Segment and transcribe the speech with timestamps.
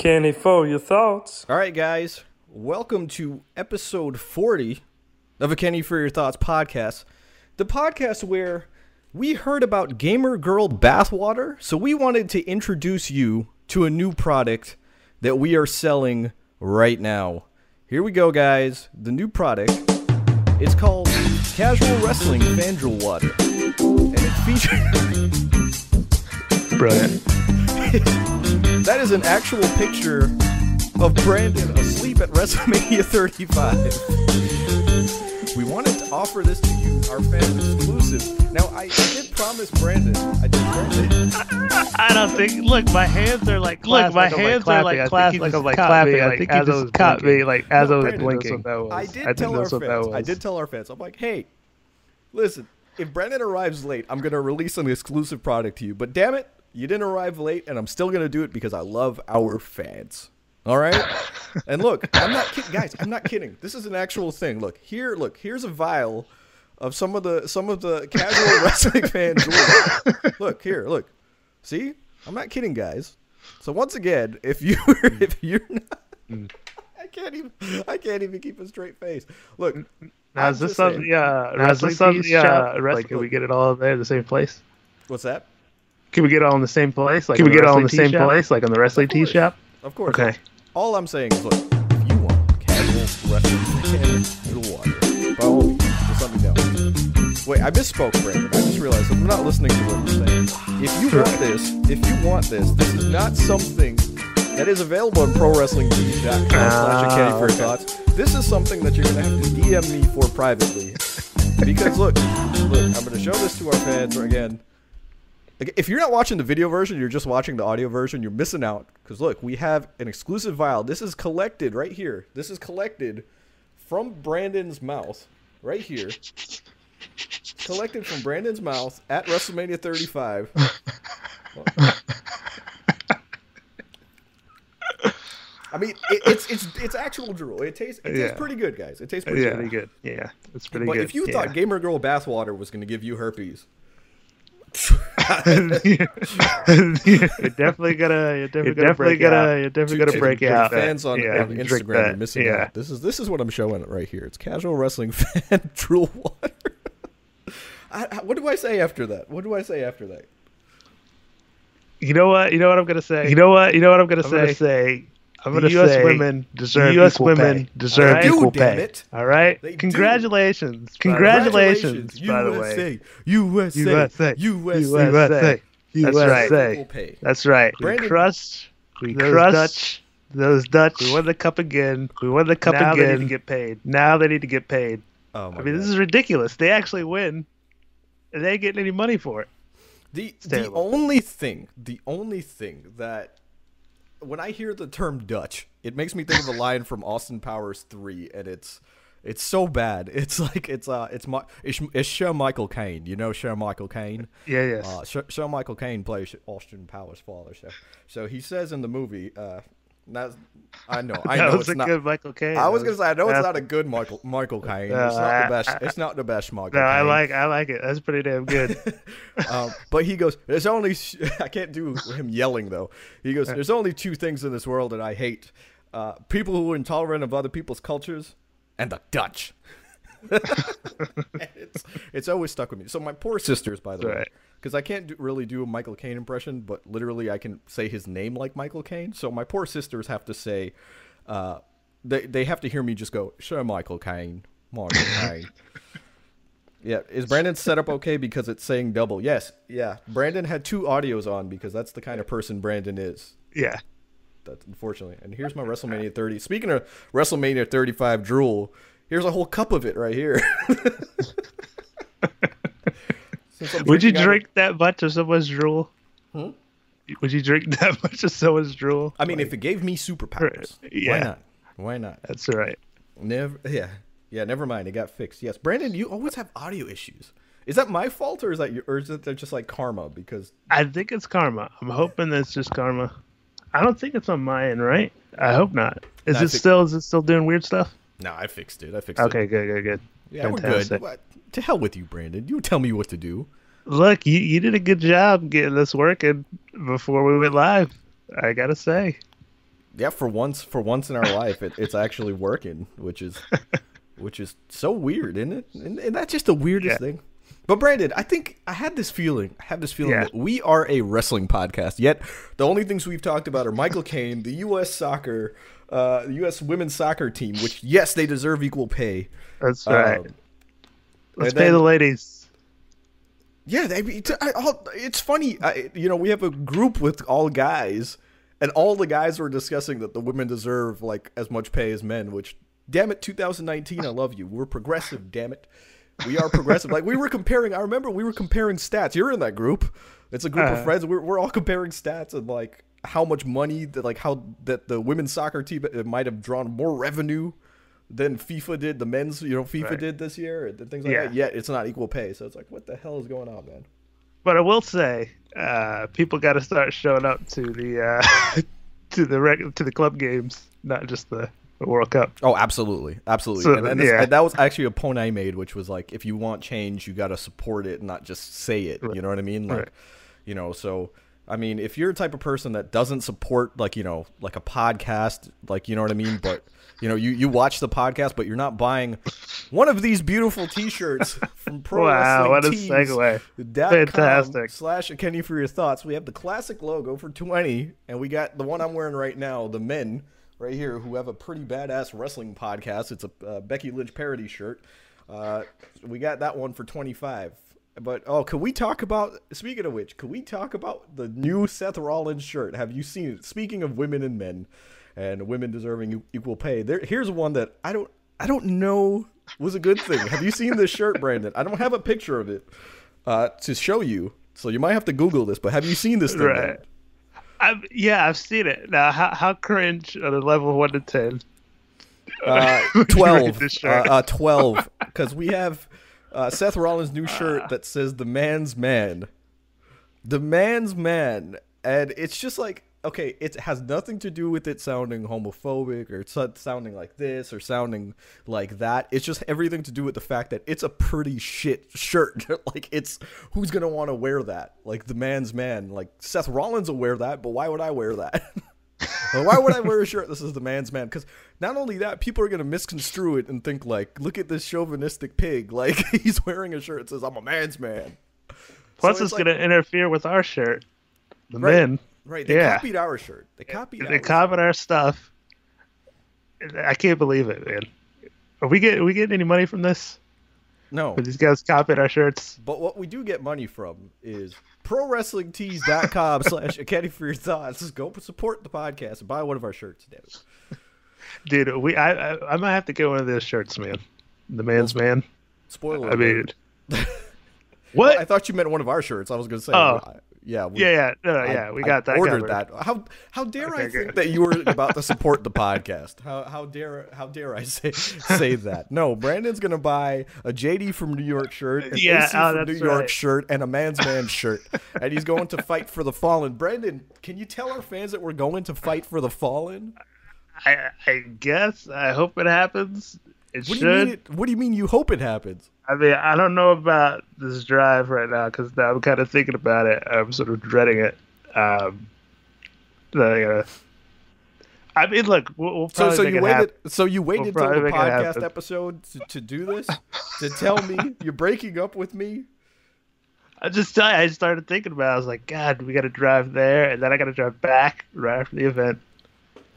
[0.00, 1.44] Candy for your thoughts.
[1.46, 4.80] All right, guys, welcome to episode 40
[5.38, 7.04] of a Kenny for Your Thoughts podcast.
[7.58, 8.64] The podcast where
[9.12, 14.12] we heard about Gamer Girl bathwater, so we wanted to introduce you to a new
[14.12, 14.78] product
[15.20, 17.44] that we are selling right now.
[17.86, 18.88] Here we go, guys.
[18.98, 19.72] The new product
[20.62, 21.08] is called
[21.56, 24.80] Casual Wrestling Fan Drool Water, and it features.
[26.78, 28.16] Brilliant.
[28.90, 30.24] that is an actual picture
[31.00, 35.56] of Brandon asleep at WrestleMania 35.
[35.56, 38.52] We wanted to offer this to you, our fans exclusive.
[38.52, 40.16] Now, I, I did promise Brandon.
[40.16, 41.30] I did promise Brandon.
[42.00, 42.64] I don't think.
[42.64, 43.86] Look, my hands are like.
[43.86, 45.40] Look, my hands are like clasped.
[45.40, 46.20] Like I'm like clapping.
[46.20, 47.44] I think as I was caught me.
[47.44, 48.64] Like as I was Brandon, blinking.
[48.90, 50.08] I did tell our fans.
[50.08, 50.90] I did tell our fans.
[50.90, 51.46] I'm like, hey,
[52.32, 52.66] listen.
[52.98, 55.94] If Brandon arrives late, I'm gonna release an exclusive product to you.
[55.94, 58.80] But damn it, you didn't arrive late, and I'm still gonna do it because I
[58.80, 60.30] love our fans.
[60.66, 61.02] All right.
[61.66, 62.94] and look, I'm not kidding, guys.
[63.00, 63.56] I'm not kidding.
[63.60, 64.60] This is an actual thing.
[64.60, 65.16] Look here.
[65.16, 66.26] Look here's a vial
[66.78, 69.46] of some of the some of the casual wrestling fans.
[70.38, 70.86] look here.
[70.88, 71.10] Look.
[71.62, 71.94] See,
[72.26, 73.16] I'm not kidding, guys.
[73.60, 76.00] So once again, if you if you're not,
[76.98, 77.52] I can't even
[77.88, 79.26] I can't even keep a straight face.
[79.58, 79.76] Look.
[80.34, 81.04] Now is this something?
[81.04, 81.22] Yeah.
[81.22, 82.22] Uh, now is this something?
[82.24, 82.74] Yeah.
[82.74, 84.62] Like, can we get it all there, the same place?
[85.08, 85.46] What's that?
[86.12, 87.28] Can we get all in the same place?
[87.28, 88.28] Like, can we get all in the same shop?
[88.28, 89.56] place, like on the wrestling tee shop?
[89.84, 90.18] Of course.
[90.18, 90.36] Okay.
[90.74, 95.62] All I'm saying is, look, if you want casual wrestling and the water, by all
[95.62, 96.54] means, just let me know.
[97.46, 98.48] Wait, I misspoke, Brandon.
[98.48, 100.48] I just realized I'm not listening to what you're saying.
[100.82, 103.94] If you want this, if you want this, this is not something
[104.56, 107.94] that is available on ProWrestlingTees.com slash ah, Kenny for thoughts.
[108.14, 110.92] This is something that you're gonna have to DM me for privately.
[111.64, 112.16] Because look,
[112.68, 114.60] look, I'm gonna show this to our fans again.
[115.76, 118.64] If you're not watching the video version, you're just watching the audio version, you're missing
[118.64, 118.86] out.
[119.02, 120.82] Because look, we have an exclusive vial.
[120.82, 122.26] This is collected right here.
[122.34, 123.24] This is collected
[123.76, 125.26] from Brandon's mouth
[125.62, 126.08] right here.
[127.64, 130.50] Collected from Brandon's mouth at WrestleMania 35.
[135.72, 137.62] I mean, it, it's it's it's actual drool.
[137.62, 139.00] It tastes it tastes pretty good, guys.
[139.00, 139.62] It tastes pretty Yeah.
[139.68, 139.90] good.
[140.02, 140.30] Yeah.
[140.54, 140.98] It's pretty But good.
[140.98, 141.32] But if you yeah.
[141.32, 143.66] thought Gamer Girl bathwater was going to give you herpes,
[145.46, 146.06] you're
[147.56, 150.70] definitely gonna, you're definitely gonna, break gonna, you're definitely gonna to- break out.
[150.70, 152.64] Fans on, yeah, on Instagram are missing yeah.
[152.64, 152.74] out.
[152.74, 154.24] This is this is what I'm showing right here.
[154.24, 156.54] It's casual wrestling fan drool water.
[157.92, 159.30] I, what do I say after that?
[159.30, 160.26] What do I say after that?
[161.98, 162.52] You know what?
[162.52, 163.28] You know what I'm gonna say.
[163.28, 163.74] You know what?
[163.74, 164.54] You know what I'm gonna say.
[164.54, 165.04] say.
[165.44, 167.14] I'm gonna the US say women deserve the U.S.
[167.14, 167.70] equal women pay.
[167.76, 168.82] deserve They do, equal damn pay.
[168.82, 169.04] it.
[169.12, 169.60] All right.
[169.62, 169.76] They do.
[169.78, 170.96] Congratulations.
[170.98, 172.20] Congratulations.
[172.20, 173.00] By the way.
[173.24, 174.34] USA, USA.
[174.36, 175.62] USA,
[175.92, 176.02] USA.
[176.02, 176.16] That's
[176.50, 176.72] right.
[176.72, 177.16] Equal pay.
[177.22, 177.74] That's right.
[177.80, 178.68] Brandon- we crushed.
[179.00, 180.02] We those crushed Dutch-
[180.32, 181.00] those Dutch.
[181.00, 182.10] We won the cup again.
[182.22, 183.06] We won the cup now again.
[183.06, 183.80] they need to get paid.
[183.84, 185.02] Now they need to get paid.
[185.34, 186.56] Oh my I mean, this is ridiculous.
[186.56, 187.46] They actually win,
[188.32, 189.48] and they ain't getting any money for it.
[190.12, 193.36] The the only thing, the only thing that
[194.20, 197.40] when I hear the term Dutch, it makes me think of a line from Austin
[197.40, 198.80] Powers three, and it's
[199.22, 200.08] it's so bad.
[200.14, 203.06] It's like it's uh it's my it's, it's Sir Michael Caine.
[203.06, 204.28] You know Sir Michael Caine.
[204.46, 204.64] Yeah.
[204.64, 204.86] Yes.
[204.86, 207.54] Uh, Sir, Sir Michael Caine plays Austin Powers' father.
[207.54, 207.68] So
[208.06, 209.60] so he says in the movie, uh,
[210.06, 210.32] not,
[210.88, 211.86] I know I that know was it's a not.
[211.86, 212.56] good Michael Caine.
[212.56, 214.88] I was That gonna say I know it's not a good Michael Michael Caine.
[214.90, 215.68] No, it's not I- the best.
[215.68, 216.80] I- it's not the best Michael.
[216.80, 217.30] No, I like.
[217.30, 217.80] I like it.
[217.82, 218.76] That's pretty damn good.
[219.50, 220.96] um, but he goes, "There's only
[221.40, 222.90] I can't do him yelling though."
[223.22, 225.52] He goes, "There's only two things in this world that I hate:
[225.94, 228.34] uh, people who are intolerant of other people's cultures,
[228.78, 229.52] and the Dutch."
[231.54, 232.88] It's it's always stuck with me.
[232.88, 234.24] So my poor sisters, by the way,
[234.56, 237.88] because I can't do, really do a Michael Caine impression, but literally I can say
[237.88, 239.12] his name like Michael Caine.
[239.12, 240.72] So my poor sisters have to say,
[241.26, 241.58] uh,
[242.04, 245.48] they they have to hear me just go, "Sure, Michael Caine, Michael Caine."
[246.82, 249.22] Yeah, is Brandon set up okay because it's saying double?
[249.22, 249.98] Yes, yeah.
[250.08, 253.34] Brandon had two audios on because that's the kind of person Brandon is.
[253.54, 253.78] yeah.
[254.44, 255.18] That's unfortunately.
[255.20, 256.38] And here's my WrestleMania 30.
[256.38, 258.72] Speaking of WrestleMania 35 drool,
[259.10, 260.40] here's a whole cup of it right here.
[263.86, 265.90] Would you out of- drink that much of someone's drool?
[266.32, 266.50] Hmm?
[267.20, 269.14] Would you drink that much of someone's drool?
[269.18, 271.18] I mean, if it gave me superpowers, why Yeah.
[271.18, 271.38] not?
[271.76, 272.20] Why not?
[272.26, 272.78] That's right.
[273.20, 273.58] Never.
[273.68, 273.88] Yeah,
[274.30, 274.44] yeah.
[274.44, 274.88] Never mind.
[274.88, 275.42] It got fixed.
[275.42, 277.32] Yes, Brandon, you always have audio issues.
[277.66, 280.08] Is that my fault or is that your, or is it just like karma?
[280.08, 281.70] Because I think it's karma.
[281.82, 283.12] I'm hoping that's just karma.
[283.74, 285.12] I don't think it's on my end, right?
[285.38, 286.04] I hope not.
[286.26, 286.82] Is No, it think- still?
[286.82, 287.94] Is it still doing weird stuff?
[288.22, 288.94] No, I fixed it.
[288.94, 289.26] I fixed it.
[289.26, 290.00] Okay, good, good, good.
[290.30, 291.00] Yeah, we're good.
[291.00, 291.20] What?
[291.52, 292.46] To hell with you, Brandon.
[292.46, 293.46] You tell me what to do.
[293.86, 296.44] Look, you, you did a good job getting this working
[296.86, 297.90] before we went live.
[298.40, 299.18] I gotta say.
[299.96, 303.36] yeah, for once, for once in our life, it, it's actually working, which is,
[304.18, 305.66] which is so weird, isn't it?
[305.74, 306.98] And, and that's just the weirdest yeah.
[306.98, 307.20] thing.
[307.70, 309.54] But Brandon, I think I had this feeling.
[309.60, 310.24] I have this feeling yeah.
[310.24, 312.00] that we are a wrestling podcast.
[312.00, 312.20] Yet
[312.56, 314.92] the only things we've talked about are Michael Caine, the U.S.
[314.92, 315.54] soccer,
[315.88, 316.60] uh, the U.S.
[316.60, 317.54] women's soccer team.
[317.62, 319.28] Which yes, they deserve equal pay.
[319.60, 320.18] That's right.
[320.18, 320.34] Um,
[321.36, 322.50] Let's pay then, the ladies.
[323.66, 324.50] Yeah, they, it's, I,
[324.94, 325.56] it's funny.
[325.62, 328.18] I, you know, we have a group with all guys,
[328.60, 332.02] and all the guys were discussing that the women deserve like as much pay as
[332.02, 332.32] men.
[332.32, 332.56] Which,
[332.90, 334.48] damn it, 2019, I love you.
[334.48, 335.30] We're progressive.
[335.30, 335.68] Damn it.
[336.26, 336.90] We are progressive.
[336.90, 337.74] like we were comparing.
[337.74, 339.14] I remember we were comparing stats.
[339.14, 339.94] You're in that group.
[340.32, 341.04] It's a group uh, of friends.
[341.04, 345.00] We're we're all comparing stats and like how much money that like how that the
[345.00, 347.52] women's soccer team might have drawn more revenue
[348.08, 348.98] than FIFA did.
[348.98, 350.00] The men's you know FIFA right.
[350.00, 351.24] did this year and things like yeah.
[351.24, 351.34] that.
[351.34, 352.32] Yet it's not equal pay.
[352.32, 353.86] So it's like what the hell is going on, man?
[354.42, 358.60] But I will say, uh, people got to start showing up to the uh,
[359.10, 361.50] to the reg- to the club games, not just the
[361.80, 362.32] World Cup.
[362.42, 363.64] Oh, absolutely, absolutely.
[363.64, 364.22] So, and, and, yeah.
[364.22, 367.06] and, that was actually a point I made, which was like, if you want change,
[367.08, 369.02] you got to support it, not just say it.
[369.02, 369.16] Right.
[369.16, 369.66] You know what I mean?
[369.68, 369.88] Like, right.
[370.44, 371.10] you know, so
[371.48, 374.56] I mean, if you're a type of person that doesn't support, like, you know, like
[374.56, 376.64] a podcast, like, you know what I mean, but
[377.00, 379.18] you know, you, you watch the podcast, but you're not buying
[379.70, 383.40] one of these beautiful T-shirts from Pro wow, what a segue!
[383.56, 384.70] Fantastic.
[384.70, 386.04] Slash Kenny for your thoughts.
[386.04, 389.36] We have the classic logo for twenty, and we got the one I'm wearing right
[389.36, 390.22] now, the men
[390.60, 393.10] right here who have a pretty badass wrestling podcast.
[393.10, 394.82] It's a uh, Becky Lynch parody shirt.
[395.28, 395.62] Uh,
[396.06, 397.52] we got that one for 25.
[398.00, 401.66] But oh, can we talk about speaking of which, can we talk about the new
[401.66, 402.76] Seth Rollins shirt?
[402.76, 403.44] Have you seen it?
[403.44, 404.66] Speaking of women and men
[405.16, 406.82] and women deserving equal pay.
[406.82, 409.26] There here's one that I don't I don't know
[409.58, 410.18] was a good thing.
[410.28, 411.52] have you seen this shirt, Brandon?
[411.56, 412.68] I don't have a picture of it
[413.26, 414.34] uh, to show you.
[414.54, 416.42] So you might have to Google this, but have you seen this thing?
[416.42, 416.78] Right.
[417.60, 418.90] I've, yeah, I've seen it.
[418.90, 421.42] Now, how, how cringe on a level one to ten?
[422.44, 423.62] Uh, twelve.
[423.84, 424.88] Uh, uh, twelve.
[425.10, 425.88] Because we have
[426.32, 429.26] uh, Seth Rollins' new shirt that says "The Man's Man."
[430.24, 434.80] The Man's Man, and it's just like okay, it has nothing to do with it
[434.80, 436.24] sounding homophobic or
[436.56, 438.14] sounding like this or sounding
[438.46, 439.08] like that.
[439.10, 442.46] It's just everything to do with the fact that it's a pretty shit shirt.
[442.66, 443.18] like it's
[443.52, 444.74] who's gonna want to wear that?
[444.84, 445.88] Like the man's man.
[445.88, 448.52] Like Seth Rollins will wear that, but why would I wear that?
[449.32, 450.28] why would I wear a shirt?
[450.28, 451.06] This is the man's man.
[451.06, 451.24] Because
[451.58, 455.36] not only that, people are gonna misconstrue it and think like, look at this chauvinistic
[455.36, 455.72] pig.
[455.80, 458.18] Like he's wearing a shirt that says I'm a man's man.
[458.98, 460.84] Plus, so it's, it's like, gonna interfere with our shirt.
[461.48, 461.72] The right.
[461.72, 461.98] men.
[462.24, 462.46] Right.
[462.46, 462.74] They yeah.
[462.74, 463.46] copied our shirt.
[463.56, 464.06] They copied.
[464.06, 465.30] They copied our stuff.
[466.76, 467.82] I can't believe it, man.
[468.62, 470.18] Are we get are we getting any money from this?
[470.90, 471.14] No.
[471.14, 472.58] But these guys copied our shirts.
[472.64, 477.88] But what we do get money from is prowrestlingtees.com slash A Kenny for your thoughts.
[477.92, 480.36] Go support the podcast and buy one of our shirts, David.
[481.46, 483.98] Dude, we I, I, I might have to get one of those shirts, man.
[484.48, 485.22] The man's well, man.
[485.68, 486.10] Spoiler.
[486.10, 486.46] I mean,
[487.92, 488.18] what?
[488.18, 489.30] I thought you meant one of our shirts.
[489.30, 489.72] I was going to say.
[489.72, 490.00] Oh.
[490.42, 491.70] Yeah, we, yeah, yeah, no, no, yeah.
[491.70, 492.18] We got I that.
[492.18, 492.68] Ordered covered.
[492.70, 492.84] that.
[492.84, 496.20] How how dare okay, I think that you were about to support the podcast?
[496.20, 498.90] How how dare how dare I say say that?
[498.90, 502.64] No, Brandon's gonna buy a JD from New York shirt, an yeah, AC oh, from
[502.64, 504.62] New York shirt, and a Man's Man shirt,
[505.00, 506.54] and he's going to fight for the fallen.
[506.54, 509.92] Brandon, can you tell our fans that we're going to fight for the fallen?
[510.64, 511.86] I I guess.
[511.86, 513.18] I hope it happens.
[513.52, 513.80] It what should.
[513.80, 515.70] Do you mean it, what do you mean you hope it happens?
[515.90, 519.56] I mean, I don't know about this drive right now because I'm kind of thinking
[519.56, 520.00] about it.
[520.06, 521.18] I'm sort of dreading it.
[521.52, 522.06] Um,
[523.10, 523.66] the, uh,
[524.94, 526.72] I mean, look, we'll, we'll so so you waited.
[526.86, 529.88] So you waited we'll until the podcast episode to, to do this
[530.38, 532.44] to tell me you're breaking up with me.
[533.60, 535.10] I just tell you, I started thinking about.
[535.10, 535.14] it.
[535.14, 537.60] I was like, God, we got to drive there, and then I got to drive
[537.60, 539.00] back right after the event.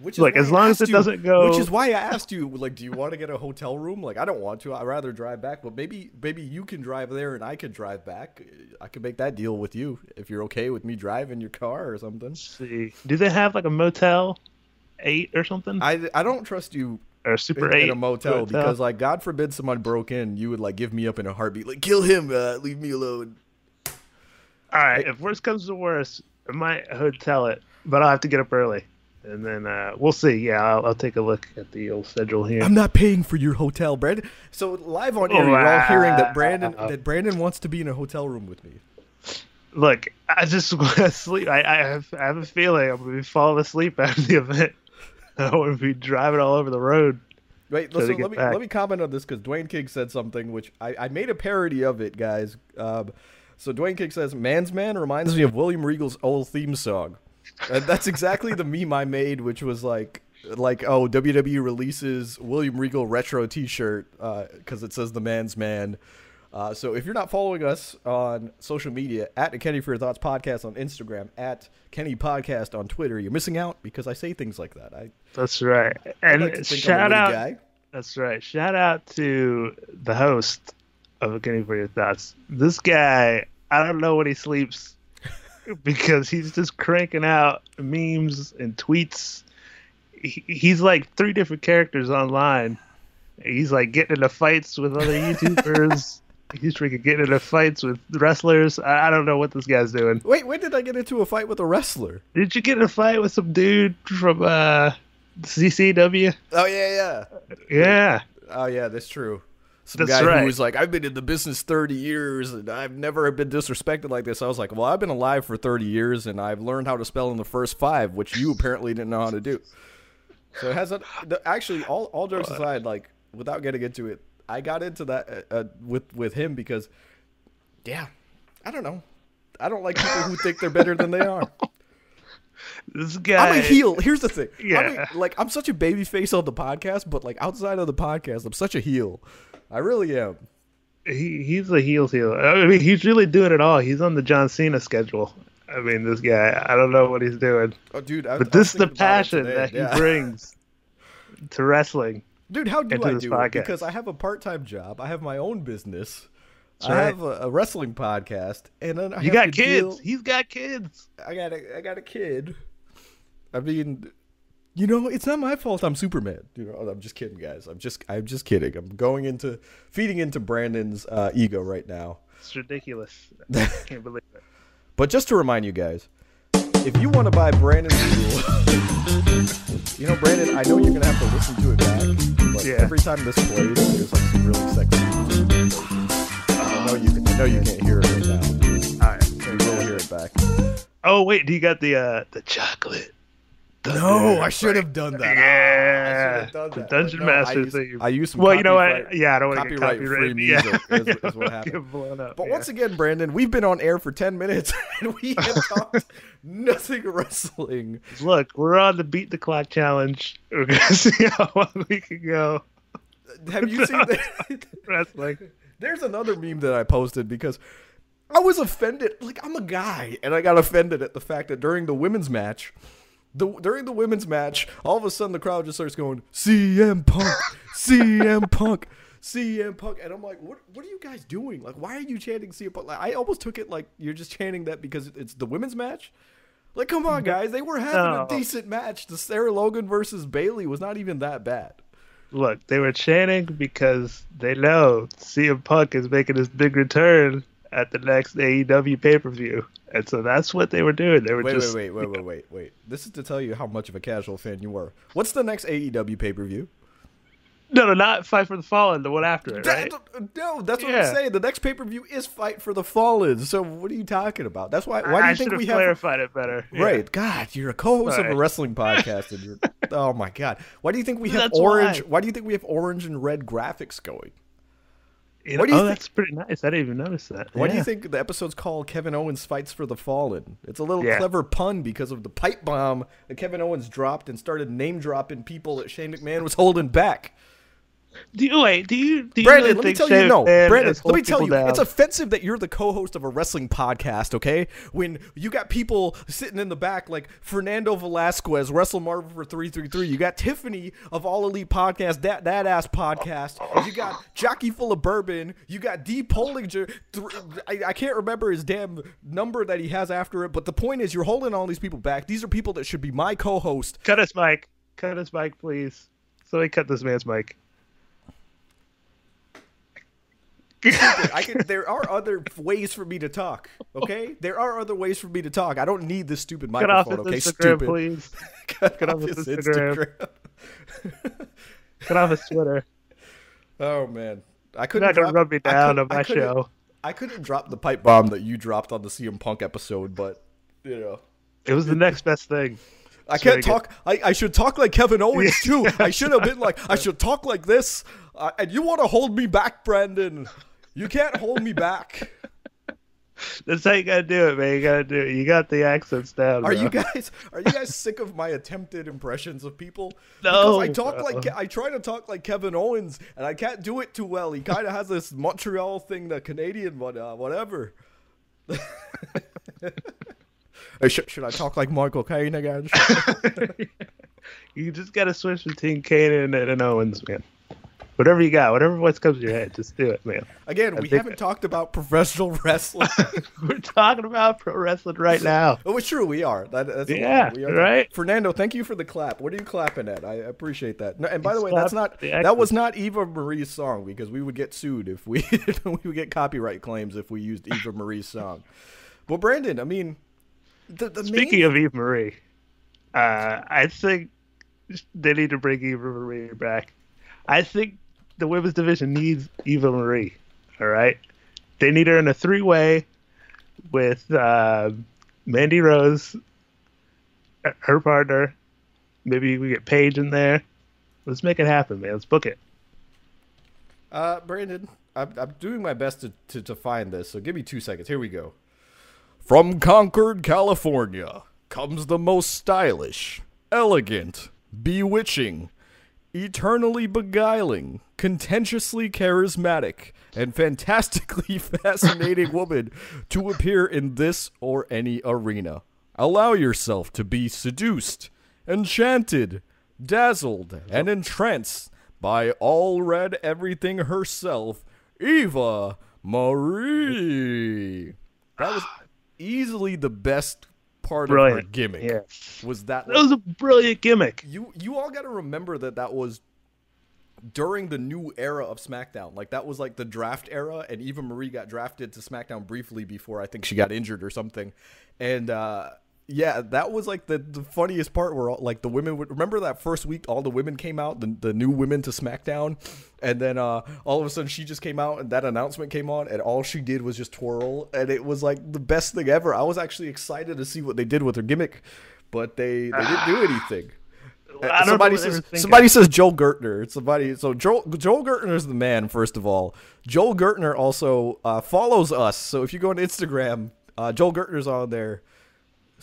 [0.03, 1.49] Which is like as long as it you, doesn't go.
[1.49, 4.03] Which is why I asked you, like, do you want to get a hotel room?
[4.03, 4.73] Like, I don't want to.
[4.73, 8.03] I'd rather drive back, but maybe maybe you can drive there and I could drive
[8.03, 8.43] back.
[8.81, 11.93] I could make that deal with you if you're okay with me driving your car
[11.93, 12.29] or something.
[12.29, 14.39] Let's see, do they have like a motel
[14.99, 15.81] eight or something?
[15.81, 18.97] I I don't trust you or super in, eight in a motel, motel, because like
[18.97, 21.81] God forbid someone broke in, you would like give me up in a heartbeat, like
[21.81, 23.37] kill him, uh, leave me alone.
[23.85, 23.93] All
[24.81, 28.41] right, if worst comes to worst, I might hotel it, but I'll have to get
[28.41, 28.83] up early
[29.23, 30.35] and then uh, we'll see.
[30.35, 32.61] Yeah, I'll, I'll, take a look at the old schedule here.
[32.61, 34.29] I'm not paying for your hotel, Brandon.
[34.51, 37.87] So live on air, you're all hearing that Brandon that Brandon wants to be in
[37.87, 38.73] a hotel room with me.
[39.75, 41.47] Look, I just want to sleep.
[41.47, 44.37] I, I, have, I have a feeling I'm going to be falling asleep after the
[44.37, 44.73] event.
[45.37, 47.19] I want to be driving all over the road.
[47.69, 48.51] Wait, listen, let me back.
[48.51, 51.35] let me comment on this because Dwayne King said something which I, I made a
[51.35, 52.55] parody of it, guys.
[52.77, 53.13] Um,
[53.57, 57.17] so Dwayne King says, "Man's Man reminds me of William Regal's old theme song."
[57.69, 62.77] And that's exactly the meme I made, which was like, like oh WWE releases William
[62.77, 65.97] Regal retro T-shirt because uh, it says the man's man.
[66.53, 70.19] Uh, so if you're not following us on social media at Kenny for Your Thoughts
[70.19, 74.59] podcast on Instagram at Kenny Podcast on Twitter, you're missing out because I say things
[74.59, 74.93] like that.
[74.93, 75.97] I that's right.
[76.21, 77.31] And like shout out.
[77.31, 77.57] Guy.
[77.91, 78.41] That's right.
[78.43, 80.75] Shout out to the host
[81.21, 82.35] of Kenny for Your Thoughts.
[82.49, 84.95] This guy, I don't know when he sleeps
[85.83, 89.43] because he's just cranking out memes and tweets.
[90.11, 92.77] He, he's like three different characters online.
[93.43, 96.19] He's like getting into fights with other YouTubers.
[96.61, 98.77] He's freaking getting into fights with wrestlers.
[98.77, 100.21] I, I don't know what this guy's doing.
[100.23, 102.21] Wait, when did I get into a fight with a wrestler?
[102.35, 104.91] Did you get in a fight with some dude from uh,
[105.41, 106.35] CCW?
[106.51, 108.21] Oh yeah, yeah, yeah.
[108.51, 109.41] Oh yeah, that's true.
[109.85, 110.39] Some that's guy right.
[110.39, 114.09] who was like, "I've been in the business 30 years and I've never been disrespected
[114.09, 116.87] like this." I was like, "Well, I've been alive for 30 years and I've learned
[116.87, 119.61] how to spell in the first five, which you apparently didn't know how to do."
[120.61, 121.01] So it has a,
[121.45, 125.55] actually all all jokes aside, like without getting into it, I got into that uh,
[125.55, 126.89] uh, with with him because,
[127.85, 128.07] yeah,
[128.63, 129.01] I don't know.
[129.59, 131.51] I don't like people who think they're better than they are.
[132.87, 133.49] This guy.
[133.49, 133.99] I'm a heel.
[133.99, 134.47] Here's the thing.
[134.63, 134.79] Yeah.
[134.79, 137.87] I'm a, like I'm such a baby face on the podcast, but like outside of
[137.87, 139.21] the podcast, I'm such a heel.
[139.73, 140.37] I really am.
[141.05, 142.33] He he's a heel heel.
[142.33, 143.79] I mean, he's really doing it all.
[143.79, 145.33] He's on the John Cena schedule.
[145.67, 146.63] I mean, this guy.
[146.65, 147.73] I don't know what he's doing.
[147.93, 148.27] Oh, dude!
[148.27, 149.93] I, but this is the passion that he yeah.
[149.97, 150.55] brings
[151.49, 152.23] to wrestling.
[152.51, 153.45] Dude, how do I do podcast.
[153.45, 153.51] it?
[153.53, 155.01] Because I have a part-time job.
[155.01, 156.27] I have my own business.
[156.79, 159.95] That's I have a, a, wrestling podcast, and then I you got kids.
[159.95, 159.97] Deal...
[159.97, 161.09] He's got kids.
[161.25, 162.55] I got a, I got a kid.
[163.53, 164.11] I mean,
[164.75, 165.83] you know, it's not my fault.
[165.83, 166.43] I'm Superman.
[166.55, 167.67] You know, I'm just kidding, guys.
[167.67, 168.75] I'm just, I'm just kidding.
[168.75, 169.59] I'm going into
[169.91, 172.17] feeding into Brandon's uh, ego right now.
[172.39, 173.27] It's ridiculous.
[173.55, 174.43] I can't believe it.
[174.95, 176.07] But just to remind you guys,
[176.53, 177.93] if you want to buy Brandon's
[179.99, 182.75] you know, Brandon, I know you're gonna have to listen to it back, but yeah.
[182.75, 185.83] every time this plays, there's like some really sexy music.
[186.49, 187.27] I know you can.
[187.27, 189.05] I know you can't hear it right now.
[189.05, 190.31] All right, so you will hear it back.
[191.03, 193.13] Oh wait, do you got the uh the chocolate?
[193.85, 195.35] No, I should have done that.
[195.35, 196.89] Yeah, done that.
[196.89, 197.97] Dungeon no, Master I thing.
[197.99, 198.41] I used some.
[198.41, 199.13] Well, you know what?
[199.13, 200.81] Yeah, I don't want to get copyright free music.
[200.89, 200.97] Yeah.
[200.97, 202.21] Is, is what happened.
[202.21, 202.51] Up, but yeah.
[202.51, 204.71] once again, Brandon, we've been on air for ten minutes
[205.01, 206.05] and we have talked
[206.43, 207.99] nothing wrestling.
[208.21, 210.39] Look, we're on the beat the clock challenge.
[210.49, 212.63] We're gonna see how long we can go.
[213.51, 214.65] Have you seen that?
[214.87, 215.37] wrestling?
[215.79, 217.59] There's another meme that I posted because.
[218.35, 219.11] I was offended.
[219.21, 222.31] Like, I'm a guy, and I got offended at the fact that during the women's
[222.31, 222.73] match,
[223.35, 227.05] the, during the women's match, all of a sudden the crowd just starts going CM
[227.05, 227.35] Punk,
[227.75, 228.87] CM Punk,
[229.21, 230.59] CM Punk, and I'm like, what?
[230.73, 231.63] What are you guys doing?
[231.63, 232.87] Like, why are you chanting CM Punk?
[232.87, 236.11] Like, I almost took it like you're just chanting that because it's the women's match.
[236.75, 238.25] Like, come on, guys, they were having no.
[238.25, 239.05] a decent match.
[239.05, 241.73] The Sarah Logan versus Bayley was not even that bad.
[242.31, 247.91] Look, they were chanting because they know CM Punk is making his big return at
[247.91, 249.65] the next AEW pay per view.
[249.93, 251.23] And so that's what they were doing.
[251.23, 252.73] They were wait, just wait, wait, wait, wait, wait, wait.
[252.87, 254.91] This is to tell you how much of a casual fan you were.
[255.13, 256.67] What's the next AEW pay per view?
[257.73, 259.01] No, no, not Fight for the Fallen.
[259.01, 259.91] The one after it, right?
[260.35, 261.07] no, that's what yeah.
[261.07, 261.31] I'm saying.
[261.31, 263.39] The next pay per view is Fight for the Fallen.
[263.39, 264.69] So what are you talking about?
[264.69, 265.01] That's why.
[265.01, 266.67] Why do you think we have clarified it better?
[266.71, 267.09] Right, yeah.
[267.11, 269.57] God, you're a co-host of a wrestling podcast, and you're.
[269.91, 272.01] oh my God, why do you think we have that's orange?
[272.03, 272.09] Why.
[272.09, 274.31] why do you think we have orange and red graphics going?
[275.45, 275.97] You know, what do you oh, think?
[275.97, 276.63] that's pretty nice.
[276.63, 277.53] I didn't even notice that.
[277.53, 277.71] Why yeah.
[277.73, 280.57] do you think the episode's called Kevin Owens Fights for the Fallen?
[280.67, 281.17] It's a little yeah.
[281.17, 285.43] clever pun because of the pipe bomb that Kevin Owens dropped and started name dropping
[285.43, 287.35] people that Shane McMahon was holding back.
[288.35, 288.87] Do you wait?
[288.87, 289.63] Do you, do you Brandon?
[289.63, 290.95] Really let me tell you, no, Brandon.
[291.03, 291.69] Let me tell you, down?
[291.69, 294.33] it's offensive that you're the co-host of a wrestling podcast.
[294.33, 299.45] Okay, when you got people sitting in the back like Fernando Velasquez, Wrestle Marvel for
[299.45, 300.07] three three three.
[300.07, 303.57] You got Tiffany of All Elite Podcast, that that ass podcast.
[303.85, 305.53] You got Jockey Full of Bourbon.
[305.67, 306.91] You got D Pollinger.
[307.67, 311.01] I, I can't remember his damn number that he has after it, but the point
[311.01, 312.27] is, you're holding all these people back.
[312.27, 313.99] These are people that should be my co-host.
[314.03, 314.69] Cut his mic.
[314.95, 316.09] Cut his mic, please.
[316.45, 317.57] Somebody cut this man's mic.
[320.85, 321.61] I can.
[321.67, 323.69] There are other ways for me to talk.
[323.95, 325.77] Okay, there are other ways for me to talk.
[325.77, 327.19] I don't need this stupid microphone.
[327.21, 327.87] okay, Instagram, stupid.
[327.87, 328.31] Please.
[328.67, 330.07] Cut, Cut off his Instagram.
[331.05, 331.47] Instagram.
[332.01, 332.85] Cut off his Twitter.
[333.79, 334.43] Oh man,
[334.77, 335.07] I couldn't.
[335.15, 336.69] You're not gonna rub me down on my show.
[337.03, 340.43] I couldn't drop the pipe bomb that you dropped on the CM Punk episode, but
[340.83, 341.19] you know,
[341.65, 342.77] it was the next best thing.
[343.27, 343.91] I can't talk.
[344.05, 345.87] I, I should talk like Kevin Owens too.
[345.99, 348.03] I should have been like I should talk like this.
[348.35, 350.47] Uh, and you want to hold me back, Brandon?
[350.93, 352.31] You can't hold me back.
[353.65, 354.75] That's how you gotta do it, man.
[354.75, 355.35] You gotta do it.
[355.35, 356.63] You got the accents down.
[356.65, 356.81] Are bro.
[356.81, 360.13] you guys are you guys sick of my attempted impressions of people?
[360.43, 361.23] No, because I talk bro.
[361.23, 364.51] like I try to talk like Kevin Owens, and I can't do it too well.
[364.51, 367.93] He kind of has this Montreal thing, the Canadian one, uh, whatever.
[371.07, 372.87] Should, should I talk like Michael Caine again?
[374.73, 377.43] you just gotta switch between Kane and, and Owens, man.
[378.15, 380.45] Whatever you got, whatever voice comes to your head, just do it, man.
[380.67, 383.09] Again, I we haven't talked about professional wrestling.
[383.67, 385.79] We're talking about pro wrestling right now.
[385.85, 386.67] oh, it's true, we are.
[386.67, 387.09] That, that's.
[387.09, 387.73] Yeah, we are.
[387.73, 388.13] right?
[388.13, 389.41] Fernando, thank you for the clap.
[389.41, 390.23] What are you clapping at?
[390.23, 391.19] I appreciate that.
[391.19, 394.29] No, and by You the way, that's not that was not Eva Marie's song because
[394.29, 395.43] we would get sued if we
[395.83, 398.63] we would get copyright claims if we used Eva Marie's song.
[399.25, 400.17] But Brandon, I mean,
[400.87, 402.35] the, the Speaking main, of Eva Marie,
[403.13, 404.29] uh, I think
[405.15, 406.93] they need to bring Eva Marie back.
[407.47, 407.97] I think
[408.43, 410.33] the women's division needs Eva Marie.
[410.81, 411.17] All right,
[411.79, 413.05] they need her in a three-way
[413.89, 414.91] with uh,
[415.45, 416.35] Mandy Rose,
[417.79, 418.53] her partner.
[419.23, 420.61] Maybe we get Paige in there.
[421.25, 422.11] Let's make it happen, man.
[422.11, 422.57] Let's book it.
[424.11, 427.29] uh, Brandon, I'm, I'm doing my best to, to to find this.
[427.31, 428.09] So give me two seconds.
[428.09, 428.53] Here we go.
[429.39, 434.49] From Concord, California, comes the most stylish, elegant,
[434.81, 435.69] bewitching,
[436.33, 442.91] eternally beguiling, contentiously charismatic, and fantastically fascinating woman
[443.29, 445.81] to appear in this or any arena.
[446.15, 448.29] Allow yourself to be seduced,
[448.67, 449.61] enchanted,
[450.03, 454.83] dazzled, and entranced by all red everything herself,
[455.19, 458.13] Eva Marie.
[458.57, 459.01] That was ah.
[459.37, 460.67] easily the best
[461.13, 461.71] part of her Brilliant.
[461.71, 462.03] gimmick.
[462.03, 462.61] Yes.
[462.63, 464.43] Was that That was a brilliant gimmick.
[464.47, 466.41] you you all got to remember that that was
[467.53, 469.35] during the new era of SmackDown.
[469.35, 473.03] Like that was like the draft era, and Eva Marie got drafted to SmackDown briefly
[473.05, 474.71] before I think she got injured or something.
[475.19, 475.89] And uh,
[476.27, 479.59] yeah, that was like the, the funniest part where all, like the women would remember
[479.61, 482.77] that first week, all the women came out, the, the new women to SmackDown,
[483.21, 486.09] and then uh, all of a sudden she just came out and that announcement came
[486.09, 489.27] on, and all she did was just twirl, and it was like the best thing
[489.27, 489.53] ever.
[489.53, 491.81] I was actually excited to see what they did with her gimmick,
[492.31, 493.91] but they they didn't do anything.
[494.61, 496.89] Somebody know what they were says somebody says Joel Gertner.
[496.89, 499.09] Somebody so Joel Joel Gertner is the man.
[499.09, 499.75] First of all,
[500.07, 502.37] Joel Gertner also uh, follows us.
[502.37, 505.21] So if you go on Instagram, uh, Joel Gertner's on there.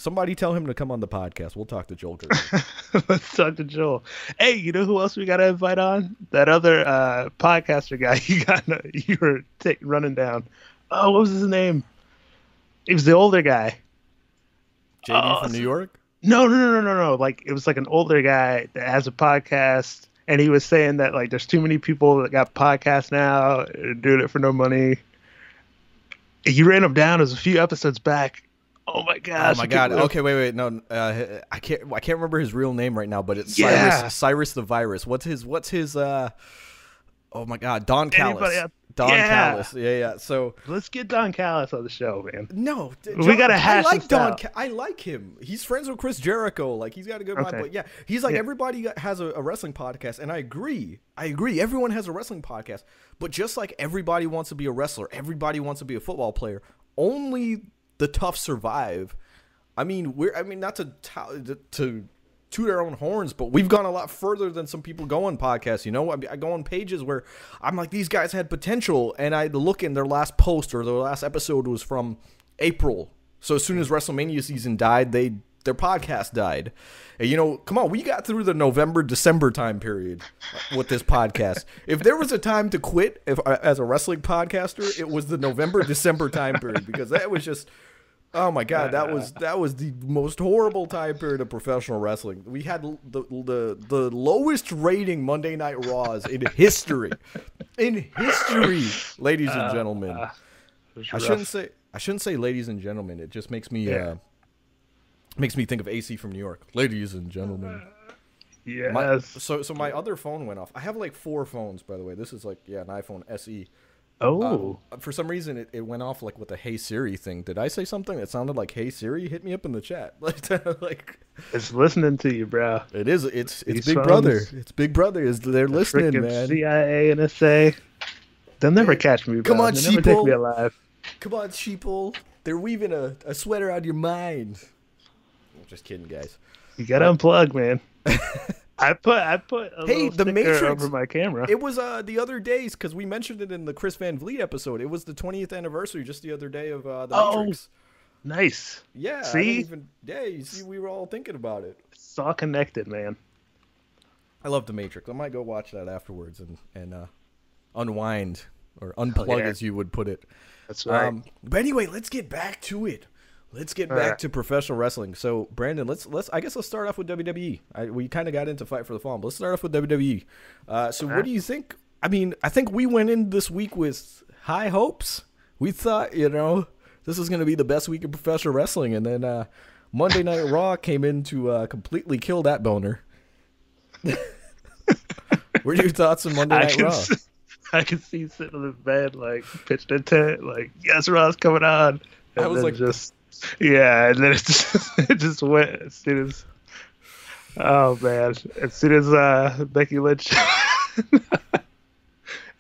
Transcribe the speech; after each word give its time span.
Somebody 0.00 0.34
tell 0.34 0.54
him 0.54 0.66
to 0.66 0.72
come 0.72 0.90
on 0.90 1.00
the 1.00 1.06
podcast. 1.06 1.56
We'll 1.56 1.66
talk 1.66 1.88
to 1.88 1.94
Joel 1.94 2.18
Let's 3.10 3.36
talk 3.36 3.56
to 3.56 3.64
Joel. 3.64 4.02
Hey, 4.38 4.54
you 4.56 4.72
know 4.72 4.86
who 4.86 4.98
else 4.98 5.14
we 5.14 5.26
got 5.26 5.36
to 5.36 5.48
invite 5.48 5.78
on? 5.78 6.16
That 6.30 6.48
other 6.48 6.86
uh, 6.86 7.28
podcaster 7.38 8.00
guy 8.00 8.18
you 8.24 8.42
got 8.42 8.64
you 8.94 9.18
were 9.20 9.44
ta- 9.58 9.74
running 9.82 10.14
down. 10.14 10.44
Oh, 10.90 11.10
what 11.10 11.20
was 11.20 11.30
his 11.32 11.42
name? 11.42 11.84
He 12.86 12.94
was 12.94 13.04
the 13.04 13.12
older 13.12 13.42
guy. 13.42 13.76
JD 15.06 15.22
Oh, 15.22 15.42
from 15.42 15.52
New 15.52 15.60
York. 15.60 16.00
No, 16.22 16.46
no, 16.46 16.56
no, 16.56 16.80
no, 16.80 16.80
no, 16.80 16.94
no. 16.94 17.14
Like 17.16 17.42
it 17.44 17.52
was 17.52 17.66
like 17.66 17.76
an 17.76 17.86
older 17.88 18.22
guy 18.22 18.68
that 18.72 18.88
has 18.88 19.06
a 19.06 19.12
podcast, 19.12 20.06
and 20.26 20.40
he 20.40 20.48
was 20.48 20.64
saying 20.64 20.96
that 20.96 21.12
like 21.12 21.28
there's 21.28 21.46
too 21.46 21.60
many 21.60 21.76
people 21.76 22.22
that 22.22 22.32
got 22.32 22.54
podcasts 22.54 23.12
now, 23.12 23.64
doing 24.00 24.22
it 24.22 24.30
for 24.30 24.38
no 24.38 24.50
money. 24.50 24.96
He 26.46 26.62
ran 26.62 26.84
him 26.84 26.94
down. 26.94 27.20
It 27.20 27.24
was 27.24 27.34
a 27.34 27.36
few 27.36 27.62
episodes 27.62 27.98
back. 27.98 28.44
Oh 28.92 29.02
my 29.04 29.18
gosh! 29.18 29.56
Oh 29.56 29.58
my 29.58 29.66
god. 29.66 29.90
can't 29.90 30.02
Okay, 30.04 30.20
wait, 30.20 30.34
wait. 30.34 30.54
No, 30.54 30.80
uh, 30.90 31.40
I 31.50 31.58
can't. 31.60 31.82
I 31.92 32.00
can't 32.00 32.18
remember 32.18 32.38
his 32.40 32.52
real 32.54 32.72
name 32.74 32.98
right 32.98 33.08
now, 33.08 33.22
but 33.22 33.38
it's 33.38 33.58
Yeah. 33.58 33.90
Cyrus. 34.00 34.14
Cyrus 34.14 34.52
the 34.52 34.62
Virus. 34.62 35.06
What's 35.06 35.24
his? 35.24 35.44
What's 35.46 35.68
his? 35.70 35.96
uh 35.96 36.30
Oh 37.32 37.46
my 37.46 37.58
god, 37.58 37.86
Don 37.86 38.10
Callis. 38.10 38.42
Anybody? 38.42 38.72
Don 38.96 39.08
Yeah. 39.10 39.28
Callis. 39.28 39.72
Yeah, 39.72 39.98
yeah. 39.98 40.16
So 40.16 40.56
Let's 40.66 40.88
get 40.88 41.06
Don 41.06 41.32
Callis 41.32 41.72
on 41.72 41.84
the 41.84 41.88
show, 41.88 42.28
man. 42.32 42.48
No, 42.50 42.92
d- 43.02 43.12
We 43.14 43.36
gotta 43.36 43.56
hash 43.56 43.84
I 43.84 43.88
like 43.88 44.00
this 44.00 44.08
Don. 44.08 44.32
out. 44.32 44.40
Ca- 44.40 44.48
I 44.56 44.66
like 44.66 45.00
him. 45.00 45.36
He's 45.40 45.62
friends 45.62 45.88
with 45.88 45.96
Chris 45.98 46.18
Jericho. 46.18 46.74
Like 46.74 46.92
he's 46.92 47.06
got 47.06 47.20
a 47.20 47.24
good 47.24 47.36
vibe. 47.36 47.52
But 47.52 47.72
yeah, 47.72 47.84
he's 48.06 48.24
like 48.24 48.32
Yeah. 48.32 48.40
everybody 48.40 48.88
has 48.96 49.20
a, 49.20 49.26
a 49.26 49.40
wrestling 49.42 49.72
podcast, 49.74 50.18
and 50.18 50.32
I 50.32 50.38
agree. 50.38 50.98
I 51.16 51.26
agree. 51.26 51.60
Everyone 51.60 51.92
has 51.92 52.08
a 52.08 52.12
wrestling 52.12 52.42
podcast, 52.42 52.82
but 53.20 53.30
just 53.30 53.56
like 53.56 53.74
everybody 53.78 54.26
wants 54.26 54.48
to 54.48 54.56
be 54.56 54.66
a 54.66 54.72
wrestler, 54.72 55.08
everybody 55.12 55.60
wants 55.60 55.78
to 55.78 55.84
be 55.84 55.94
a 55.94 56.00
football 56.00 56.32
player. 56.32 56.60
Only 56.96 57.62
the 58.00 58.08
tough 58.08 58.36
survive. 58.36 59.14
I 59.76 59.84
mean, 59.84 60.16
we're. 60.16 60.34
I 60.34 60.42
mean, 60.42 60.58
not 60.58 60.74
to 60.76 60.92
to. 61.02 61.58
to 61.72 62.08
toot 62.50 62.68
our 62.68 62.80
own 62.80 62.94
horns, 62.94 63.32
but 63.32 63.52
we've 63.52 63.68
gone 63.68 63.84
a 63.84 63.90
lot 63.92 64.10
further 64.10 64.50
than 64.50 64.66
some 64.66 64.82
people 64.82 65.06
go 65.06 65.26
on 65.26 65.38
podcasts. 65.38 65.84
You 65.86 65.92
know, 65.92 66.10
I, 66.10 66.16
I 66.32 66.34
go 66.34 66.50
on 66.50 66.64
pages 66.64 67.00
where 67.00 67.22
I'm 67.60 67.76
like, 67.76 67.90
these 67.90 68.08
guys 68.08 68.32
had 68.32 68.50
potential, 68.50 69.14
and 69.20 69.36
I 69.36 69.46
look 69.46 69.84
in 69.84 69.94
their 69.94 70.04
last 70.04 70.36
post 70.36 70.74
or 70.74 70.84
their 70.84 70.94
last 70.94 71.22
episode 71.22 71.68
was 71.68 71.80
from 71.80 72.18
April. 72.58 73.12
So 73.38 73.54
as 73.54 73.64
soon 73.64 73.78
as 73.78 73.88
WrestleMania 73.88 74.42
season 74.42 74.76
died, 74.76 75.12
they 75.12 75.34
their 75.64 75.74
podcast 75.74 76.32
died. 76.32 76.72
And, 77.18 77.28
you 77.28 77.36
know, 77.36 77.58
come 77.58 77.78
on, 77.78 77.90
we 77.90 78.02
got 78.02 78.26
through 78.26 78.44
the 78.44 78.54
November 78.54 79.02
December 79.02 79.50
time 79.50 79.78
period 79.78 80.22
with 80.76 80.88
this 80.88 81.02
podcast. 81.02 81.64
if 81.86 82.02
there 82.02 82.16
was 82.16 82.32
a 82.32 82.38
time 82.38 82.70
to 82.70 82.78
quit 82.78 83.22
if, 83.26 83.38
uh, 83.46 83.58
as 83.62 83.78
a 83.78 83.84
wrestling 83.84 84.22
podcaster, 84.22 84.98
it 84.98 85.08
was 85.08 85.26
the 85.26 85.38
November 85.38 85.82
December 85.82 86.30
time 86.30 86.56
period 86.56 86.86
because 86.86 87.10
that 87.10 87.30
was 87.30 87.44
just 87.44 87.70
Oh 88.32 88.50
my 88.52 88.62
god, 88.64 88.92
that 88.92 89.12
was 89.12 89.32
that 89.40 89.58
was 89.58 89.74
the 89.76 89.92
most 90.04 90.38
horrible 90.38 90.86
time 90.86 91.16
period 91.18 91.40
of 91.40 91.48
professional 91.50 91.98
wrestling. 91.98 92.42
We 92.46 92.62
had 92.62 92.82
the 92.82 93.24
the 93.28 93.76
the 93.88 94.10
lowest 94.10 94.70
rating 94.70 95.24
Monday 95.24 95.56
Night 95.56 95.84
Raws 95.86 96.26
in 96.26 96.42
history, 96.54 97.10
in 97.76 98.08
history, 98.16 98.84
ladies 99.18 99.50
and 99.50 99.72
gentlemen. 99.72 100.16
I 101.12 101.18
shouldn't 101.18 101.48
say 101.48 101.70
I 101.92 101.98
shouldn't 101.98 102.22
say 102.22 102.36
ladies 102.36 102.68
and 102.68 102.80
gentlemen. 102.80 103.18
It 103.20 103.30
just 103.30 103.50
makes 103.50 103.72
me 103.72 103.88
Yeah. 103.88 103.96
uh, 103.96 104.14
makes 105.36 105.56
me 105.56 105.64
think 105.64 105.80
of 105.80 105.88
AC 105.88 106.16
from 106.16 106.30
New 106.32 106.38
York. 106.38 106.62
Ladies 106.74 107.14
and 107.14 107.30
gentlemen. 107.30 107.82
Yes. 108.64 108.92
My, 108.92 109.18
so 109.18 109.62
so 109.62 109.74
my 109.74 109.90
other 109.90 110.14
phone 110.16 110.46
went 110.46 110.60
off. 110.60 110.70
I 110.74 110.80
have 110.80 110.94
like 110.96 111.14
four 111.14 111.44
phones 111.46 111.82
by 111.82 111.96
the 111.96 112.04
way. 112.04 112.14
This 112.14 112.32
is 112.32 112.44
like 112.44 112.58
yeah 112.66 112.82
an 112.82 112.86
iPhone 112.88 113.22
SE. 113.28 113.66
Oh. 114.20 114.78
Uh, 114.92 114.96
for 114.98 115.12
some 115.12 115.28
reason, 115.28 115.56
it, 115.56 115.68
it 115.72 115.80
went 115.82 116.02
off 116.02 116.22
like 116.22 116.38
with 116.38 116.48
the 116.48 116.56
Hey 116.56 116.76
Siri 116.76 117.16
thing. 117.16 117.42
Did 117.42 117.58
I 117.58 117.68
say 117.68 117.84
something 117.84 118.16
that 118.18 118.28
sounded 118.28 118.56
like 118.56 118.70
Hey 118.72 118.90
Siri? 118.90 119.28
Hit 119.28 119.44
me 119.44 119.52
up 119.52 119.64
in 119.64 119.72
the 119.72 119.80
chat. 119.80 120.14
Like, 120.20 120.50
like 120.82 121.18
it's 121.54 121.72
listening 121.72 122.18
to 122.18 122.34
you, 122.34 122.46
bro. 122.46 122.82
it 122.92 123.08
is. 123.08 123.24
It's 123.24 123.62
it's 123.62 123.64
These 123.64 123.86
Big 123.86 123.94
phones- 123.94 124.06
Brother. 124.06 124.40
It's 124.52 124.72
Big 124.72 124.92
Brother. 124.92 125.22
Is 125.24 125.40
they're 125.40 125.68
listening, 125.68 126.12
Freaking 126.12 126.22
man. 126.22 126.48
CIA, 126.48 127.14
NSA. 127.14 127.76
They'll 128.60 128.70
never 128.70 128.94
catch 128.94 129.26
me. 129.26 129.40
Bro. 129.40 129.42
Come 129.54 129.60
on, 129.60 129.72
They'll 129.74 129.90
never 129.92 130.02
take 130.02 130.24
me 130.24 130.32
alive. 130.32 130.78
Come 131.20 131.32
on, 131.34 131.48
sheeple. 131.48 132.14
They're 132.44 132.58
weaving 132.58 132.92
a, 132.92 133.16
a 133.24 133.34
sweater 133.34 133.70
on 133.72 133.84
your 133.84 133.94
mind. 133.94 134.62
I'm 135.58 135.66
just 135.66 135.84
kidding, 135.84 136.06
guys. 136.06 136.36
You 136.76 136.84
gotta 136.86 137.06
unplug, 137.06 137.54
man. 137.54 137.80
I 138.80 138.94
put 138.94 139.18
I 139.18 139.36
put 139.36 139.72
hey 139.86 140.08
the 140.08 140.24
Matrix 140.24 140.62
over 140.62 140.88
my 140.88 141.06
camera. 141.06 141.46
It 141.48 141.60
was 141.60 141.78
uh 141.78 142.02
the 142.02 142.18
other 142.18 142.40
days 142.40 142.72
because 142.72 142.94
we 142.94 143.04
mentioned 143.04 143.40
it 143.40 143.52
in 143.52 143.64
the 143.64 143.74
Chris 143.74 143.96
Van 143.96 144.18
Vliet 144.18 144.40
episode. 144.40 144.80
It 144.80 144.90
was 144.90 145.04
the 145.04 145.14
20th 145.14 145.56
anniversary 145.56 146.04
just 146.04 146.22
the 146.22 146.32
other 146.32 146.48
day 146.48 146.70
of 146.70 146.86
uh, 146.86 147.06
the 147.06 147.16
oh, 147.16 147.38
Matrix. 147.40 147.68
Nice. 148.24 148.82
Yeah. 148.94 149.22
See. 149.22 149.60
Even, 149.60 149.88
yeah. 150.04 150.24
You 150.24 150.44
see, 150.44 150.62
we 150.62 150.78
were 150.78 150.88
all 150.88 151.06
thinking 151.06 151.34
about 151.34 151.64
it. 151.64 151.78
It's 151.92 152.18
all 152.18 152.34
connected, 152.34 152.86
man. 152.86 153.16
I 154.44 154.48
love 154.48 154.66
the 154.66 154.72
Matrix. 154.72 155.08
I 155.08 155.12
might 155.12 155.32
go 155.32 155.42
watch 155.42 155.72
that 155.72 155.88
afterwards 155.88 156.40
and 156.40 156.58
and 156.74 156.94
uh, 156.94 157.06
unwind 157.74 158.44
or 158.80 158.94
unplug, 158.94 159.38
yeah. 159.38 159.44
as 159.44 159.60
you 159.60 159.74
would 159.74 159.92
put 159.92 160.08
it. 160.08 160.24
That's 160.68 160.86
right. 160.86 161.08
Um, 161.08 161.24
but 161.42 161.60
anyway, 161.60 161.86
let's 161.86 162.08
get 162.08 162.28
back 162.28 162.60
to 162.62 162.86
it. 162.86 163.06
Let's 163.52 163.74
get 163.74 163.88
back 163.88 164.18
to 164.18 164.28
professional 164.28 164.78
wrestling. 164.78 165.16
So, 165.16 165.48
Brandon, 165.50 165.86
let's 165.86 166.06
let's 166.06 166.30
I 166.32 166.40
guess 166.40 166.54
let's 166.54 166.68
start 166.68 166.86
off 166.86 166.98
with 166.98 167.08
WWE. 167.08 167.60
I, 167.74 167.86
we 167.86 168.06
kind 168.06 168.28
of 168.28 168.32
got 168.32 168.48
into 168.48 168.64
Fight 168.64 168.86
for 168.86 168.92
the 168.92 169.00
Fallen, 169.00 169.20
but 169.20 169.28
let's 169.28 169.36
start 169.36 169.52
off 169.52 169.62
with 169.64 169.72
WWE. 169.72 170.24
Uh, 170.68 170.92
so, 170.92 171.06
what 171.08 171.24
do 171.24 171.32
you 171.32 171.40
think? 171.40 171.74
I 172.00 172.08
mean, 172.08 172.34
I 172.44 172.48
think 172.48 172.70
we 172.70 172.86
went 172.86 173.10
in 173.10 173.30
this 173.30 173.50
week 173.50 173.76
with 173.76 174.22
high 174.42 174.68
hopes. 174.68 175.24
We 175.58 175.72
thought, 175.72 176.14
you 176.14 176.28
know, 176.28 176.68
this 177.04 177.18
was 177.18 177.28
going 177.28 177.40
to 177.40 177.46
be 177.46 177.56
the 177.56 177.64
best 177.64 177.88
week 177.88 178.04
of 178.04 178.12
professional 178.12 178.54
wrestling, 178.54 178.94
and 178.94 179.04
then 179.04 179.24
uh, 179.24 179.46
Monday 179.92 180.22
Night 180.22 180.42
Raw 180.42 180.76
came 180.76 181.02
in 181.02 181.24
to 181.24 181.50
uh, 181.50 181.66
completely 181.66 182.18
kill 182.18 182.44
that 182.44 182.62
boner. 182.62 183.00
what 184.02 184.18
are 185.66 185.74
your 185.74 185.90
thoughts 185.90 186.24
on 186.24 186.36
Monday 186.36 186.56
Night 186.56 186.80
Raw? 186.80 186.90
See, 186.90 187.16
I 187.72 187.82
can 187.82 188.00
see 188.00 188.28
sitting 188.28 188.54
in 188.54 188.66
the 188.66 188.72
bed, 188.72 189.16
like 189.16 189.44
pitched 189.66 189.90
a 189.90 190.00
tent, 190.00 190.44
like 190.44 190.70
yes, 190.82 191.08
Raw's 191.08 191.34
coming 191.34 191.64
on. 191.64 192.00
And 192.36 192.44
I 192.44 192.48
was 192.48 192.62
like, 192.62 192.74
just 192.74 193.12
yeah, 193.58 194.08
and 194.08 194.18
then 194.18 194.32
it 194.32 194.36
just 194.46 194.98
it 194.98 195.14
just 195.16 195.42
went 195.42 195.70
as 195.82 195.94
soon 195.94 196.28
as 196.28 196.44
oh 197.56 197.98
man, 198.00 198.34
as 198.60 198.74
soon 198.74 198.92
as 198.92 199.12
uh, 199.12 199.64
Becky 199.70 199.98
Lynch 199.98 200.32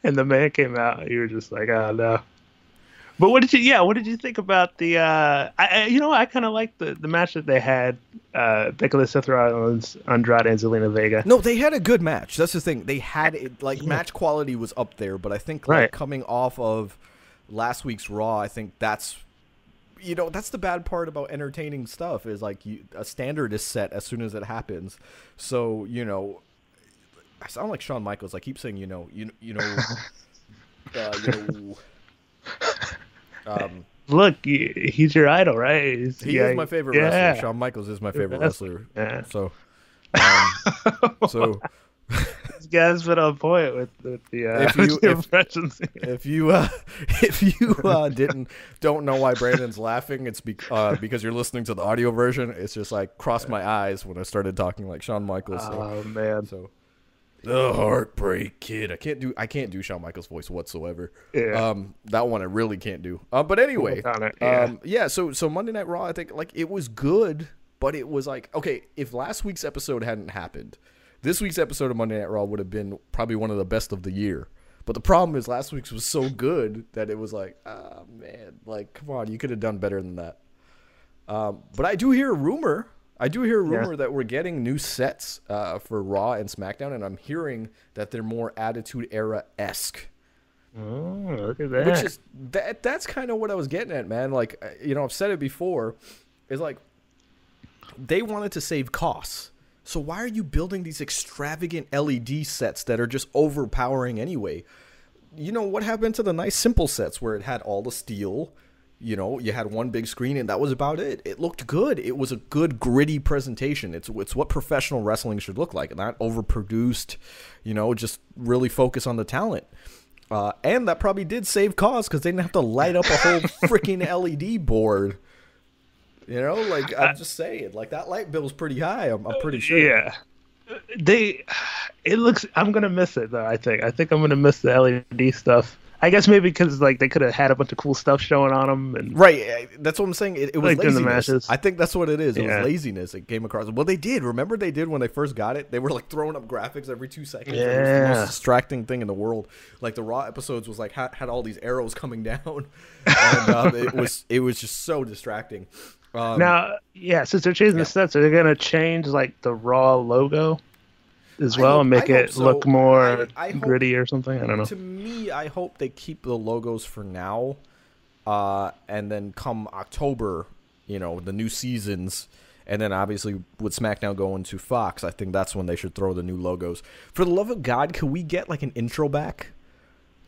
and 0.02 0.16
the 0.16 0.24
man 0.24 0.50
came 0.50 0.76
out, 0.76 1.10
you 1.10 1.20
were 1.20 1.26
just 1.26 1.52
like, 1.52 1.68
oh 1.68 1.92
no. 1.92 2.20
But 3.18 3.28
what 3.30 3.42
did 3.42 3.52
you? 3.52 3.60
Yeah, 3.60 3.82
what 3.82 3.94
did 3.94 4.06
you 4.06 4.16
think 4.16 4.38
about 4.38 4.78
the? 4.78 4.96
Uh, 4.96 5.50
I, 5.58 5.86
you 5.86 6.00
know, 6.00 6.10
I 6.10 6.24
kind 6.24 6.46
of 6.46 6.54
liked 6.54 6.78
the 6.78 6.94
the 6.94 7.06
match 7.06 7.34
that 7.34 7.44
they 7.44 7.60
had. 7.60 7.98
Uh, 8.34 8.70
Becky 8.70 8.96
Lynch, 8.96 9.10
Seth 9.10 9.28
Rollins, 9.28 9.96
Andrade, 10.08 10.46
and 10.46 10.58
Zelina 10.58 10.90
Vega. 10.90 11.22
No, 11.26 11.38
they 11.38 11.56
had 11.56 11.74
a 11.74 11.80
good 11.80 12.00
match. 12.00 12.38
That's 12.38 12.52
the 12.52 12.62
thing. 12.62 12.84
They 12.84 12.98
had 12.98 13.34
it 13.34 13.62
like 13.62 13.82
match 13.82 14.14
quality 14.14 14.56
was 14.56 14.72
up 14.74 14.96
there, 14.96 15.18
but 15.18 15.32
I 15.32 15.38
think 15.38 15.68
like 15.68 15.76
right. 15.76 15.92
coming 15.92 16.22
off 16.22 16.58
of 16.58 16.96
last 17.50 17.84
week's 17.84 18.08
Raw, 18.08 18.38
I 18.38 18.48
think 18.48 18.72
that's 18.78 19.18
you 20.00 20.14
know 20.14 20.30
that's 20.30 20.50
the 20.50 20.58
bad 20.58 20.84
part 20.84 21.08
about 21.08 21.30
entertaining 21.30 21.86
stuff 21.86 22.26
is 22.26 22.42
like 22.42 22.64
you, 22.66 22.84
a 22.94 23.04
standard 23.04 23.52
is 23.52 23.62
set 23.62 23.92
as 23.92 24.04
soon 24.04 24.22
as 24.22 24.34
it 24.34 24.44
happens. 24.44 24.98
So 25.36 25.84
you 25.84 26.04
know, 26.04 26.40
I 27.42 27.48
sound 27.48 27.70
like 27.70 27.80
Shawn 27.80 28.02
Michaels. 28.02 28.34
I 28.34 28.40
keep 28.40 28.58
saying 28.58 28.76
you 28.76 28.86
know 28.86 29.08
you 29.12 29.30
you 29.40 29.54
know, 29.54 29.76
uh, 30.94 31.18
you 31.24 31.32
know. 31.32 31.78
Um, 33.46 33.84
Look, 34.10 34.44
he's 34.44 35.14
your 35.14 35.28
idol, 35.28 35.56
right? 35.56 35.98
He's, 35.98 36.20
he 36.20 36.32
yeah, 36.32 36.48
is 36.48 36.56
my 36.56 36.66
favorite 36.66 36.96
yeah. 36.96 37.02
wrestler. 37.02 37.40
Shawn 37.40 37.56
Michaels 37.58 37.88
is 37.88 38.00
my 38.00 38.10
favorite 38.10 38.40
wrestler. 38.40 38.86
Yeah. 38.96 39.22
So, 39.30 39.52
um, 40.14 41.16
so 41.28 41.60
this 42.10 42.66
guy's 42.70 43.02
been 43.02 43.18
on 43.18 43.36
point 43.36 43.74
with, 43.74 43.90
with 44.02 44.24
the 44.30 44.46
uh, 44.46 44.60
if 44.62 44.76
you, 44.76 44.98
if, 45.02 45.24
impressions. 45.24 45.80
If 45.94 46.26
you 46.26 46.50
uh, 46.50 46.68
if 47.22 47.42
you 47.42 47.74
uh, 47.84 48.08
didn't 48.08 48.48
don't 48.80 49.04
know 49.04 49.16
why 49.16 49.34
Brandon's 49.34 49.78
laughing, 49.78 50.26
it's 50.26 50.40
be, 50.40 50.56
uh, 50.70 50.96
because 50.96 51.22
you're 51.22 51.32
listening 51.32 51.64
to 51.64 51.74
the 51.74 51.82
audio 51.82 52.10
version. 52.10 52.50
It's 52.50 52.74
just 52.74 52.92
like 52.92 53.18
crossed 53.18 53.48
my 53.48 53.66
eyes 53.66 54.04
when 54.04 54.18
I 54.18 54.22
started 54.22 54.56
talking 54.56 54.88
like 54.88 55.02
Shawn 55.02 55.24
Michaels. 55.24 55.62
So, 55.62 55.72
oh 55.72 56.08
man! 56.08 56.46
So 56.46 56.70
the 57.42 57.72
heartbreak 57.72 58.60
kid. 58.60 58.92
I 58.92 58.96
can't 58.96 59.20
do 59.20 59.32
I 59.36 59.46
can't 59.46 59.70
do 59.70 59.82
Shawn 59.82 60.02
Michaels 60.02 60.26
voice 60.26 60.50
whatsoever. 60.50 61.12
Yeah. 61.32 61.52
Um, 61.52 61.94
that 62.06 62.28
one 62.28 62.42
I 62.42 62.46
really 62.46 62.76
can't 62.76 63.02
do. 63.02 63.20
Uh, 63.32 63.42
but 63.42 63.58
anyway, 63.58 64.02
yeah. 64.04 64.62
Um, 64.64 64.80
yeah. 64.84 65.06
So 65.06 65.32
so 65.32 65.48
Monday 65.48 65.72
Night 65.72 65.86
Raw, 65.86 66.04
I 66.04 66.12
think 66.12 66.32
like 66.32 66.50
it 66.54 66.68
was 66.68 66.88
good, 66.88 67.48
but 67.78 67.94
it 67.94 68.08
was 68.08 68.26
like 68.26 68.50
okay, 68.54 68.82
if 68.96 69.12
last 69.12 69.44
week's 69.44 69.64
episode 69.64 70.04
hadn't 70.04 70.30
happened, 70.30 70.78
this 71.22 71.40
week's 71.40 71.58
episode 71.58 71.90
of 71.90 71.96
Monday 71.96 72.18
Night 72.18 72.30
Raw 72.30 72.44
would 72.44 72.58
have 72.58 72.70
been 72.70 72.98
probably 73.12 73.36
one 73.36 73.50
of 73.50 73.56
the 73.56 73.64
best 73.64 73.92
of 73.92 74.02
the 74.02 74.12
year. 74.12 74.48
But 74.86 74.94
the 74.94 75.00
problem 75.00 75.36
is 75.36 75.46
last 75.46 75.72
week's 75.72 75.92
was 75.92 76.06
so 76.06 76.28
good 76.28 76.84
that 76.92 77.10
it 77.10 77.18
was 77.18 77.32
like, 77.32 77.56
ah 77.66 78.00
oh, 78.00 78.06
man, 78.18 78.60
like 78.66 78.94
come 78.94 79.10
on, 79.10 79.30
you 79.30 79.38
could 79.38 79.50
have 79.50 79.60
done 79.60 79.78
better 79.78 80.00
than 80.00 80.16
that. 80.16 80.38
Um, 81.28 81.62
but 81.76 81.86
I 81.86 81.94
do 81.94 82.10
hear 82.10 82.30
a 82.30 82.34
rumor 82.34 82.90
I 83.20 83.28
do 83.28 83.42
hear 83.42 83.60
a 83.60 83.62
rumor 83.62 83.92
yeah. 83.92 83.96
that 83.96 84.12
we're 84.14 84.22
getting 84.22 84.62
new 84.62 84.78
sets 84.78 85.42
uh, 85.50 85.78
for 85.78 86.02
Raw 86.02 86.32
and 86.32 86.48
SmackDown, 86.48 86.94
and 86.94 87.04
I'm 87.04 87.18
hearing 87.18 87.68
that 87.92 88.10
they're 88.10 88.22
more 88.22 88.54
Attitude 88.56 89.08
Era 89.10 89.44
esque. 89.58 90.08
Oh, 90.76 91.36
look 91.38 91.60
at 91.60 91.70
that! 91.70 91.86
Which 91.86 92.02
is 92.02 92.18
that? 92.52 92.82
That's 92.82 93.06
kind 93.06 93.30
of 93.30 93.36
what 93.36 93.50
I 93.50 93.54
was 93.54 93.68
getting 93.68 93.92
at, 93.92 94.08
man. 94.08 94.30
Like, 94.30 94.56
uh, 94.62 94.68
you 94.82 94.94
know, 94.94 95.04
I've 95.04 95.12
said 95.12 95.30
it 95.30 95.38
before. 95.38 95.96
Is 96.48 96.60
like 96.60 96.78
they 97.98 98.22
wanted 98.22 98.52
to 98.52 98.60
save 98.62 98.90
costs. 98.90 99.50
So 99.84 100.00
why 100.00 100.18
are 100.18 100.26
you 100.26 100.44
building 100.44 100.82
these 100.82 101.00
extravagant 101.00 101.92
LED 101.92 102.46
sets 102.46 102.84
that 102.84 103.00
are 103.00 103.06
just 103.06 103.28
overpowering 103.34 104.20
anyway? 104.20 104.64
You 105.36 105.52
know 105.52 105.62
what 105.62 105.82
happened 105.82 106.14
to 106.16 106.22
the 106.22 106.32
nice 106.32 106.56
simple 106.56 106.88
sets 106.88 107.22
where 107.22 107.34
it 107.34 107.42
had 107.42 107.62
all 107.62 107.82
the 107.82 107.92
steel, 107.92 108.52
you 109.00 109.16
know, 109.16 109.38
you 109.38 109.52
had 109.52 109.70
one 109.70 109.90
big 109.90 110.06
screen 110.06 110.36
and 110.36 110.48
that 110.48 110.60
was 110.60 110.70
about 110.70 111.00
it. 111.00 111.22
It 111.24 111.40
looked 111.40 111.66
good. 111.66 111.98
It 111.98 112.18
was 112.18 112.30
a 112.30 112.36
good 112.36 112.78
gritty 112.78 113.18
presentation. 113.18 113.94
It's 113.94 114.10
it's 114.10 114.36
what 114.36 114.50
professional 114.50 115.02
wrestling 115.02 115.38
should 115.38 115.56
look 115.56 115.72
like, 115.72 115.96
not 115.96 116.18
overproduced. 116.18 117.16
You 117.62 117.72
know, 117.72 117.94
just 117.94 118.20
really 118.36 118.68
focus 118.68 119.06
on 119.06 119.16
the 119.16 119.24
talent. 119.24 119.64
Uh, 120.30 120.52
and 120.62 120.86
that 120.86 121.00
probably 121.00 121.24
did 121.24 121.46
save 121.46 121.74
costs 121.74 122.08
because 122.08 122.20
they 122.20 122.30
didn't 122.30 122.42
have 122.42 122.52
to 122.52 122.60
light 122.60 122.94
up 122.94 123.06
a 123.06 123.16
whole 123.16 123.40
freaking 123.64 124.06
LED 124.06 124.64
board. 124.64 125.18
You 126.30 126.40
know, 126.40 126.54
like 126.54 126.96
I'm 126.98 127.16
just 127.16 127.34
saying, 127.34 127.72
like 127.72 127.90
that 127.90 128.08
light 128.08 128.30
bill 128.30 128.46
is 128.46 128.52
pretty 128.52 128.78
high. 128.78 129.06
I'm, 129.06 129.26
I'm 129.26 129.40
pretty 129.40 129.58
sure. 129.58 129.78
Yeah, 129.78 130.14
they. 130.96 131.44
It 132.04 132.20
looks. 132.20 132.46
I'm 132.54 132.70
gonna 132.70 132.88
miss 132.88 133.16
it 133.16 133.32
though. 133.32 133.44
I 133.44 133.56
think. 133.56 133.82
I 133.82 133.90
think 133.90 134.12
I'm 134.12 134.20
gonna 134.20 134.36
miss 134.36 134.60
the 134.60 134.80
LED 134.80 135.34
stuff. 135.34 135.76
I 136.02 136.08
guess 136.08 136.28
maybe 136.28 136.48
because 136.48 136.80
like 136.80 137.00
they 137.00 137.08
could 137.08 137.20
have 137.20 137.34
had 137.34 137.50
a 137.50 137.56
bunch 137.56 137.72
of 137.72 137.78
cool 137.78 137.94
stuff 137.94 138.22
showing 138.22 138.52
on 138.52 138.68
them, 138.68 138.94
and 138.94 139.18
right. 139.18 139.68
That's 139.80 139.98
what 139.98 140.06
I'm 140.06 140.14
saying. 140.14 140.36
It, 140.36 140.52
it 140.54 140.58
was 140.58 140.76
like 140.76 140.86
laziness. 140.86 141.50
I 141.50 141.56
think 141.56 141.76
that's 141.76 141.96
what 141.96 142.08
it 142.08 142.20
is. 142.20 142.36
It 142.36 142.44
yeah. 142.44 142.58
was 142.58 142.66
laziness. 142.66 143.12
It 143.14 143.26
came 143.26 143.44
across. 143.44 143.68
Well, 143.68 143.84
they 143.84 143.96
did. 143.96 144.22
Remember, 144.22 144.56
they 144.56 144.70
did 144.70 144.86
when 144.86 145.00
they 145.00 145.08
first 145.08 145.34
got 145.34 145.56
it. 145.56 145.72
They 145.72 145.80
were 145.80 145.90
like 145.90 146.08
throwing 146.08 146.36
up 146.36 146.46
graphics 146.46 146.88
every 146.88 147.08
two 147.08 147.24
seconds. 147.24 147.56
Yeah, 147.56 147.64
it 147.64 147.80
was 147.80 147.88
the 147.88 148.20
most 148.20 148.26
distracting 148.28 148.84
thing 148.84 149.00
in 149.00 149.08
the 149.08 149.14
world. 149.14 149.48
Like 149.80 149.96
the 149.96 150.04
Raw 150.04 150.20
episodes 150.20 150.68
was 150.68 150.78
like 150.78 150.92
had, 150.92 151.12
had 151.14 151.28
all 151.28 151.42
these 151.42 151.58
arrows 151.58 151.92
coming 151.92 152.22
down, 152.22 152.66
and 153.06 153.48
um, 153.50 153.74
it 153.74 153.92
was 153.92 154.24
it 154.28 154.40
was 154.40 154.60
just 154.60 154.84
so 154.84 155.02
distracting. 155.02 155.66
Um, 156.12 156.38
now, 156.38 156.76
yeah, 156.94 157.24
since 157.24 157.44
they're 157.44 157.52
changing 157.52 157.78
yeah. 157.78 157.84
the 157.84 157.90
sets, 157.90 158.16
are 158.16 158.22
they 158.22 158.30
gonna 158.30 158.54
change 158.54 159.06
like 159.06 159.40
the 159.42 159.54
Raw 159.54 159.96
logo? 159.96 160.58
as 161.40 161.56
well 161.56 161.76
hope, 161.76 161.80
and 161.80 161.90
make 161.90 162.10
it 162.10 162.32
so. 162.32 162.44
look 162.44 162.66
more 162.66 163.26
I, 163.36 163.46
I 163.46 163.52
gritty 163.52 163.94
hope, 163.94 164.02
or 164.02 164.06
something. 164.06 164.40
I 164.40 164.46
don't 164.46 164.58
know. 164.58 164.64
To 164.66 164.76
me, 164.76 165.30
I 165.30 165.48
hope 165.48 165.78
they 165.78 165.88
keep 165.88 166.22
the 166.22 166.36
logos 166.36 166.84
for 166.84 167.02
now, 167.02 167.56
uh, 168.26 168.72
and 168.88 169.10
then 169.10 169.32
come 169.32 169.68
October, 169.72 170.46
you 170.86 170.98
know, 170.98 171.20
the 171.20 171.32
new 171.32 171.48
seasons. 171.48 172.28
And 172.66 172.80
then 172.80 172.92
obviously 172.92 173.42
with 173.58 173.74
SmackDown 173.74 174.14
going 174.14 174.44
to 174.44 174.58
Fox, 174.58 175.02
I 175.02 175.10
think 175.10 175.32
that's 175.32 175.56
when 175.56 175.66
they 175.66 175.74
should 175.74 175.94
throw 175.94 176.12
the 176.12 176.22
new 176.22 176.36
logos. 176.36 176.82
For 177.12 177.24
the 177.24 177.30
love 177.30 177.50
of 177.50 177.62
God, 177.62 177.92
can 177.92 178.12
we 178.12 178.22
get 178.22 178.48
like 178.48 178.62
an 178.62 178.70
intro 178.76 179.08
back? 179.08 179.48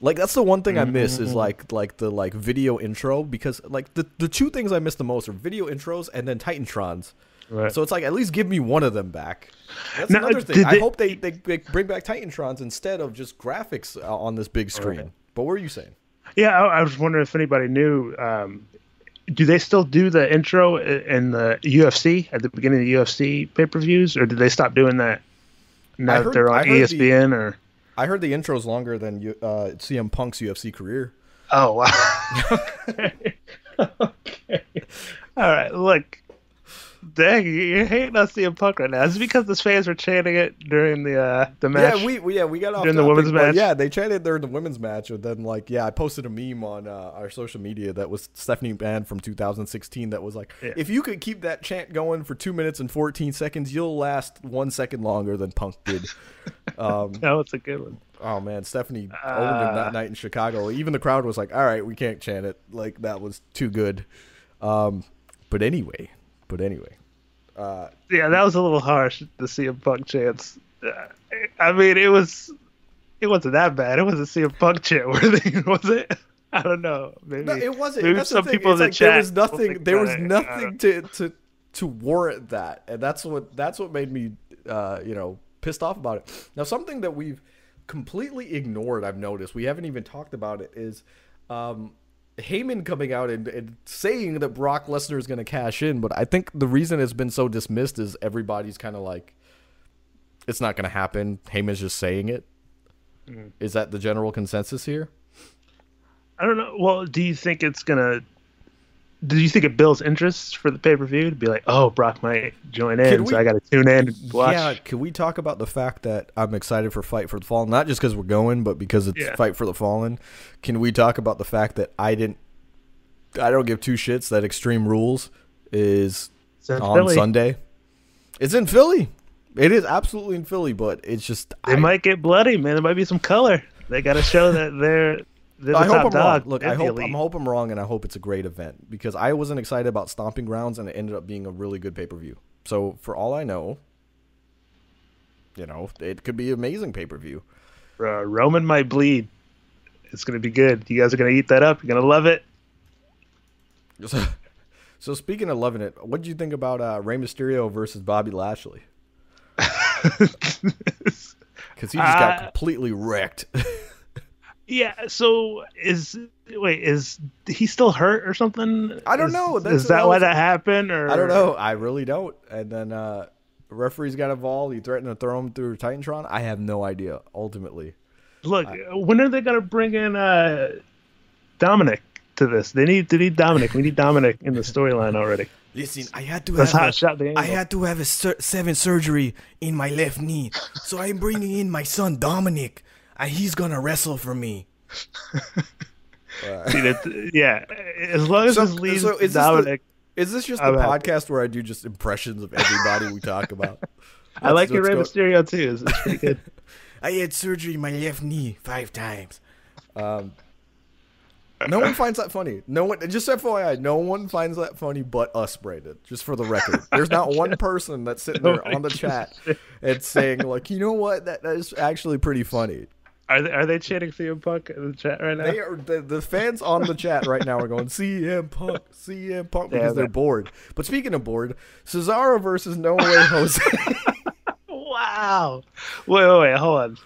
Like 0.02 0.16
that's 0.16 0.34
the 0.34 0.42
one 0.42 0.62
thing 0.62 0.78
I 0.78 0.84
miss 0.84 1.20
is 1.20 1.28
mm-hmm. 1.28 1.38
like 1.38 1.72
like 1.72 1.96
the 1.96 2.10
like 2.10 2.34
video 2.34 2.80
intro 2.80 3.22
because 3.22 3.60
like 3.64 3.94
the 3.94 4.04
the 4.18 4.28
two 4.28 4.50
things 4.50 4.72
I 4.72 4.80
miss 4.80 4.96
the 4.96 5.04
most 5.04 5.28
are 5.28 5.32
video 5.32 5.68
intros 5.68 6.08
and 6.12 6.26
then 6.26 6.40
Titantrons. 6.40 7.12
Right. 7.48 7.70
So 7.70 7.82
it's 7.82 7.92
like 7.92 8.02
at 8.02 8.12
least 8.12 8.32
give 8.32 8.48
me 8.48 8.58
one 8.58 8.82
of 8.82 8.94
them 8.94 9.10
back. 9.10 9.50
That's 9.96 10.10
now, 10.10 10.26
another 10.26 10.40
thing. 10.40 10.56
They, 10.56 10.64
I 10.64 10.78
hope 10.78 10.96
they, 10.96 11.14
they, 11.14 11.30
they, 11.32 11.58
bring 11.58 11.86
back 11.86 12.02
Titantrons 12.02 12.60
instead 12.60 13.00
of 13.00 13.12
just 13.12 13.36
graphics 13.38 14.02
uh, 14.02 14.16
on 14.16 14.34
this 14.34 14.48
big 14.48 14.70
screen. 14.70 14.98
Right. 14.98 15.10
But 15.34 15.42
what 15.42 15.50
were 15.50 15.58
you 15.58 15.68
saying? 15.68 15.94
Yeah, 16.34 16.58
I, 16.58 16.78
I 16.78 16.82
was 16.82 16.98
wondering 16.98 17.22
if 17.22 17.34
anybody 17.34 17.68
knew. 17.68 18.14
Um, 18.16 18.66
do 19.32 19.44
they 19.44 19.58
still 19.58 19.84
do 19.84 20.10
the 20.10 20.32
intro 20.32 20.78
in 20.78 21.30
the 21.30 21.58
UFC 21.62 22.28
at 22.32 22.42
the 22.42 22.48
beginning 22.48 22.80
of 22.80 22.86
the 22.86 22.92
UFC 22.94 23.54
pay 23.54 23.66
per 23.66 23.78
views, 23.78 24.16
or 24.16 24.26
did 24.26 24.38
they 24.38 24.48
stop 24.48 24.74
doing 24.74 24.96
that 24.96 25.22
now 25.98 26.16
heard, 26.16 26.26
that 26.26 26.32
they're 26.32 26.50
on 26.50 26.64
ESPN? 26.64 27.30
The, 27.30 27.36
or 27.36 27.56
I 27.96 28.06
heard 28.06 28.20
the 28.20 28.32
intro 28.32 28.56
is 28.56 28.66
longer 28.66 28.98
than 28.98 29.34
uh, 29.42 29.74
CM 29.76 30.10
Punk's 30.10 30.40
UFC 30.40 30.72
career. 30.72 31.12
Oh 31.50 31.74
wow. 31.74 32.58
okay. 32.88 33.36
okay. 34.00 34.64
All 35.36 35.50
right. 35.50 35.72
Look, 35.74 36.22
Dang, 37.14 37.44
you're 37.44 37.84
hating 37.84 38.16
on 38.16 38.28
CM 38.28 38.56
Punk 38.56 38.78
right 38.78 38.88
now. 38.88 39.02
Is 39.02 39.16
it 39.16 39.18
because 39.18 39.44
the 39.46 39.56
fans 39.56 39.88
were 39.88 39.94
chanting 39.94 40.36
it 40.36 40.56
during 40.60 41.02
the 41.02 41.20
uh, 41.20 41.50
the 41.58 41.68
match? 41.68 41.98
Yeah, 41.98 42.20
we, 42.20 42.36
yeah 42.36 42.44
we 42.44 42.60
got 42.60 42.74
off 42.74 42.84
during 42.84 42.96
the 42.96 43.04
women's 43.04 43.32
match. 43.32 43.56
Yeah, 43.56 43.74
they 43.74 43.88
chanted 43.88 44.22
during 44.22 44.40
the 44.40 44.46
women's 44.46 44.78
match, 44.78 45.10
and 45.10 45.20
then 45.20 45.42
like 45.42 45.68
yeah, 45.68 45.84
I 45.84 45.90
posted 45.90 46.26
a 46.26 46.28
meme 46.28 46.62
on 46.62 46.86
uh, 46.86 47.12
our 47.14 47.28
social 47.28 47.60
media 47.60 47.92
that 47.92 48.08
was 48.08 48.28
Stephanie 48.34 48.72
McMahon 48.72 49.04
from 49.04 49.18
2016 49.18 50.10
that 50.10 50.22
was 50.22 50.36
like, 50.36 50.52
yeah. 50.62 50.74
if 50.76 50.88
you 50.88 51.02
could 51.02 51.20
keep 51.20 51.40
that 51.40 51.62
chant 51.62 51.92
going 51.92 52.22
for 52.22 52.36
two 52.36 52.52
minutes 52.52 52.78
and 52.78 52.88
14 52.88 53.32
seconds, 53.32 53.74
you'll 53.74 53.96
last 53.96 54.42
one 54.44 54.70
second 54.70 55.02
longer 55.02 55.36
than 55.36 55.52
Punk 55.52 55.76
did. 55.84 56.04
Um, 56.76 57.12
that 57.14 57.30
was 57.30 57.52
a 57.52 57.58
good 57.58 57.80
one. 57.80 57.98
Oh 58.20 58.40
man, 58.40 58.64
Stephanie 58.64 59.10
uh, 59.24 59.28
owned 59.28 59.68
him 59.68 59.74
that 59.76 59.92
night 59.92 60.06
in 60.06 60.14
Chicago. 60.14 60.70
Even 60.70 60.92
the 60.92 60.98
crowd 60.98 61.24
was 61.24 61.36
like, 61.36 61.54
"All 61.54 61.64
right, 61.64 61.84
we 61.84 61.94
can't 61.94 62.20
chant 62.20 62.46
it. 62.46 62.58
Like 62.70 63.02
that 63.02 63.20
was 63.20 63.42
too 63.54 63.70
good." 63.70 64.06
Um, 64.60 65.04
but 65.50 65.62
anyway, 65.62 66.10
but 66.52 66.60
anyway, 66.60 66.94
uh, 67.56 67.88
yeah, 68.10 68.28
that 68.28 68.44
was 68.44 68.54
a 68.54 68.62
little 68.62 68.80
harsh 68.80 69.22
to 69.38 69.48
see 69.48 69.66
a 69.66 69.72
Punk 69.72 70.06
chance. 70.06 70.58
Uh, 70.82 71.08
I 71.58 71.72
mean, 71.72 71.96
it 71.96 72.08
was 72.08 72.50
it 73.20 73.26
wasn't 73.26 73.54
that 73.54 73.74
bad. 73.74 73.98
It 73.98 74.04
wasn't 74.04 74.28
CM 74.28 74.58
Punk 74.58 74.82
chant 74.82 75.08
worthy, 75.08 75.62
was 75.66 75.88
it? 75.88 76.12
I 76.52 76.62
don't 76.62 76.82
know. 76.82 77.14
Maybe 77.24 77.44
no, 77.44 77.56
it 77.56 77.78
wasn't. 77.78 78.04
Maybe 78.04 78.24
some 78.24 78.44
people 78.44 78.72
in 78.72 78.78
the 78.78 78.84
like 78.84 78.92
chat. 78.92 79.08
There 79.08 79.18
was 79.18 79.32
nothing. 79.32 79.84
There 79.84 79.98
was 79.98 80.16
nothing 80.18 80.78
to 80.78 81.02
to 81.02 81.32
to 81.74 81.86
warrant 81.86 82.50
that, 82.50 82.82
and 82.86 83.02
that's 83.02 83.24
what 83.24 83.56
that's 83.56 83.78
what 83.78 83.92
made 83.92 84.12
me, 84.12 84.32
uh, 84.68 85.00
you 85.04 85.14
know, 85.14 85.38
pissed 85.62 85.82
off 85.82 85.96
about 85.96 86.18
it. 86.18 86.48
Now, 86.54 86.64
something 86.64 87.00
that 87.00 87.16
we've 87.16 87.40
completely 87.86 88.54
ignored, 88.54 89.04
I've 89.04 89.16
noticed, 89.16 89.54
we 89.54 89.64
haven't 89.64 89.86
even 89.86 90.04
talked 90.04 90.34
about 90.34 90.60
it, 90.60 90.72
is 90.76 91.02
um, 91.48 91.92
Heyman 92.38 92.84
coming 92.84 93.12
out 93.12 93.30
and, 93.30 93.46
and 93.48 93.76
saying 93.84 94.38
that 94.38 94.50
Brock 94.50 94.86
Lesnar 94.86 95.18
is 95.18 95.26
going 95.26 95.38
to 95.38 95.44
cash 95.44 95.82
in, 95.82 96.00
but 96.00 96.16
I 96.16 96.24
think 96.24 96.50
the 96.54 96.66
reason 96.66 97.00
it's 97.00 97.12
been 97.12 97.30
so 97.30 97.48
dismissed 97.48 97.98
is 97.98 98.16
everybody's 98.22 98.78
kind 98.78 98.96
of 98.96 99.02
like, 99.02 99.34
it's 100.46 100.60
not 100.60 100.76
going 100.76 100.84
to 100.84 100.90
happen. 100.90 101.38
Heyman's 101.46 101.80
just 101.80 101.96
saying 101.96 102.28
it. 102.28 102.44
Mm-hmm. 103.26 103.48
Is 103.60 103.74
that 103.74 103.90
the 103.90 103.98
general 103.98 104.32
consensus 104.32 104.86
here? 104.86 105.08
I 106.38 106.46
don't 106.46 106.56
know. 106.56 106.74
Well, 106.78 107.04
do 107.04 107.22
you 107.22 107.34
think 107.34 107.62
it's 107.62 107.82
going 107.82 107.98
to 107.98 108.24
do 109.24 109.38
you 109.38 109.48
think 109.48 109.64
it 109.64 109.76
builds 109.76 110.02
interest 110.02 110.56
for 110.56 110.70
the 110.70 110.78
pay 110.78 110.96
per 110.96 111.04
view 111.04 111.30
to 111.30 111.36
be 111.36 111.46
like, 111.46 111.62
oh, 111.66 111.90
Brock 111.90 112.22
might 112.22 112.54
join 112.72 112.98
in, 112.98 113.24
we, 113.24 113.30
so 113.30 113.38
I 113.38 113.44
got 113.44 113.52
to 113.52 113.60
tune 113.60 113.88
in 113.88 114.08
and 114.08 114.32
watch? 114.32 114.54
Yeah, 114.54 114.74
can 114.74 114.98
we 114.98 115.12
talk 115.12 115.38
about 115.38 115.58
the 115.58 115.66
fact 115.66 116.02
that 116.02 116.32
I'm 116.36 116.54
excited 116.54 116.92
for 116.92 117.02
Fight 117.02 117.30
for 117.30 117.38
the 117.38 117.46
Fallen, 117.46 117.70
not 117.70 117.86
just 117.86 118.00
because 118.00 118.16
we're 118.16 118.24
going, 118.24 118.64
but 118.64 118.78
because 118.78 119.06
it's 119.06 119.20
yeah. 119.20 119.36
Fight 119.36 119.56
for 119.56 119.64
the 119.64 119.74
Fallen? 119.74 120.18
Can 120.62 120.80
we 120.80 120.90
talk 120.90 121.18
about 121.18 121.38
the 121.38 121.44
fact 121.44 121.76
that 121.76 121.92
I 121.98 122.14
didn't, 122.16 122.38
I 123.40 123.50
don't 123.50 123.66
give 123.66 123.80
two 123.80 123.94
shits 123.94 124.28
that 124.30 124.44
Extreme 124.44 124.88
Rules 124.88 125.30
is 125.70 126.30
on 126.68 126.96
Philly. 126.96 127.14
Sunday? 127.14 127.56
It's 128.40 128.54
in 128.54 128.66
Philly. 128.66 129.08
It 129.54 129.70
is 129.70 129.84
absolutely 129.84 130.36
in 130.36 130.44
Philly, 130.44 130.72
but 130.72 131.00
it's 131.04 131.24
just 131.24 131.52
it 131.68 131.74
I, 131.74 131.76
might 131.76 132.02
get 132.02 132.22
bloody, 132.22 132.56
man. 132.56 132.74
There 132.74 132.82
might 132.82 132.94
be 132.94 133.04
some 133.04 133.18
color. 133.18 133.62
They 133.88 134.02
got 134.02 134.14
to 134.14 134.22
show 134.22 134.50
that 134.50 134.72
they're 134.80 135.20
I 135.62 135.84
hope 135.86 136.04
I'm 136.04 136.10
dog. 136.10 136.14
wrong. 136.14 136.42
Look, 136.46 136.64
I 136.64 136.74
hope, 136.74 136.98
I'm 136.98 137.12
hope 137.12 137.34
I'm 137.34 137.48
wrong, 137.48 137.70
and 137.70 137.78
I 137.78 137.84
hope 137.84 138.04
it's 138.04 138.16
a 138.16 138.20
great 138.20 138.46
event 138.46 138.90
because 138.90 139.14
I 139.14 139.32
wasn't 139.32 139.60
excited 139.60 139.88
about 139.88 140.10
Stomping 140.10 140.44
Grounds, 140.44 140.78
and 140.78 140.88
it 140.88 140.92
ended 140.96 141.14
up 141.14 141.26
being 141.26 141.46
a 141.46 141.50
really 141.50 141.78
good 141.78 141.94
pay 141.94 142.06
per 142.06 142.16
view. 142.16 142.38
So 142.64 142.98
for 143.00 143.16
all 143.16 143.34
I 143.34 143.44
know, 143.44 143.78
you 145.56 145.66
know, 145.66 145.90
it 146.00 146.24
could 146.24 146.36
be 146.36 146.50
amazing 146.50 146.92
pay 146.92 147.06
per 147.06 147.16
view. 147.16 147.42
Uh, 148.00 148.24
Roman 148.24 148.64
might 148.64 148.88
bleed. 148.88 149.28
It's 150.12 150.24
gonna 150.24 150.40
be 150.40 150.50
good. 150.50 150.84
You 150.88 151.00
guys 151.00 151.14
are 151.14 151.16
gonna 151.16 151.30
eat 151.30 151.48
that 151.48 151.62
up. 151.62 151.82
You're 151.82 151.94
gonna 151.94 152.06
love 152.06 152.26
it. 152.26 152.44
So, 154.06 154.24
so 154.98 155.14
speaking 155.14 155.48
of 155.48 155.58
loving 155.58 155.80
it, 155.80 156.04
what 156.04 156.22
did 156.22 156.28
you 156.28 156.34
think 156.34 156.52
about 156.52 156.80
uh, 156.80 157.00
Rey 157.02 157.16
Mysterio 157.16 157.70
versus 157.70 158.02
Bobby 158.02 158.30
Lashley? 158.30 158.82
Because 161.82 161.92
he 161.92 161.98
just 161.98 162.18
got 162.18 162.38
uh, 162.38 162.42
completely 162.44 162.92
wrecked. 162.92 163.46
Yeah. 164.72 164.94
So 165.08 165.64
is 165.76 166.18
wait 166.48 166.82
is 166.82 167.18
he 167.46 167.66
still 167.66 167.92
hurt 167.92 168.26
or 168.26 168.32
something? 168.32 169.00
I 169.06 169.16
don't 169.16 169.28
is, 169.28 169.32
know. 169.34 169.58
That's 169.58 169.82
is 169.82 169.88
that 169.88 170.06
why 170.06 170.18
that 170.18 170.34
happened? 170.34 170.90
Or 170.90 171.10
I 171.10 171.16
don't 171.16 171.28
know. 171.28 171.52
I 171.52 171.72
really 171.72 172.06
don't. 172.06 172.34
And 172.50 172.70
then 172.70 172.90
uh 172.90 173.26
referees 173.68 174.16
got 174.16 174.30
involved. 174.30 174.74
He 174.74 174.80
threatened 174.80 175.10
to 175.10 175.14
throw 175.14 175.38
him 175.38 175.52
through 175.52 175.76
Titantron. 175.76 176.26
I 176.28 176.40
have 176.40 176.58
no 176.58 176.84
idea. 176.84 177.20
Ultimately, 177.34 177.94
look. 178.44 178.66
when 178.92 179.20
are 179.20 179.28
they 179.28 179.42
gonna 179.42 179.60
bring 179.60 179.92
in 179.92 180.16
uh 180.16 180.76
Dominic 181.58 182.02
to 182.36 182.46
this? 182.46 182.72
They 182.72 182.86
need 182.86 183.10
to 183.10 183.18
need 183.18 183.36
Dominic. 183.36 183.74
We 183.74 183.82
need 183.82 183.96
Dominic 183.96 184.38
in 184.40 184.54
the 184.54 184.62
storyline 184.62 185.16
already. 185.16 185.48
Listen, 185.74 186.04
I 186.14 186.22
had 186.22 186.44
to 186.46 186.52
That's 186.52 186.72
have 186.72 187.20
a, 187.20 187.34
I 187.34 187.44
had 187.44 187.70
to 187.70 187.84
have 187.84 187.98
a 187.98 188.04
sur- 188.04 188.36
seven 188.38 188.74
surgery 188.74 189.34
in 189.60 189.74
my 189.74 189.88
left 189.88 190.20
knee, 190.20 190.50
so 190.74 190.98
I'm 190.98 191.16
bringing 191.16 191.58
in 191.58 191.70
my 191.70 191.82
son 191.82 192.18
Dominic 192.18 192.82
and 193.16 193.30
he's 193.30 193.54
gonna 193.54 193.80
wrestle 193.80 194.16
for 194.16 194.34
me. 194.34 194.66
See, 196.68 197.30
yeah, 197.34 197.64
as 197.98 198.28
long 198.28 198.48
as 198.48 198.54
so, 198.54 198.64
this 198.64 198.74
leads 198.74 199.02
so 199.02 199.18
is 199.18 199.34
Dominic. 199.34 199.82
This 200.14 200.14
the, 200.14 200.22
is 200.22 200.32
this 200.32 200.46
just 200.46 200.62
the 200.62 200.72
podcast 200.72 201.30
where 201.30 201.42
I 201.42 201.46
do 201.46 201.62
just 201.62 201.84
impressions 201.84 202.42
of 202.42 202.52
everybody 202.52 203.12
we 203.12 203.20
talk 203.20 203.52
about? 203.52 203.78
I 204.42 204.52
like 204.52 204.70
your 204.70 204.82
Rey 204.82 204.94
Mysterio 204.94 205.48
too. 205.48 205.72
It's, 205.72 205.82
it's 205.82 206.00
pretty 206.00 206.18
good. 206.18 206.40
I 207.02 207.12
had 207.12 207.32
surgery 207.32 207.74
in 207.74 207.80
my 207.80 207.90
left 207.90 208.22
knee 208.22 208.58
five 208.62 208.92
times. 208.92 209.40
Um, 209.96 210.32
no 211.68 211.78
one 211.78 211.94
finds 211.94 212.18
that 212.18 212.32
funny. 212.32 212.62
No 212.66 212.84
one, 212.84 212.98
just 213.08 213.28
FYI, 213.28 213.78
no 213.78 213.96
one 213.96 214.28
finds 214.28 214.56
that 214.56 214.76
funny 214.78 215.02
but 215.02 215.34
us, 215.34 215.56
Brandon. 215.56 215.98
Just 216.04 216.24
for 216.24 216.36
the 216.36 216.44
record, 216.44 216.80
there's 216.90 217.10
not 217.10 217.28
one 217.34 217.56
person 217.56 218.04
that's 218.04 218.22
sitting 218.22 218.42
there 218.42 218.66
on 218.74 218.82
the 218.82 218.90
chat 218.90 219.38
and 219.82 220.02
saying 220.02 220.40
like, 220.40 220.70
you 220.70 220.78
know 220.78 220.92
what, 220.92 221.24
that, 221.26 221.42
that 221.42 221.56
is 221.56 221.74
actually 221.76 222.18
pretty 222.18 222.42
funny. 222.42 222.86
Are 223.32 223.40
they, 223.40 223.50
are 223.50 223.64
they 223.64 223.78
chanting 223.78 224.10
CM 224.10 224.42
Punk 224.42 224.68
in 224.68 224.90
the 224.90 224.96
chat 224.96 225.22
right 225.22 225.36
now? 225.36 225.44
They 225.44 225.58
are 225.58 225.76
the, 225.76 226.02
the 226.02 226.20
fans 226.20 226.60
on 226.60 226.82
the 226.82 226.94
chat 226.94 227.26
right 227.26 227.44
now 227.46 227.58
are 227.58 227.66
going 227.66 227.86
CM 227.86 228.50
Punk, 228.50 228.80
CM 228.92 229.50
Punk 229.50 229.70
because 229.70 229.90
yeah, 229.90 229.92
they're 229.92 230.06
bored. 230.08 230.50
But 230.74 230.84
speaking 230.84 231.14
of 231.14 231.24
bored, 231.24 231.56
Cesaro 231.86 232.40
versus 232.42 232.76
No 232.76 232.94
Way 232.94 233.26
Jose. 233.26 233.62
wow. 234.68 235.62
Wait, 236.06 236.28
wait, 236.28 236.40
wait, 236.40 236.58
hold 236.58 236.80
on. 236.80 236.98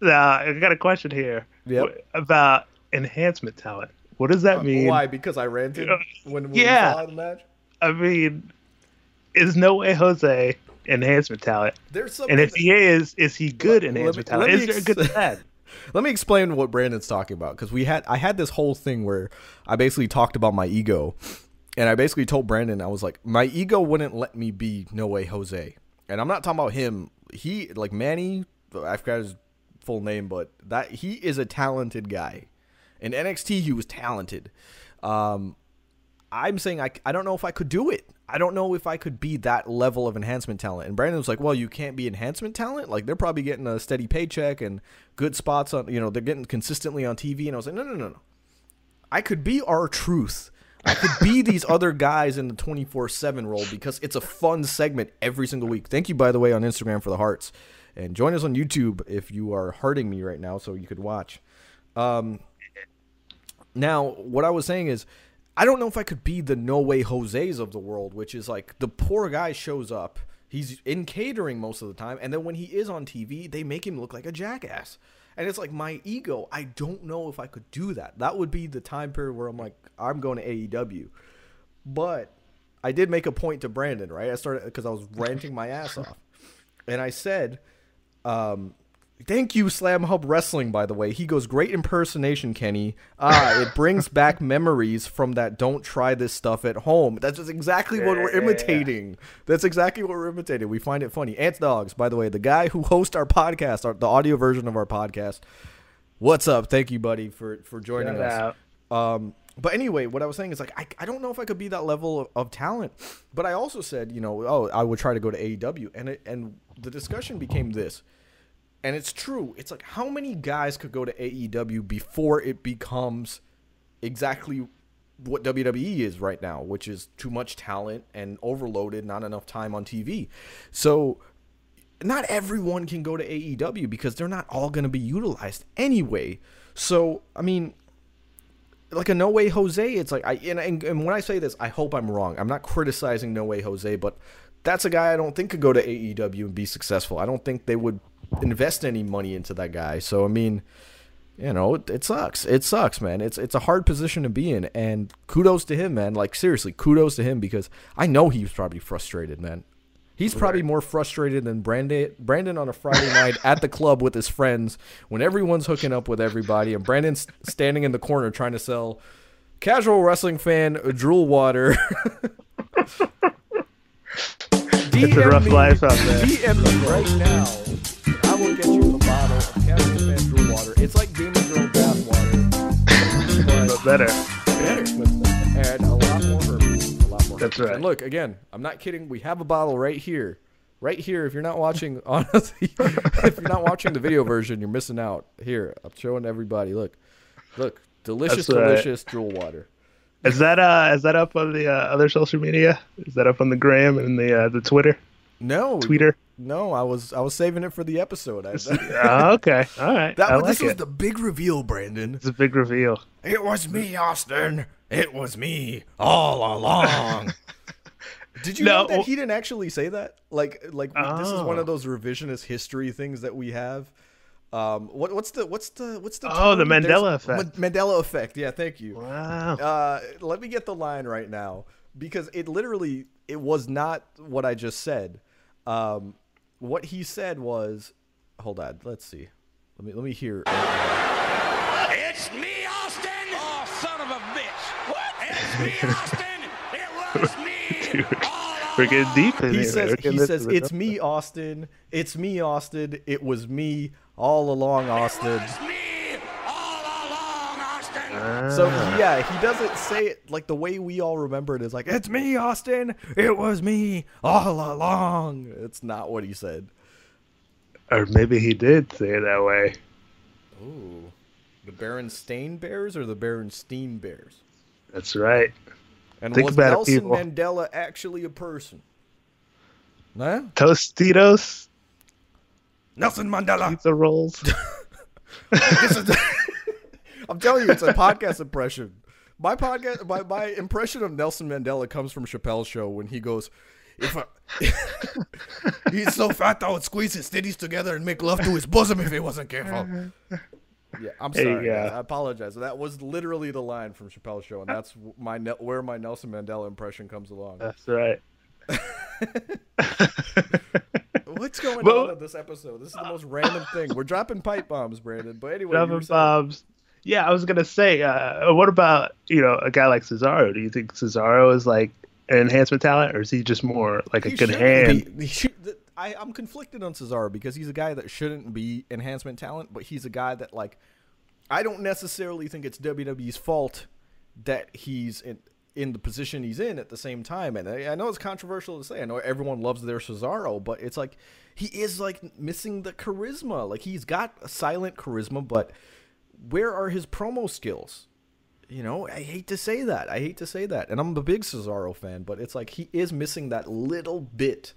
Now 0.00 0.30
I 0.30 0.52
got 0.52 0.70
a 0.70 0.76
question 0.76 1.10
here 1.10 1.44
yep. 1.66 2.06
about 2.14 2.66
enhancement 2.92 3.56
talent. 3.56 3.90
What 4.18 4.30
does 4.30 4.42
that 4.42 4.58
uh, 4.58 4.62
mean? 4.62 4.86
Why? 4.86 5.08
Because 5.08 5.36
I 5.36 5.46
ranted 5.46 5.88
when, 6.22 6.52
we 6.52 6.62
yeah. 6.62 6.92
saw 6.92 7.06
the 7.06 7.12
match. 7.12 7.40
I 7.82 7.90
mean, 7.90 8.52
is 9.34 9.56
No 9.56 9.74
Way 9.74 9.94
Jose 9.94 10.54
enhancement 10.86 11.42
talent? 11.42 11.74
There's 11.90 12.14
something. 12.14 12.32
And 12.32 12.40
if 12.40 12.54
he 12.54 12.70
is, 12.70 13.14
is 13.14 13.34
he 13.34 13.50
good 13.50 13.82
let, 13.82 13.96
enhancement 13.96 14.30
let 14.30 14.38
me, 14.38 14.46
talent? 14.46 14.62
Is 14.62 14.66
there 14.66 14.78
a 14.78 14.94
good 14.94 15.12
bad? 15.14 15.40
Let 15.94 16.04
me 16.04 16.10
explain 16.10 16.56
what 16.56 16.70
Brandon's 16.70 17.06
talking 17.06 17.34
about 17.34 17.56
because 17.56 17.72
we 17.72 17.84
had 17.84 18.04
I 18.06 18.16
had 18.16 18.36
this 18.36 18.50
whole 18.50 18.74
thing 18.74 19.04
where 19.04 19.30
I 19.66 19.76
basically 19.76 20.08
talked 20.08 20.36
about 20.36 20.54
my 20.54 20.66
ego, 20.66 21.14
and 21.76 21.88
I 21.88 21.94
basically 21.94 22.26
told 22.26 22.46
Brandon 22.46 22.80
I 22.80 22.86
was 22.86 23.02
like 23.02 23.24
my 23.24 23.44
ego 23.44 23.80
wouldn't 23.80 24.14
let 24.14 24.34
me 24.34 24.50
be 24.50 24.86
No 24.92 25.06
Way 25.06 25.24
Jose, 25.24 25.76
and 26.08 26.20
I'm 26.20 26.28
not 26.28 26.44
talking 26.44 26.58
about 26.58 26.72
him. 26.72 27.10
He 27.32 27.68
like 27.74 27.92
Manny, 27.92 28.44
I 28.74 28.96
forgot 28.96 29.18
his 29.18 29.34
full 29.84 30.00
name, 30.02 30.28
but 30.28 30.52
that 30.64 30.90
he 30.90 31.14
is 31.14 31.38
a 31.38 31.44
talented 31.46 32.08
guy. 32.08 32.46
In 33.00 33.12
NXT, 33.12 33.60
he 33.60 33.72
was 33.72 33.86
talented. 33.86 34.50
Um, 35.02 35.56
I'm 36.32 36.58
saying 36.58 36.80
I, 36.80 36.90
I 37.06 37.12
don't 37.12 37.24
know 37.24 37.34
if 37.34 37.44
I 37.44 37.50
could 37.50 37.68
do 37.68 37.90
it. 37.90 38.08
I 38.28 38.36
don't 38.36 38.54
know 38.54 38.74
if 38.74 38.86
I 38.86 38.98
could 38.98 39.20
be 39.20 39.38
that 39.38 39.70
level 39.70 40.06
of 40.06 40.14
enhancement 40.14 40.60
talent. 40.60 40.88
And 40.88 40.96
Brandon 40.96 41.18
was 41.18 41.28
like, 41.28 41.40
well, 41.40 41.54
you 41.54 41.68
can't 41.68 41.96
be 41.96 42.06
enhancement 42.06 42.54
talent. 42.54 42.90
Like 42.90 43.06
they're 43.06 43.16
probably 43.16 43.42
getting 43.42 43.66
a 43.66 43.80
steady 43.80 44.06
paycheck 44.06 44.60
and 44.60 44.82
good 45.16 45.34
spots 45.34 45.72
on, 45.72 45.88
you 45.88 45.98
know, 45.98 46.10
they're 46.10 46.20
getting 46.20 46.44
consistently 46.44 47.06
on 47.06 47.16
TV. 47.16 47.46
And 47.46 47.54
I 47.54 47.56
was 47.56 47.66
like, 47.66 47.74
no, 47.74 47.82
no, 47.82 47.94
no, 47.94 48.08
no. 48.08 48.20
I 49.10 49.22
could 49.22 49.42
be 49.42 49.62
R-Truth. 49.62 50.50
I 50.84 50.94
could 50.94 51.10
be 51.22 51.40
these 51.50 51.64
other 51.68 51.92
guys 51.92 52.36
in 52.36 52.48
the 52.48 52.54
24 52.54 53.08
7 53.08 53.46
role 53.46 53.64
because 53.70 53.98
it's 54.02 54.16
a 54.16 54.20
fun 54.20 54.64
segment 54.64 55.10
every 55.22 55.46
single 55.46 55.68
week. 55.68 55.88
Thank 55.88 56.10
you, 56.10 56.14
by 56.14 56.30
the 56.30 56.38
way, 56.38 56.52
on 56.52 56.62
Instagram 56.62 57.02
for 57.02 57.10
the 57.10 57.16
hearts. 57.16 57.50
And 57.96 58.14
join 58.14 58.34
us 58.34 58.44
on 58.44 58.54
YouTube 58.54 59.00
if 59.08 59.30
you 59.32 59.54
are 59.54 59.72
hurting 59.72 60.10
me 60.10 60.22
right 60.22 60.38
now 60.38 60.58
so 60.58 60.74
you 60.74 60.86
could 60.86 61.00
watch. 61.00 61.40
Um, 61.96 62.40
now, 63.74 64.10
what 64.10 64.44
I 64.44 64.50
was 64.50 64.66
saying 64.66 64.88
is, 64.88 65.06
I 65.58 65.64
don't 65.64 65.80
know 65.80 65.88
if 65.88 65.96
I 65.96 66.04
could 66.04 66.22
be 66.22 66.40
the 66.40 66.54
No 66.54 66.78
Way 66.78 67.02
Jose's 67.02 67.58
of 67.58 67.72
the 67.72 67.80
world, 67.80 68.14
which 68.14 68.32
is 68.32 68.48
like 68.48 68.78
the 68.78 68.86
poor 68.86 69.28
guy 69.28 69.50
shows 69.50 69.90
up. 69.90 70.20
He's 70.48 70.80
in 70.84 71.04
catering 71.04 71.58
most 71.58 71.82
of 71.82 71.88
the 71.88 71.94
time, 71.94 72.16
and 72.22 72.32
then 72.32 72.44
when 72.44 72.54
he 72.54 72.66
is 72.66 72.88
on 72.88 73.04
TV, 73.04 73.50
they 73.50 73.64
make 73.64 73.84
him 73.84 74.00
look 74.00 74.14
like 74.14 74.24
a 74.24 74.30
jackass. 74.30 74.98
And 75.36 75.48
it's 75.48 75.58
like 75.58 75.72
my 75.72 76.00
ego. 76.04 76.48
I 76.52 76.62
don't 76.62 77.02
know 77.02 77.28
if 77.28 77.40
I 77.40 77.48
could 77.48 77.68
do 77.72 77.92
that. 77.94 78.20
That 78.20 78.38
would 78.38 78.52
be 78.52 78.68
the 78.68 78.80
time 78.80 79.12
period 79.12 79.32
where 79.32 79.48
I'm 79.48 79.56
like, 79.56 79.74
I'm 79.98 80.20
going 80.20 80.38
to 80.38 80.46
AEW. 80.46 81.08
But 81.84 82.30
I 82.84 82.92
did 82.92 83.10
make 83.10 83.26
a 83.26 83.32
point 83.32 83.62
to 83.62 83.68
Brandon, 83.68 84.12
right? 84.12 84.30
I 84.30 84.36
started 84.36 84.64
because 84.64 84.86
I 84.86 84.90
was 84.90 85.08
ranting 85.16 85.52
my 85.52 85.68
ass 85.68 85.98
off, 85.98 86.16
and 86.86 87.00
I 87.00 87.10
said, 87.10 87.58
um, 88.24 88.74
Thank 89.26 89.56
you, 89.56 89.68
Slam 89.68 90.04
Hub 90.04 90.24
Wrestling, 90.24 90.70
by 90.70 90.86
the 90.86 90.94
way. 90.94 91.12
He 91.12 91.26
goes, 91.26 91.48
Great 91.48 91.70
impersonation, 91.70 92.54
Kenny. 92.54 92.94
Ah, 93.18 93.60
it 93.60 93.74
brings 93.74 94.08
back 94.08 94.40
memories 94.40 95.06
from 95.06 95.32
that 95.32 95.58
don't 95.58 95.82
try 95.82 96.14
this 96.14 96.32
stuff 96.32 96.64
at 96.64 96.76
home. 96.76 97.18
That's 97.20 97.38
just 97.38 97.50
exactly 97.50 97.98
what 97.98 98.16
we're 98.16 98.30
imitating. 98.30 99.18
That's 99.46 99.64
exactly 99.64 100.04
what 100.04 100.10
we're 100.10 100.28
imitating. 100.28 100.68
We 100.68 100.78
find 100.78 101.02
it 101.02 101.10
funny. 101.10 101.36
Ants 101.36 101.58
Dogs, 101.58 101.94
by 101.94 102.08
the 102.08 102.16
way, 102.16 102.28
the 102.28 102.38
guy 102.38 102.68
who 102.68 102.82
hosts 102.82 103.16
our 103.16 103.26
podcast, 103.26 103.84
our, 103.84 103.94
the 103.94 104.06
audio 104.06 104.36
version 104.36 104.68
of 104.68 104.76
our 104.76 104.86
podcast. 104.86 105.40
What's 106.20 106.46
up? 106.46 106.70
Thank 106.70 106.90
you, 106.92 107.00
buddy, 107.00 107.28
for, 107.28 107.58
for 107.64 107.80
joining 107.80 108.16
Shout 108.16 108.56
us. 108.90 108.96
Um, 108.96 109.34
but 109.60 109.74
anyway, 109.74 110.06
what 110.06 110.22
I 110.22 110.26
was 110.26 110.36
saying 110.36 110.52
is 110.52 110.60
like 110.60 110.72
I, 110.78 110.86
I 110.98 111.04
don't 111.04 111.20
know 111.20 111.30
if 111.30 111.38
I 111.38 111.44
could 111.44 111.58
be 111.58 111.68
that 111.68 111.84
level 111.84 112.20
of, 112.20 112.28
of, 112.36 112.50
talent, 112.50 112.92
but 113.34 113.44
I 113.44 113.52
also 113.52 113.80
said 113.80 114.12
you 114.12 114.20
know 114.20 114.46
oh 114.46 114.68
I 114.68 114.82
would 114.82 114.98
try 114.98 115.14
to 115.14 115.20
go 115.20 115.30
to 115.30 115.36
AEW 115.36 115.90
and 115.94 116.10
it, 116.10 116.20
and 116.24 116.56
the 116.80 116.90
discussion 116.90 117.38
became 117.38 117.70
this 117.70 118.02
and 118.82 118.94
it's 118.94 119.12
true. 119.12 119.54
It's 119.58 119.70
like 119.70 119.82
how 119.82 120.08
many 120.08 120.34
guys 120.34 120.76
could 120.76 120.92
go 120.92 121.04
to 121.04 121.12
AEW 121.12 121.86
before 121.86 122.40
it 122.40 122.62
becomes 122.62 123.40
exactly 124.02 124.66
what 125.24 125.42
WWE 125.42 125.98
is 125.98 126.20
right 126.20 126.40
now, 126.40 126.62
which 126.62 126.86
is 126.86 127.08
too 127.16 127.30
much 127.30 127.56
talent 127.56 128.04
and 128.14 128.38
overloaded, 128.40 129.04
not 129.04 129.24
enough 129.24 129.46
time 129.46 129.74
on 129.74 129.84
TV. 129.84 130.28
So 130.70 131.18
not 132.02 132.24
everyone 132.26 132.86
can 132.86 133.02
go 133.02 133.16
to 133.16 133.26
AEW 133.26 133.90
because 133.90 134.14
they're 134.14 134.28
not 134.28 134.46
all 134.48 134.70
going 134.70 134.84
to 134.84 134.88
be 134.88 134.98
utilized 134.98 135.64
anyway. 135.76 136.38
So, 136.74 137.22
I 137.34 137.42
mean, 137.42 137.74
like 138.92 139.08
a 139.08 139.14
No 139.14 139.28
Way 139.28 139.48
Jose, 139.48 139.92
it's 139.92 140.12
like 140.12 140.24
I 140.24 140.34
and, 140.34 140.60
and, 140.60 140.84
and 140.84 141.04
when 141.04 141.14
I 141.14 141.20
say 141.20 141.40
this, 141.40 141.56
I 141.58 141.68
hope 141.68 141.94
I'm 141.94 142.10
wrong. 142.10 142.38
I'm 142.38 142.46
not 142.46 142.62
criticizing 142.62 143.34
No 143.34 143.44
Way 143.44 143.60
Jose, 143.60 143.96
but 143.96 144.16
that's 144.62 144.84
a 144.84 144.90
guy 144.90 145.12
I 145.12 145.16
don't 145.16 145.34
think 145.34 145.50
could 145.50 145.60
go 145.60 145.72
to 145.72 145.84
AEW 145.84 146.44
and 146.44 146.54
be 146.54 146.64
successful. 146.64 147.18
I 147.18 147.26
don't 147.26 147.44
think 147.44 147.66
they 147.66 147.76
would 147.76 147.98
invest 148.42 148.84
any 148.84 149.02
money 149.02 149.34
into 149.34 149.54
that 149.54 149.72
guy. 149.72 149.98
So 149.98 150.24
I 150.24 150.28
mean, 150.28 150.62
you 151.38 151.52
know, 151.52 151.74
it, 151.76 151.88
it, 151.88 152.04
sucks. 152.04 152.44
It 152.44 152.64
sucks, 152.64 153.00
man. 153.00 153.20
It's 153.20 153.38
it's 153.38 153.54
a 153.54 153.60
hard 153.60 153.86
position 153.86 154.24
to 154.24 154.28
be 154.28 154.50
in, 154.50 154.64
and 154.74 155.12
kudos 155.26 155.64
to 155.66 155.76
him, 155.76 155.94
man. 155.94 156.14
Like 156.14 156.34
seriously, 156.34 156.72
kudos 156.76 157.16
to 157.16 157.22
him 157.22 157.38
because 157.40 157.70
I 157.96 158.06
know 158.06 158.28
he's 158.28 158.52
probably 158.52 158.80
frustrated, 158.80 159.40
man. 159.40 159.64
He's 160.16 160.34
probably 160.34 160.62
more 160.62 160.80
frustrated 160.80 161.44
than 161.44 161.60
Brandon 161.60 162.12
Brandon 162.18 162.58
on 162.58 162.68
a 162.68 162.72
Friday 162.72 163.06
night 163.14 163.36
at 163.44 163.60
the 163.60 163.68
club 163.68 164.02
with 164.02 164.14
his 164.14 164.26
friends 164.28 164.76
when 165.08 165.22
everyone's 165.22 165.66
hooking 165.66 165.92
up 165.92 166.08
with 166.08 166.20
everybody, 166.20 166.74
and 166.74 166.82
Brandon's 166.82 167.28
standing 167.44 167.84
in 167.84 167.92
the 167.92 168.00
corner 168.00 168.32
trying 168.32 168.50
to 168.50 168.58
sell 168.58 168.98
casual 169.60 170.02
wrestling 170.02 170.38
fan 170.38 170.72
drool 170.72 171.28
water. 171.28 171.76
it's 174.52 175.16
a 175.16 175.28
rough 175.28 175.44
me, 175.44 175.52
life 175.52 175.84
out 175.84 175.92
there. 175.92 176.24
DM 176.24 176.64
me 176.64 176.88
right 176.88 177.18
now. 177.20 177.97
I 178.24 178.34
will 178.34 178.56
get 178.56 178.66
you 178.66 178.94
a 178.94 178.98
bottle 178.98 179.36
of 179.36 179.44
Fan 179.64 180.16
Drool 180.28 180.52
water. 180.52 180.74
It's 180.76 180.94
like 180.94 181.10
of 181.10 181.36
Thrones 181.36 181.72
bath 181.72 182.06
water, 182.06 182.46
but, 183.68 183.84
better. 183.84 184.06
Better. 184.46 184.80
And 185.58 185.84
a 185.84 185.94
lot 185.94 186.24
more 186.24 186.40
herbs. 186.54 187.04
A 187.04 187.06
lot 187.08 187.28
more. 187.28 187.38
That's 187.38 187.58
right. 187.58 187.74
And 187.74 187.82
look, 187.82 188.02
again, 188.02 188.36
I'm 188.52 188.62
not 188.62 188.78
kidding. 188.78 189.08
We 189.08 189.20
have 189.20 189.40
a 189.40 189.44
bottle 189.44 189.78
right 189.78 189.96
here. 189.96 190.38
Right 190.80 190.98
here, 190.98 191.26
if 191.26 191.34
you're 191.34 191.42
not 191.42 191.58
watching, 191.58 192.00
honestly, 192.06 192.72
if 192.78 193.36
you're 193.36 193.48
not 193.48 193.64
watching 193.64 193.92
the 193.92 194.00
video 194.00 194.22
version, 194.24 194.60
you're 194.60 194.68
missing 194.68 194.98
out. 194.98 195.26
Here, 195.42 195.74
I'm 195.82 195.90
showing 195.96 196.24
everybody. 196.24 196.74
Look, 196.74 196.96
look, 197.56 197.82
delicious, 198.04 198.46
delicious 198.46 199.02
drool 199.04 199.30
water. 199.30 199.68
Is 200.24 200.38
that 200.38 200.58
uh 200.58 200.92
is 200.94 201.02
that 201.02 201.14
up 201.14 201.36
on 201.36 201.52
the 201.52 201.68
uh, 201.68 201.72
other 201.72 202.08
social 202.08 202.40
media? 202.40 202.80
Is 202.98 203.14
that 203.14 203.26
up 203.26 203.40
on 203.40 203.50
the 203.50 203.56
gram 203.56 203.98
and 203.98 204.18
the 204.18 204.44
uh, 204.44 204.48
the 204.48 204.60
Twitter? 204.60 204.98
No, 205.40 205.80
Twitter. 205.80 206.16
No, 206.38 206.72
I 206.72 206.82
was 206.82 207.12
I 207.12 207.20
was 207.20 207.34
saving 207.34 207.64
it 207.64 207.72
for 207.72 207.82
the 207.82 208.00
episode. 208.00 208.46
I, 208.46 208.52
uh, 209.02 209.32
okay, 209.34 209.66
all 209.80 209.92
right. 209.92 210.16
That, 210.16 210.36
like 210.36 210.44
this 210.44 210.60
it. 210.60 210.66
was 210.66 210.76
the 210.76 210.86
big 210.86 211.18
reveal, 211.18 211.64
Brandon. 211.64 212.14
It's 212.14 212.26
a 212.26 212.32
big 212.32 212.54
reveal. 212.54 213.02
It 213.24 213.42
was 213.42 213.68
me, 213.68 213.96
Austin. 213.96 214.66
It 214.88 215.12
was 215.12 215.36
me 215.36 215.82
all 215.98 216.56
along. 216.56 217.34
Did 218.44 218.58
you 218.58 218.64
no, 218.64 218.82
know 218.82 218.88
that 218.88 219.04
he 219.04 219.16
didn't 219.16 219.32
actually 219.32 219.68
say 219.68 219.88
that? 219.88 220.18
Like, 220.30 220.64
like 220.70 220.92
oh. 220.94 221.18
this 221.18 221.28
is 221.28 221.42
one 221.42 221.58
of 221.58 221.68
oh. 221.68 221.72
those 221.72 221.84
revisionist 221.84 222.44
history 222.44 222.92
things 222.92 223.22
that 223.22 223.34
we 223.34 223.50
have. 223.50 223.90
Um, 224.52 224.88
what, 224.88 225.12
what's 225.12 225.32
the 225.32 225.44
what's 225.44 225.70
the 225.70 225.98
what's 226.00 226.20
the 226.20 226.28
oh 226.30 226.54
the 226.54 226.64
Mandela 226.64 227.18
There's, 227.18 227.28
effect? 227.28 227.60
Mandela 227.60 228.00
effect. 228.00 228.36
Yeah, 228.36 228.50
thank 228.52 228.80
you. 228.80 228.94
Wow. 228.94 229.54
Uh, 229.54 230.00
let 230.20 230.40
me 230.40 230.48
get 230.48 230.64
the 230.66 230.74
line 230.74 231.06
right 231.06 231.28
now 231.28 231.66
because 231.98 232.30
it 232.32 232.48
literally 232.48 233.06
it 233.26 233.40
was 233.40 233.68
not 233.68 234.04
what 234.16 234.44
I 234.44 234.54
just 234.54 234.80
said. 234.80 235.20
Um, 235.66 236.14
what 236.58 236.86
he 236.86 237.02
said 237.02 237.38
was, 237.38 237.92
hold 238.40 238.60
on, 238.60 238.80
let's 238.84 239.04
see. 239.04 239.28
Let 239.78 239.86
me 239.86 239.92
let 239.92 240.04
me 240.04 240.12
hear. 240.12 240.42
It's 240.46 242.32
me, 242.32 242.66
Austin. 242.66 243.10
Oh, 243.34 243.64
son 243.80 244.00
of 244.00 244.10
a 244.10 244.20
bitch! 244.34 244.88
What? 244.88 245.14
It's 245.22 245.58
me, 245.60 245.88
Austin. 245.88 246.50
It 246.74 246.88
was 247.20 247.36
me. 247.38 247.48
We're 248.78 248.86
getting 248.90 249.12
deep 249.14 249.40
in 249.40 249.50
he 249.50 249.56
here. 249.56 249.64
Says, 249.64 249.94
he 250.00 250.18
says, 250.18 250.46
"It's 250.46 250.72
me, 250.72 250.98
Austin. 250.98 251.68
It's 251.90 252.16
me, 252.16 252.40
Austin. 252.40 253.00
It 253.06 253.22
was 253.22 253.48
me 253.48 253.92
all 254.16 254.52
along, 254.52 254.88
Austin. 254.88 255.40
So 258.50 258.68
ah. 258.70 258.98
yeah, 258.98 259.22
he 259.22 259.40
doesn't 259.40 259.76
say 259.76 260.06
it 260.06 260.30
like 260.30 260.46
the 260.46 260.54
way 260.56 260.78
we 260.78 261.00
all 261.00 261.18
remember 261.18 261.56
it 261.56 261.62
is 261.62 261.72
like 261.74 261.86
it's 261.86 262.08
me, 262.08 262.36
Austin. 262.36 262.94
It 263.16 263.36
was 263.36 263.62
me 263.62 264.06
all 264.22 264.72
along. 264.72 265.52
It's 265.56 265.82
not 265.82 266.10
what 266.10 266.24
he 266.24 266.32
said. 266.32 266.68
Or 267.90 268.06
maybe 268.06 268.38
he 268.38 268.54
did 268.54 268.92
say 268.92 269.10
it 269.10 269.20
that 269.20 269.42
way. 269.44 269.74
Ooh, 270.62 271.12
the 271.64 271.72
Berenstain 271.72 272.58
Bears 272.58 272.96
or 272.96 273.06
the 273.06 273.16
Berenstein 273.16 274.00
Bears? 274.00 274.36
That's 274.92 275.14
right. 275.14 275.52
And 276.20 276.34
Think 276.34 276.46
was 276.46 276.56
Nelson 276.56 276.94
it, 276.96 277.04
Mandela 277.04 277.68
actually 277.72 278.24
a 278.24 278.30
person? 278.30 278.82
Huh? 280.16 280.42
Tostitos. 280.56 281.68
Nelson 282.96 283.28
Mandela. 283.28 283.70
Pizza 283.70 283.94
rolls. 283.94 284.42
I'm 287.28 287.38
telling 287.40 287.66
you, 287.66 287.72
it's 287.72 287.82
a 287.82 287.92
podcast 287.92 288.40
impression. 288.40 289.02
My 289.38 289.54
podcast, 289.54 290.06
my, 290.06 290.22
my 290.22 290.46
impression 290.46 291.02
of 291.02 291.12
Nelson 291.12 291.48
Mandela 291.48 291.88
comes 291.88 292.12
from 292.12 292.24
Chappelle's 292.24 292.66
show 292.66 292.88
when 292.88 293.06
he 293.06 293.20
goes, 293.20 293.50
"If 293.98 294.16
I, 294.16 294.24
he's 295.92 296.14
so 296.14 296.30
fat 296.30 296.62
I 296.62 296.70
would 296.70 296.82
squeeze 296.82 297.14
his 297.14 297.30
titties 297.30 297.56
together 297.56 297.94
and 297.94 298.04
make 298.04 298.22
love 298.22 298.40
to 298.40 298.50
his 298.50 298.66
bosom 298.66 299.00
if 299.00 299.12
he 299.12 299.20
wasn't 299.20 299.48
careful." 299.48 300.10
Yeah, 301.02 301.10
I'm 301.20 301.34
sorry. 301.34 301.70
I 301.70 301.98
apologize. 301.98 302.54
That 302.54 302.78
was 302.78 303.02
literally 303.02 303.50
the 303.50 303.60
line 303.60 303.92
from 303.92 304.08
Chappelle's 304.08 304.46
show, 304.46 304.60
and 304.62 304.68
that's 304.70 304.94
my 305.18 305.38
where 305.38 305.82
my 305.82 305.98
Nelson 305.98 306.30
Mandela 306.30 306.66
impression 306.66 307.08
comes 307.08 307.30
along. 307.30 307.58
That's 307.58 307.86
right. 307.86 308.22
What's 311.26 311.60
going 311.60 311.84
well, 311.84 312.04
on 312.04 312.10
in 312.12 312.18
this 312.18 312.34
episode? 312.34 312.80
This 312.80 312.88
is 312.88 312.94
the 312.94 313.04
most 313.04 313.24
random 313.24 313.66
thing. 313.72 313.94
We're 313.94 314.04
dropping 314.04 314.40
pipe 314.40 314.68
bombs, 314.68 314.98
Brandon. 314.98 315.36
But 315.38 315.52
anyway, 315.52 315.72
dropping 315.72 316.06
bombs. 316.08 316.64
Yeah, 317.08 317.26
I 317.26 317.32
was 317.32 317.46
gonna 317.46 317.64
say, 317.64 318.02
uh, 318.02 318.52
what 318.52 318.68
about 318.68 319.12
you 319.28 319.40
know 319.40 319.54
a 319.62 319.70
guy 319.70 319.86
like 319.86 320.02
Cesaro? 320.02 320.52
Do 320.52 320.60
you 320.60 320.68
think 320.68 320.92
Cesaro 320.92 321.54
is 321.54 321.66
like 321.66 321.90
an 322.28 322.36
enhancement 322.36 322.82
talent, 322.82 323.16
or 323.16 323.22
is 323.22 323.30
he 323.30 323.42
just 323.42 323.64
more 323.64 324.02
like 324.12 324.26
a 324.26 324.28
he 324.28 324.36
good 324.36 324.50
hand? 324.50 325.16
Be, 325.16 325.26
should, 325.26 325.54
I, 325.96 326.14
I'm 326.20 326.34
conflicted 326.34 326.82
on 326.82 326.92
Cesaro 326.92 327.32
because 327.32 327.54
he's 327.54 327.70
a 327.70 327.72
guy 327.72 327.94
that 327.94 328.10
shouldn't 328.10 328.52
be 328.52 328.84
enhancement 328.90 329.38
talent, 329.38 329.72
but 329.72 329.84
he's 329.84 330.04
a 330.04 330.10
guy 330.10 330.34
that 330.34 330.52
like 330.52 330.76
I 331.50 331.62
don't 331.62 331.80
necessarily 331.80 332.46
think 332.46 332.66
it's 332.66 332.76
WWE's 332.76 333.38
fault 333.38 333.86
that 334.44 334.68
he's 334.74 335.22
in, 335.22 335.38
in 335.74 335.94
the 335.94 335.98
position 335.98 336.42
he's 336.42 336.60
in 336.60 336.78
at 336.78 336.90
the 336.90 336.98
same 336.98 337.22
time. 337.22 337.56
And 337.56 337.70
I, 337.70 337.90
I, 337.90 337.94
know 337.94 338.08
it's 338.08 338.18
controversial 338.18 338.76
to 338.76 338.84
say. 338.84 339.00
I 339.00 339.06
know 339.06 339.16
everyone 339.16 339.62
loves 339.62 339.80
their 339.80 339.98
Cesaro, 339.98 340.62
but 340.62 340.82
it's 340.82 340.98
like 340.98 341.16
he 341.54 341.68
is 341.68 342.00
like 342.00 342.38
missing 342.38 342.82
the 342.82 342.92
charisma. 342.92 343.66
Like 343.66 343.80
he's 343.80 344.04
got 344.04 344.36
a 344.42 344.48
silent 344.48 344.96
charisma, 344.96 345.48
but 345.48 345.70
where 346.48 346.72
are 346.72 346.88
his 346.88 347.06
promo 347.06 347.48
skills? 347.48 348.06
You 348.68 348.82
know, 348.82 349.08
I 349.08 349.22
hate 349.22 349.46
to 349.46 349.56
say 349.56 349.82
that. 349.84 350.10
I 350.10 350.18
hate 350.18 350.36
to 350.38 350.46
say 350.46 350.66
that. 350.66 350.90
And 350.90 351.00
I'm 351.00 351.16
a 351.16 351.22
big 351.22 351.42
Cesaro 351.42 351.96
fan, 351.96 352.22
but 352.22 352.38
it's 352.38 352.54
like 352.54 352.70
he 352.70 352.90
is 352.92 353.12
missing 353.12 353.48
that 353.48 353.70
little 353.70 354.20
bit. 354.20 354.74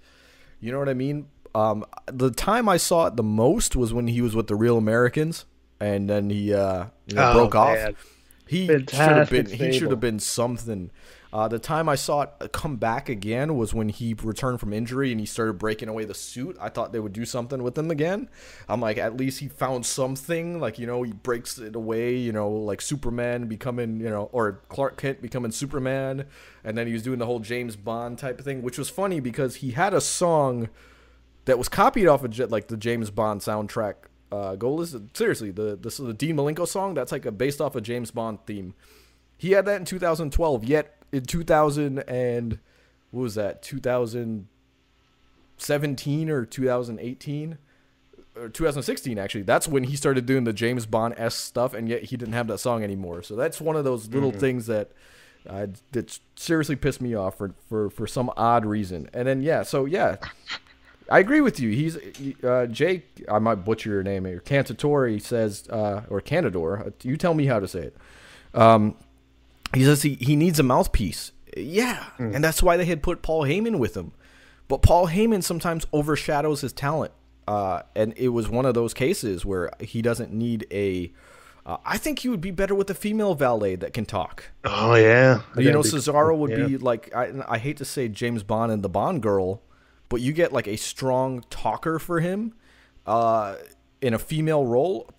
You 0.60 0.72
know 0.72 0.78
what 0.78 0.88
I 0.88 0.94
mean? 0.94 1.26
Um, 1.54 1.84
the 2.06 2.30
time 2.30 2.68
I 2.68 2.78
saw 2.78 3.06
it 3.06 3.16
the 3.16 3.22
most 3.22 3.76
was 3.76 3.92
when 3.92 4.08
he 4.08 4.22
was 4.22 4.34
with 4.34 4.46
the 4.46 4.54
Real 4.54 4.78
Americans, 4.78 5.44
and 5.78 6.08
then 6.08 6.30
he 6.30 6.54
uh, 6.54 6.86
you 7.06 7.16
know, 7.16 7.30
oh, 7.30 7.34
broke 7.34 7.54
man. 7.54 7.90
off. 7.90 8.18
He 8.46 8.66
should 8.66 8.90
have 8.90 9.30
been. 9.30 9.46
He 9.46 9.72
should 9.72 9.90
have 9.90 10.00
been 10.00 10.20
something. 10.20 10.90
Uh, 11.32 11.48
the 11.48 11.58
time 11.58 11.88
I 11.88 11.94
saw 11.94 12.22
it 12.22 12.52
come 12.52 12.76
back 12.76 13.08
again 13.08 13.56
was 13.56 13.72
when 13.72 13.88
he 13.88 14.14
returned 14.22 14.60
from 14.60 14.74
injury 14.74 15.12
and 15.12 15.18
he 15.18 15.24
started 15.24 15.54
breaking 15.54 15.88
away 15.88 16.04
the 16.04 16.14
suit. 16.14 16.58
I 16.60 16.68
thought 16.68 16.92
they 16.92 17.00
would 17.00 17.14
do 17.14 17.24
something 17.24 17.62
with 17.62 17.76
him 17.76 17.90
again. 17.90 18.28
I'm 18.68 18.82
like, 18.82 18.98
at 18.98 19.16
least 19.16 19.40
he 19.40 19.48
found 19.48 19.86
something. 19.86 20.60
Like 20.60 20.78
you 20.78 20.86
know, 20.86 21.02
he 21.02 21.12
breaks 21.12 21.58
it 21.58 21.74
away. 21.74 22.16
You 22.16 22.32
know, 22.32 22.50
like 22.50 22.82
Superman 22.82 23.46
becoming, 23.46 23.98
you 23.98 24.10
know, 24.10 24.28
or 24.32 24.60
Clark 24.68 24.98
Kent 24.98 25.22
becoming 25.22 25.52
Superman, 25.52 26.26
and 26.64 26.76
then 26.76 26.86
he 26.86 26.92
was 26.92 27.02
doing 27.02 27.18
the 27.18 27.26
whole 27.26 27.40
James 27.40 27.76
Bond 27.76 28.18
type 28.18 28.38
of 28.38 28.44
thing, 28.44 28.60
which 28.60 28.76
was 28.76 28.90
funny 28.90 29.18
because 29.18 29.56
he 29.56 29.70
had 29.70 29.94
a 29.94 30.02
song 30.02 30.68
that 31.46 31.56
was 31.56 31.68
copied 31.68 32.06
off 32.06 32.24
of 32.24 32.38
like 32.50 32.68
the 32.68 32.76
James 32.76 33.10
Bond 33.10 33.40
soundtrack 33.40 33.94
Uh, 34.30 34.56
go 34.56 34.72
listen. 34.72 35.10
Seriously, 35.14 35.50
the 35.50 35.76
this 35.80 35.98
is 35.98 36.06
the 36.06 36.14
Dean 36.14 36.36
Malenko 36.36 36.68
song. 36.68 36.92
That's 36.92 37.12
like 37.12 37.24
a 37.24 37.32
based 37.32 37.60
off 37.60 37.74
a 37.74 37.80
James 37.80 38.10
Bond 38.10 38.38
theme. 38.46 38.74
He 39.38 39.52
had 39.52 39.64
that 39.64 39.80
in 39.80 39.84
2012. 39.86 40.64
Yet 40.64 41.01
in 41.12 41.24
2000 41.24 42.00
and 42.00 42.58
what 43.10 43.22
was 43.22 43.36
that? 43.36 43.62
2017 43.62 46.30
or 46.30 46.44
2018 46.46 47.58
or 48.36 48.48
2016 48.48 49.18
actually. 49.18 49.42
That's 49.42 49.68
when 49.68 49.84
he 49.84 49.96
started 49.96 50.26
doing 50.26 50.44
the 50.44 50.52
James 50.52 50.86
Bond 50.86 51.14
s 51.16 51.34
stuff, 51.34 51.74
and 51.74 51.88
yet 51.88 52.04
he 52.04 52.16
didn't 52.16 52.34
have 52.34 52.46
that 52.48 52.58
song 52.58 52.82
anymore. 52.82 53.22
So 53.22 53.36
that's 53.36 53.60
one 53.60 53.76
of 53.76 53.84
those 53.84 54.08
little 54.08 54.30
mm-hmm. 54.30 54.40
things 54.40 54.66
that. 54.66 54.90
Uh, 55.44 55.66
that 55.90 56.20
seriously 56.36 56.76
pissed 56.76 57.00
me 57.00 57.16
off 57.16 57.36
for, 57.36 57.52
for, 57.68 57.90
for 57.90 58.06
some 58.06 58.30
odd 58.36 58.64
reason. 58.64 59.10
And 59.12 59.26
then 59.26 59.42
yeah, 59.42 59.64
so 59.64 59.86
yeah, 59.86 60.18
I 61.10 61.18
agree 61.18 61.40
with 61.40 61.58
you. 61.58 61.70
He's 61.70 61.98
uh, 62.44 62.66
Jake. 62.66 63.24
I 63.28 63.40
might 63.40 63.56
butcher 63.56 63.90
your 63.90 64.04
name 64.04 64.24
here. 64.24 64.40
Cantatori 64.40 65.20
says, 65.20 65.68
uh, 65.68 66.02
or 66.08 66.20
Cantador. 66.20 66.92
You 67.02 67.16
tell 67.16 67.34
me 67.34 67.46
how 67.46 67.58
to 67.58 67.66
say 67.66 67.80
it. 67.80 67.96
Um, 68.54 68.94
he 69.74 69.84
says 69.84 70.02
he, 70.02 70.14
he 70.14 70.36
needs 70.36 70.58
a 70.58 70.62
mouthpiece. 70.62 71.32
Yeah, 71.56 72.04
mm. 72.18 72.34
and 72.34 72.42
that's 72.42 72.62
why 72.62 72.76
they 72.76 72.84
had 72.84 73.02
put 73.02 73.22
Paul 73.22 73.42
Heyman 73.44 73.78
with 73.78 73.96
him. 73.96 74.12
But 74.68 74.82
Paul 74.82 75.08
Heyman 75.08 75.42
sometimes 75.42 75.86
overshadows 75.92 76.62
his 76.62 76.72
talent, 76.72 77.12
uh, 77.46 77.82
and 77.94 78.14
it 78.16 78.28
was 78.28 78.48
one 78.48 78.64
of 78.64 78.74
those 78.74 78.94
cases 78.94 79.44
where 79.44 79.70
he 79.80 80.02
doesn't 80.02 80.32
need 80.32 80.66
a. 80.70 81.12
Uh, 81.64 81.76
I 81.84 81.96
think 81.98 82.20
he 82.20 82.28
would 82.28 82.40
be 82.40 82.50
better 82.50 82.74
with 82.74 82.90
a 82.90 82.94
female 82.94 83.34
valet 83.34 83.76
that 83.76 83.92
can 83.92 84.04
talk. 84.04 84.50
Oh 84.64 84.94
yeah, 84.94 85.42
you 85.56 85.70
know 85.70 85.80
Cesaro 85.80 86.36
would 86.36 86.50
yeah. 86.50 86.66
be 86.66 86.78
like 86.78 87.14
I, 87.14 87.32
I 87.46 87.58
hate 87.58 87.76
to 87.76 87.84
say 87.84 88.08
James 88.08 88.42
Bond 88.42 88.72
and 88.72 88.82
the 88.82 88.88
Bond 88.88 89.22
girl, 89.22 89.62
but 90.08 90.20
you 90.20 90.32
get 90.32 90.52
like 90.52 90.66
a 90.66 90.76
strong 90.76 91.44
talker 91.50 91.98
for 91.98 92.20
him 92.20 92.54
uh, 93.06 93.56
in 94.00 94.14
a 94.14 94.18
female 94.18 94.66
role. 94.66 95.10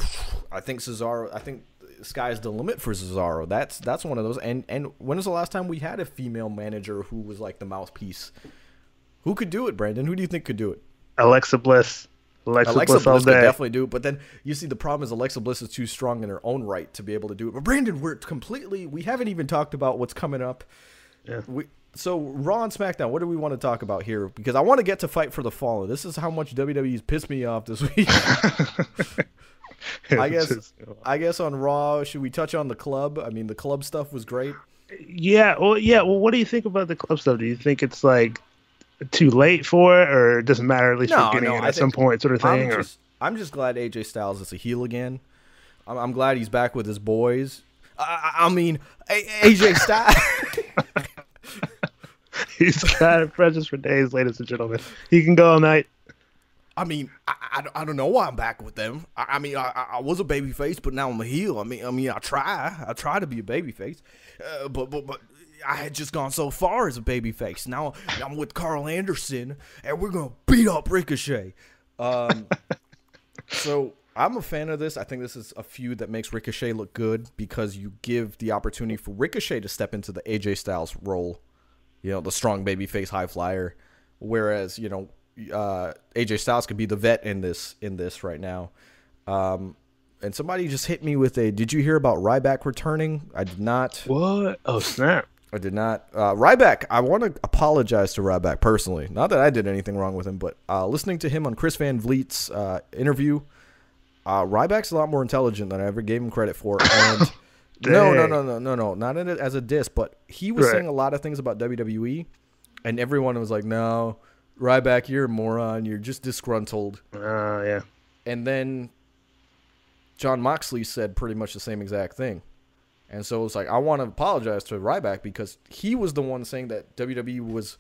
I 0.52 0.60
think 0.60 0.82
Cesaro. 0.82 1.34
I 1.34 1.40
think 1.40 1.64
sky's 2.04 2.40
the 2.40 2.52
limit 2.52 2.82
for 2.82 2.94
Cesaro. 2.94 3.48
That's 3.48 3.80
that's 3.80 4.06
one 4.06 4.18
of 4.18 4.24
those. 4.24 4.38
And 4.38 4.64
and 4.70 4.92
when 4.98 5.18
was 5.18 5.26
the 5.26 5.32
last 5.32 5.52
time 5.52 5.68
we 5.68 5.80
had 5.80 6.00
a 6.00 6.06
female 6.06 6.50
manager 6.50 7.04
who 7.04 7.22
was 7.22 7.40
like 7.40 7.60
the 7.60 7.66
mouthpiece? 7.66 8.32
Who 9.22 9.36
could 9.36 9.50
do 9.50 9.68
it, 9.68 9.78
Brandon? 9.78 10.06
Who 10.06 10.16
do 10.16 10.22
you 10.22 10.28
think 10.28 10.46
could 10.46 10.58
do 10.58 10.72
it? 10.72 10.82
Alexa 11.18 11.58
Bliss. 11.58 12.08
Alexa, 12.46 12.74
Alexa 12.74 12.94
Bliss, 12.94 13.04
Bliss 13.04 13.26
could 13.26 13.42
definitely 13.42 13.70
do 13.70 13.86
it, 13.86 13.90
but 13.90 14.04
then 14.04 14.20
you 14.44 14.54
see 14.54 14.66
the 14.66 14.76
problem 14.76 15.06
is 15.06 15.12
Alexa 15.12 15.40
Bliss 15.40 15.62
is 15.62 15.70
too 15.70 15.86
strong 15.86 16.24
in 16.24 16.30
her 16.30 16.42
own 16.44 16.64
right 16.64 16.94
to 16.94 17.02
be 17.02 17.14
able 17.14 17.30
to 17.30 17.36
do 17.36 17.48
it. 17.48 17.54
But 17.54 17.64
Brandon, 17.64 18.02
we're 18.02 18.16
completely 18.16 18.86
we 18.86 19.04
haven't 19.04 19.30
even 19.30 19.48
talked 19.48 19.74
about 19.74 19.98
what's 19.98 20.14
coming 20.14 20.42
up. 20.42 20.66
Yeah. 21.24 21.42
We 21.48 21.66
so 21.96 22.20
Raw 22.20 22.64
and 22.64 22.74
SmackDown. 22.74 23.12
What 23.12 23.20
do 23.20 23.28
we 23.28 23.36
want 23.36 23.54
to 23.54 23.58
talk 23.58 23.82
about 23.82 24.04
here? 24.04 24.28
Because 24.30 24.56
I 24.56 24.62
want 24.62 24.80
to 24.80 24.84
get 24.84 25.00
to 25.00 25.08
Fight 25.08 25.32
for 25.32 25.44
the 25.44 25.52
Fallen. 25.52 25.90
This 25.90 26.06
is 26.06 26.16
how 26.16 26.30
much 26.30 26.56
WWE's 26.56 27.02
pissed 27.02 27.30
me 27.30 27.46
off 27.46 27.66
this 27.66 27.82
week. 27.82 28.10
I 30.12 30.30
guess. 30.30 30.74
I 31.04 31.18
guess 31.18 31.40
on 31.40 31.56
Raw, 31.56 32.04
should 32.04 32.22
we 32.22 32.30
touch 32.30 32.56
on 32.56 32.68
the 32.68 32.76
club? 32.76 33.20
I 33.20 33.30
mean, 33.30 33.48
the 33.48 33.56
club 33.56 33.84
stuff 33.84 34.14
was 34.14 34.26
great. 34.26 34.56
Yeah. 35.08 35.56
Well, 35.60 35.78
yeah. 35.78 36.02
Well, 36.02 36.20
what 36.20 36.32
do 36.32 36.38
you 36.38 36.46
think 36.46 36.66
about 36.66 36.88
the 36.88 36.96
club 36.96 37.20
stuff? 37.20 37.40
Do 37.40 37.46
you 37.46 37.56
think 37.56 37.84
it's 37.84 38.04
like 38.04 38.42
too 39.12 39.30
late 39.30 39.66
for 39.66 40.02
it, 40.02 40.10
or 40.10 40.40
it 40.40 40.46
doesn't 40.46 40.68
matter? 40.68 40.94
At 40.94 41.00
least 41.00 41.12
no, 41.12 41.26
we're 41.26 41.34
getting 41.34 41.50
no, 41.50 41.58
it 41.58 41.64
at 41.64 41.76
some 41.76 41.92
point, 41.92 42.22
sort 42.22 42.36
of 42.36 42.42
thing. 42.42 42.72
I'm 42.72 42.82
just, 42.82 43.00
I'm 43.22 43.38
just 43.38 43.52
glad 43.52 43.76
AJ 43.76 44.06
Styles 44.06 44.42
is 44.42 44.54
a 44.54 44.58
heel 44.58 44.84
again. 44.84 45.20
I'm, 45.88 45.98
I'm 45.98 46.12
glad 46.12 46.38
he's 46.38 46.50
back 46.50 46.76
with 46.76 46.86
his 46.86 47.00
boys. 47.00 47.62
I, 47.98 48.34
I 48.40 48.50
mean, 48.50 48.80
AJ 49.10 49.78
Styles. 49.84 50.16
He's 52.58 52.84
got 52.84 53.24
a 53.24 53.28
presence 53.28 53.68
for 53.68 53.78
days, 53.78 54.14
ladies 54.14 54.40
and 54.40 54.48
gentlemen. 54.48 54.80
He 55.10 55.24
can 55.24 55.36
go 55.36 55.54
all 55.54 55.60
night. 55.60 55.88
I 56.76 56.86
mean, 56.86 57.12
I, 57.28 57.36
I, 57.40 57.82
I, 57.82 57.86
don't 57.86 57.96
know 57.96 58.08
why 58.08 58.28
I'm 58.28 58.36
back 58.36 58.64
with 58.64 58.76
them. 58.76 59.06
I, 59.16 59.26
I 59.30 59.40
mean, 59.40 59.56
I, 59.58 59.86
I 59.94 60.02
was 60.02 60.20
a 60.20 60.24
baby 60.24 60.52
face, 60.52 60.80
but 60.80 60.94
now 60.94 61.10
I'm 61.10 61.22
a 61.22 61.26
heel. 61.26 61.60
I 61.60 61.64
mean, 61.64 61.86
I 61.86 61.92
mean, 61.92 62.10
I 62.10 62.20
try, 62.20 62.76
I 62.88 62.94
try 62.94 63.20
to 63.20 63.28
be 63.28 63.40
a 63.40 63.44
baby 63.44 63.72
face, 63.72 64.02
uh, 64.44 64.70
but 64.70 64.90
but 64.90 65.06
but 65.06 65.22
I 65.68 65.76
had 65.76 65.94
just 65.94 66.12
gone 66.12 66.32
so 66.32 66.50
far 66.50 66.88
as 66.88 66.98
a 66.98 67.02
baby 67.02 67.32
face. 67.32 67.68
Now 67.68 67.94
I'm 68.24 68.36
with 68.36 68.54
Karl 68.54 68.88
Anderson, 68.88 69.58
and 69.84 70.00
we're 70.00 70.10
gonna 70.10 70.32
beat 70.48 70.68
up 70.68 70.90
Ricochet. 70.90 71.54
Um, 72.00 72.48
so 73.50 73.94
I'm 74.16 74.38
a 74.38 74.42
fan 74.42 74.70
of 74.70 74.80
this. 74.80 74.98
I 74.98 75.04
think 75.04 75.22
this 75.22 75.36
is 75.36 75.54
a 75.56 75.64
feud 75.64 76.00
that 76.00 76.10
makes 76.10 76.34
Ricochet 76.34 76.74
look 76.74 76.94
good 76.94 77.30
because 77.38 77.78
you 77.78 77.94
give 78.02 78.38
the 78.40 78.52
opportunity 78.52 78.98
for 78.98 79.12
Ricochet 79.12 79.60
to 79.60 79.70
step 79.70 79.94
into 79.94 80.12
the 80.12 80.22
AJ 80.24 80.58
Styles 80.58 80.96
role 81.04 81.40
you 82.04 82.12
know, 82.12 82.22
the 82.22 82.32
strong 82.32 82.64
baby 82.64 82.86
face 82.86 83.10
high 83.10 83.26
flyer. 83.26 83.76
Whereas, 84.20 84.78
you 84.78 84.90
know, 84.90 85.10
uh, 85.52 85.94
AJ 86.16 86.40
Styles 86.40 86.66
could 86.66 86.78
be 86.78 86.86
the 86.86 86.96
vet 86.96 87.24
in 87.24 87.42
this 87.42 87.76
in 87.82 87.98
this 87.98 88.24
right 88.24 88.40
now. 88.40 88.72
Um, 89.28 89.76
and 90.22 90.34
somebody 90.34 90.68
just 90.68 90.86
hit 90.86 91.04
me 91.04 91.16
with 91.16 91.38
a. 91.38 91.52
Did 91.52 91.74
you 91.74 91.82
hear 91.82 91.96
about 91.96 92.18
Ryback 92.18 92.66
returning? 92.66 93.30
I 93.36 93.44
did 93.44 93.60
not. 93.60 94.04
What? 94.08 94.60
Oh 94.66 94.80
snap! 94.80 95.28
I 95.52 95.58
did 95.58 95.74
not. 95.74 96.08
Uh, 96.14 96.34
Ryback. 96.34 96.86
I 96.90 97.02
want 97.02 97.24
to 97.24 97.40
apologize 97.44 98.14
to 98.16 98.22
Ryback 98.22 98.62
personally. 98.62 99.08
Not 99.12 99.30
that 99.32 99.40
I 99.40 99.50
did 99.50 99.68
anything 99.68 99.98
wrong 99.98 100.16
with 100.16 100.26
him, 100.26 100.38
but 100.38 100.58
uh, 100.70 100.88
listening 100.88 101.20
to 101.20 101.30
him 101.30 101.46
on 101.46 101.56
Chris 101.56 101.76
Van 101.76 102.00
Vliet's 102.00 102.50
uh, 102.50 102.80
interview, 102.92 103.42
uh, 104.26 104.46
Ryback's 104.46 104.92
a 104.92 104.96
lot 104.96 105.10
more 105.10 105.22
intelligent 105.22 105.70
than 105.70 105.82
I 105.82 105.86
ever 105.86 106.02
gave 106.02 106.22
him 106.22 106.32
credit 106.32 106.56
for. 106.56 106.78
And 107.86 107.92
no, 107.92 108.14
no, 108.14 108.28
no, 108.28 108.42
no, 108.42 108.60
no, 108.60 108.76
no, 108.76 108.94
not 108.94 109.18
in 109.18 109.28
it 109.28 109.40
as 109.40 109.56
a 109.56 109.60
diss, 109.62 109.90
but 109.90 110.16
he 110.30 110.54
was 110.54 110.68
right. 110.68 110.74
saying 110.74 110.88
a 110.88 110.92
lot 110.92 111.14
of 111.14 111.20
things 111.20 111.38
about 111.38 111.58
WWE, 111.58 112.26
and 112.86 112.98
everyone 112.98 113.38
was 113.38 113.52
like, 113.52 113.66
"No, 113.66 114.20
Ryback, 114.60 115.10
you're 115.10 115.26
a 115.26 115.30
moron. 115.30 115.86
You're 115.86 115.98
just 115.98 116.22
disgruntled." 116.22 117.02
Oh 117.14 117.20
uh, 117.20 117.64
yeah. 117.64 117.82
And 118.26 118.48
then 118.48 118.90
Jon 120.18 120.42
Moxley 120.42 120.84
said 120.84 121.16
pretty 121.16 121.36
much 121.36 121.54
the 121.54 121.60
same 121.60 121.82
exact 121.82 122.16
thing, 122.16 122.42
and 123.10 123.26
so 123.26 123.46
it's 123.46 123.56
like 123.56 123.68
I 123.68 123.78
want 123.78 124.02
to 124.02 124.08
apologize 124.08 124.64
to 124.66 124.76
Ryback 124.76 125.22
because 125.22 125.58
he 125.70 125.96
was 125.96 126.14
the 126.14 126.22
one 126.22 126.46
saying 126.46 126.70
that 126.70 126.96
WWE 126.96 127.52
was 127.52 127.78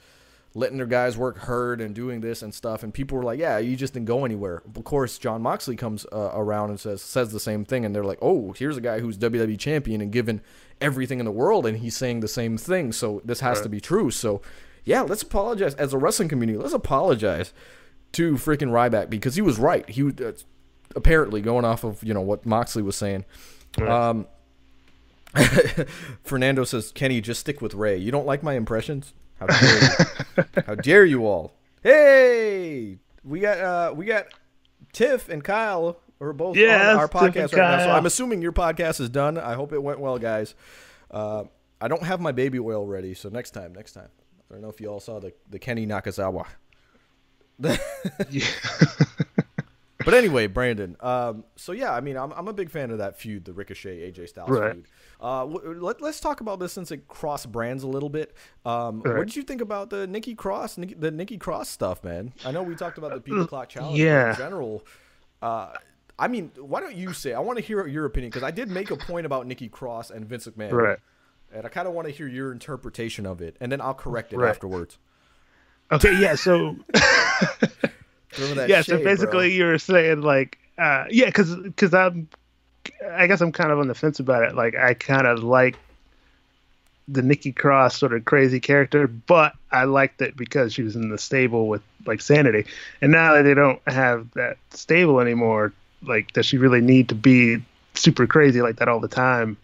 letting 0.55 0.77
their 0.77 0.85
guys 0.85 1.17
work 1.17 1.39
hard 1.39 1.81
and 1.81 1.95
doing 1.95 2.21
this 2.21 2.41
and 2.41 2.53
stuff. 2.53 2.83
And 2.83 2.93
people 2.93 3.17
were 3.17 3.23
like, 3.23 3.39
"Yeah, 3.39 3.57
you 3.57 3.75
just 3.75 3.93
didn't 3.93 4.05
go 4.05 4.25
anywhere." 4.25 4.61
Of 4.75 4.83
course, 4.83 5.17
Jon 5.17 5.41
Moxley 5.41 5.75
comes 5.75 6.05
uh, 6.11 6.31
around 6.33 6.69
and 6.69 6.79
says 6.79 7.01
says 7.01 7.31
the 7.31 7.39
same 7.39 7.65
thing, 7.65 7.85
and 7.85 7.95
they're 7.95 8.03
like, 8.03 8.19
"Oh, 8.21 8.53
here's 8.53 8.77
a 8.77 8.81
guy 8.81 8.99
who's 8.99 9.17
WWE 9.17 9.57
champion 9.57 10.01
and 10.01 10.11
given 10.11 10.41
everything 10.79 11.19
in 11.19 11.25
the 11.25 11.31
world, 11.31 11.65
and 11.65 11.79
he's 11.79 11.95
saying 11.97 12.19
the 12.19 12.27
same 12.27 12.57
thing. 12.57 12.91
So 12.91 13.21
this 13.25 13.39
has 13.39 13.57
right. 13.57 13.63
to 13.63 13.69
be 13.69 13.81
true." 13.81 14.11
So, 14.11 14.41
yeah, 14.83 15.01
let's 15.01 15.21
apologize 15.21 15.75
as 15.75 15.93
a 15.93 15.97
wrestling 15.97 16.29
community. 16.29 16.57
Let's 16.57 16.73
apologize 16.73 17.53
to 18.13 18.33
freaking 18.33 18.69
Ryback 18.69 19.09
because 19.09 19.35
he 19.35 19.41
was 19.41 19.57
right. 19.57 19.87
He 19.89 20.03
uh, 20.03 20.31
apparently 20.95 21.41
going 21.41 21.65
off 21.65 21.83
of 21.83 22.03
you 22.03 22.13
know 22.13 22.21
what 22.21 22.45
Moxley 22.45 22.83
was 22.83 22.95
saying. 22.95 23.25
Right. 23.77 23.89
Um, 23.89 24.27
Fernando 26.23 26.63
says, 26.63 26.91
"Kenny, 26.91 27.21
just 27.21 27.39
stick 27.39 27.61
with 27.61 27.73
Ray. 27.73 27.97
You 27.97 28.11
don't 28.11 28.25
like 28.25 28.43
my 28.43 28.53
impressions." 28.53 29.13
How 29.39 29.47
dare 29.47 29.81
you? 29.81 30.43
How 30.67 30.75
dare 30.75 31.05
you 31.05 31.25
all? 31.25 31.53
Hey, 31.81 32.99
we 33.23 33.39
got 33.39 33.59
uh, 33.59 33.93
we 33.95 34.05
got 34.05 34.27
Tiff 34.91 35.29
and 35.29 35.43
Kyle 35.43 35.99
are 36.21 36.33
both 36.33 36.55
yes, 36.55 36.81
on 36.81 36.97
our 36.97 37.07
podcast 37.07 37.53
right 37.53 37.77
now. 37.77 37.79
So 37.79 37.91
I'm 37.91 38.05
assuming 38.05 38.41
your 38.41 38.53
podcast 38.53 39.01
is 39.01 39.09
done. 39.09 39.37
I 39.37 39.55
hope 39.55 39.73
it 39.73 39.81
went 39.81 39.99
well, 39.99 40.17
guys. 40.17 40.55
Uh, 41.11 41.45
I 41.81 41.87
don't 41.87 42.03
have 42.03 42.21
my 42.21 42.31
baby 42.31 42.59
oil 42.59 42.87
ready, 42.87 43.13
so 43.13 43.29
next 43.29 43.51
time, 43.51 43.73
next 43.73 43.91
time. 43.93 44.07
I 44.53 44.57
don't 44.57 44.61
know 44.61 44.69
if 44.69 44.79
you 44.79 44.87
all 44.87 44.99
saw 44.99 45.19
the 45.19 45.33
the 45.49 45.57
Kenny 45.57 45.87
Nakazawa. 45.87 46.45
yeah. 48.29 48.45
but 50.05 50.13
anyway, 50.13 50.45
Brandon. 50.45 50.95
Um, 50.99 51.43
so 51.55 51.71
yeah, 51.71 51.91
I 51.91 52.01
mean, 52.01 52.17
I'm 52.17 52.31
I'm 52.33 52.47
a 52.47 52.53
big 52.53 52.69
fan 52.69 52.91
of 52.91 52.99
that 52.99 53.19
feud, 53.19 53.45
the 53.45 53.53
Ricochet 53.53 54.11
AJ 54.11 54.29
Styles 54.29 54.51
right. 54.51 54.73
feud. 54.73 54.85
Uh, 55.19 55.45
let, 55.45 56.03
us 56.03 56.19
talk 56.19 56.41
about 56.41 56.59
this 56.59 56.71
since 56.71 56.91
it 56.91 57.07
cross 57.07 57.47
brands 57.47 57.81
a 57.81 57.87
little 57.87 58.09
bit. 58.09 58.35
Um, 58.63 59.01
right. 59.01 59.17
What 59.17 59.25
did 59.25 59.35
you 59.35 59.41
think 59.41 59.61
about 59.61 59.89
the 59.89 60.05
Nikki 60.05 60.35
Cross, 60.35 60.77
Nikki, 60.77 60.93
the 60.93 61.09
Nikki 61.09 61.39
Cross 61.39 61.69
stuff, 61.69 62.03
man? 62.03 62.31
I 62.45 62.51
know 62.51 62.61
we 62.61 62.75
talked 62.75 62.99
about 62.99 63.15
the 63.15 63.21
People 63.21 63.47
Clock 63.47 63.69
Challenge 63.69 63.97
yeah. 63.97 64.31
in 64.31 64.35
general. 64.35 64.85
Uh, 65.41 65.73
I 66.19 66.27
mean, 66.27 66.51
why 66.57 66.79
don't 66.79 66.95
you 66.95 67.11
say? 67.13 67.33
I 67.33 67.39
want 67.39 67.57
to 67.57 67.63
hear 67.63 67.87
your 67.87 68.05
opinion 68.05 68.29
because 68.29 68.43
I 68.43 68.51
did 68.51 68.69
make 68.69 68.91
a 68.91 68.97
point 68.97 69.25
about 69.25 69.47
Nikki 69.47 69.67
Cross 69.67 70.11
and 70.11 70.27
Vince 70.27 70.45
McMahon, 70.45 70.71
right? 70.73 70.99
And 71.53 71.65
I 71.65 71.69
kind 71.69 71.87
of 71.87 71.93
want 71.93 72.07
to 72.07 72.13
hear 72.13 72.27
your 72.27 72.51
interpretation 72.51 73.25
of 73.25 73.41
it, 73.41 73.55
and 73.59 73.71
then 73.71 73.79
I'll 73.79 73.93
correct 73.93 74.33
it 74.33 74.37
right. 74.37 74.49
afterwards. 74.49 74.97
Okay, 75.91 76.19
yeah. 76.19 76.35
So, 76.35 76.75
yeah. 76.93 78.81
Shade, 78.81 78.85
so 78.85 79.03
basically, 79.03 79.49
bro. 79.49 79.55
you 79.55 79.65
were 79.65 79.77
saying 79.77 80.21
like, 80.21 80.57
uh, 80.77 81.05
yeah, 81.09 81.25
because 81.25 81.55
because 81.55 81.93
I'm 81.93 82.27
I 83.11 83.27
guess 83.27 83.41
I'm 83.41 83.51
kind 83.51 83.71
of 83.71 83.79
on 83.79 83.87
the 83.87 83.95
fence 83.95 84.19
about 84.19 84.43
it. 84.43 84.55
Like 84.55 84.75
I 84.75 84.93
kind 84.93 85.27
of 85.27 85.43
like 85.43 85.77
the 87.07 87.21
Nikki 87.21 87.51
Cross 87.51 87.97
sort 87.97 88.13
of 88.13 88.25
crazy 88.25 88.59
character, 88.59 89.07
but 89.07 89.53
I 89.71 89.83
liked 89.85 90.21
it 90.21 90.37
because 90.37 90.73
she 90.73 90.83
was 90.83 90.95
in 90.95 91.09
the 91.09 91.17
stable 91.17 91.67
with 91.67 91.81
like 92.05 92.21
Sanity. 92.21 92.65
And 93.01 93.11
now 93.11 93.33
that 93.33 93.43
they 93.43 93.53
don't 93.53 93.81
have 93.87 94.31
that 94.31 94.57
stable 94.71 95.19
anymore, 95.19 95.73
like 96.01 96.31
does 96.33 96.45
she 96.45 96.57
really 96.57 96.81
need 96.81 97.09
to 97.09 97.15
be 97.15 97.57
super 97.93 98.25
crazy 98.25 98.61
like 98.61 98.77
that 98.77 98.87
all 98.87 98.99
the 98.99 99.07
time? 99.07 99.57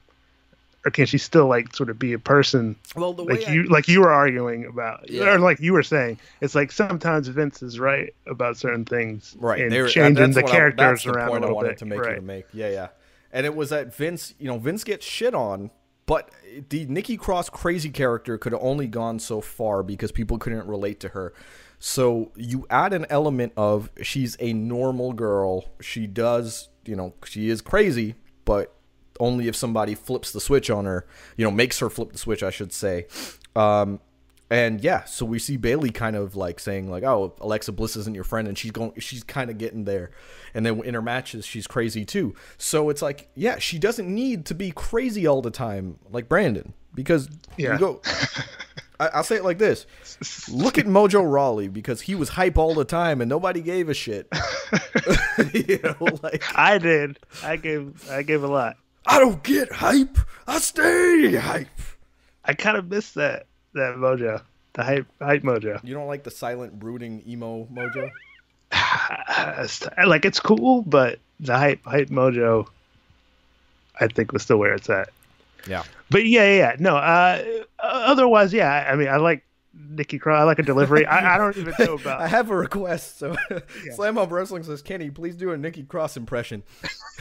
Or 0.86 0.92
can 0.92 1.06
she 1.06 1.18
still 1.18 1.48
like 1.48 1.76
sort 1.76 1.90
of 1.90 2.00
be 2.00 2.14
a 2.14 2.20
person? 2.20 2.76
Well, 2.96 3.14
the 3.14 3.24
like 3.24 3.48
you 3.50 3.64
I... 3.64 3.74
like 3.74 3.88
you 3.88 4.02
were 4.02 4.12
arguing 4.12 4.66
about, 4.66 5.10
yeah. 5.10 5.34
or 5.34 5.40
like 5.40 5.60
you 5.60 5.74
were 5.74 5.84
saying, 5.84 6.20
it's 6.42 6.56
like 6.56 6.72
sometimes 6.72 7.28
Vince 7.28 7.62
is 7.62 7.80
right 7.80 8.14
about 8.28 8.58
certain 8.58 8.86
things, 8.86 9.36
right? 9.40 9.62
And 9.62 9.90
changing 9.90 10.32
the 10.32 10.44
characters 10.44 11.06
I, 11.06 11.12
around. 11.12 11.26
The 11.26 11.32
point 11.32 11.46
I 11.46 11.52
wanted 11.52 11.70
bit. 11.70 11.78
to 11.80 11.86
make 11.86 12.00
right. 12.00 12.10
you 12.12 12.16
to 12.16 12.22
make, 12.22 12.46
yeah, 12.54 12.70
yeah. 12.70 12.88
And 13.32 13.46
it 13.46 13.56
was 13.56 13.70
that 13.70 13.94
Vince, 13.94 14.34
you 14.40 14.48
know, 14.48 14.58
Vince 14.58 14.84
gets 14.84 15.06
shit 15.06 15.36
on, 15.36 15.70
but 16.06 16.32
the 16.70 16.86
Nikki 16.86 17.18
Cross 17.18 17.50
crazy 17.50 17.90
character 17.90 18.38
could 18.38 18.54
have 18.54 18.62
only 18.64 18.88
gone 18.88 19.20
so 19.20 19.42
far 19.42 19.84
because 19.84 20.12
people 20.12 20.38
couldn't 20.38 20.66
relate 20.66 21.00
to 21.02 21.10
her. 21.10 21.34
So 21.78 22.32
you 22.36 22.66
add 22.70 22.94
an 22.94 23.06
element 23.10 23.54
of 23.56 23.90
she's 24.02 24.36
a 24.40 24.54
normal 24.54 25.14
girl. 25.14 25.66
She 25.82 26.08
does, 26.08 26.70
you 26.86 26.96
know, 26.96 27.14
she 27.26 27.50
is 27.50 27.62
crazy, 27.62 28.16
but 28.46 28.76
only 29.20 29.48
if 29.48 29.56
somebody 29.56 29.96
flips 29.96 30.32
the 30.32 30.40
switch 30.40 30.70
on 30.70 30.86
her, 30.86 31.06
you 31.38 31.46
know, 31.46 31.52
makes 31.52 31.80
her 31.80 31.90
flip 31.90 32.12
the 32.12 32.18
switch, 32.18 32.44
I 32.44 32.50
should 32.50 32.72
say. 32.72 33.08
Um, 33.56 34.00
and 34.52 34.82
yeah, 34.82 35.04
so 35.04 35.26
we 35.26 35.38
see 35.38 35.58
Bayley 35.58 35.92
kind 35.92 36.16
of 36.16 36.36
like 36.36 36.60
saying 36.60 36.90
like, 36.90 37.04
"Oh, 37.04 37.36
Alexa 37.40 37.72
Bliss 37.72 37.96
isn't 37.96 38.16
your 38.16 38.24
friend," 38.24 38.48
and 38.48 38.58
she's 38.58 38.72
going, 38.72 38.94
she's 38.98 39.24
kind 39.24 39.52
of 39.52 39.60
getting 39.60 39.84
there. 39.84 40.10
And 40.56 40.66
then 40.66 40.84
in 40.84 40.96
her 40.96 41.04
matches, 41.04 41.46
she's 41.46 41.68
crazy 41.68 42.04
too. 42.04 42.36
So 42.58 42.90
it's 42.90 43.02
like, 43.02 43.30
yeah, 43.36 43.60
she 43.60 43.78
doesn't 43.78 44.08
need 44.08 44.46
to 44.48 44.56
be 44.56 44.72
crazy 44.72 45.28
all 45.28 45.44
the 45.44 45.52
time 45.52 46.00
like 46.10 46.28
Brandon 46.28 46.74
because 46.96 47.30
yeah. 47.58 47.74
you 47.74 47.80
go. 47.80 48.02
I, 49.00 49.18
will 49.18 49.24
say 49.24 49.36
it 49.36 49.44
like 49.44 49.60
this: 49.60 49.86
Look 50.50 50.80
at 50.80 50.86
Mojo 50.86 51.32
Rawley 51.32 51.68
because 51.68 52.02
he 52.02 52.16
was 52.16 52.30
hype 52.30 52.58
all 52.58 52.74
the 52.74 52.86
time 52.86 53.22
and 53.22 53.30
nobody 53.30 53.62
gave 53.62 53.88
a 53.88 53.94
shit. 53.94 54.28
you 55.54 55.80
know, 55.84 56.08
like 56.24 56.44
I 56.56 56.80
did. 56.80 57.20
I 57.44 57.56
gave. 57.56 58.10
I 58.10 58.24
gave 58.24 58.44
a 58.44 58.48
lot. 58.48 58.78
I 59.06 59.20
don't 59.20 59.42
get 59.44 59.72
hype. 59.72 60.18
I 60.48 60.60
stay 60.60 61.36
hype. 61.36 61.68
I 62.46 62.54
kind 62.54 62.78
of 62.78 62.90
miss 62.90 63.12
that 63.14 63.46
that 63.74 63.96
mojo, 63.96 64.42
the 64.74 64.84
hype 64.84 65.08
hype 65.22 65.44
mojo. 65.44 65.84
You 65.84 65.94
don't 65.94 66.08
like 66.08 66.24
the 66.24 66.32
silent 66.32 66.80
brooding 66.80 67.24
emo 67.28 67.68
mojo? 67.72 68.10
like 70.08 70.26
it's 70.26 70.40
cool, 70.40 70.82
but 70.84 71.20
the 71.40 71.58
hype 71.58 71.84
hype 71.86 72.10
mojo, 72.10 72.68
I 74.00 74.08
think 74.08 74.32
was 74.32 74.44
still 74.44 74.58
where 74.58 74.74
it's 74.74 74.90
at. 74.90 75.10
Yeah. 75.68 75.84
But 76.10 76.26
yeah, 76.26 76.44
yeah, 76.44 76.58
yeah. 76.58 76.76
no. 76.80 76.98
Uh, 76.98 77.44
otherwise, 77.80 78.54
yeah. 78.54 78.88
I 78.92 78.96
mean, 78.96 79.10
I 79.10 79.18
like 79.18 79.44
Nikki 79.74 80.20
Cross. 80.20 80.42
I 80.42 80.44
like 80.44 80.60
a 80.60 80.64
delivery. 80.64 81.06
I, 81.06 81.36
I, 81.36 81.38
don't 81.38 81.56
even 81.58 81.74
know 81.80 81.94
about. 82.02 82.22
I 82.22 82.28
have 82.28 82.50
a 82.50 82.56
request. 82.56 83.20
So, 83.20 83.36
yeah. 83.52 83.94
Slam 83.94 84.18
Up 84.18 84.32
Wrestling 84.32 84.64
says, 84.64 84.82
"Kenny, 84.82 85.10
please 85.10 85.36
do 85.36 85.52
a 85.52 85.58
Nikki 85.58 85.84
Cross 85.84 86.18
impression." 86.18 86.64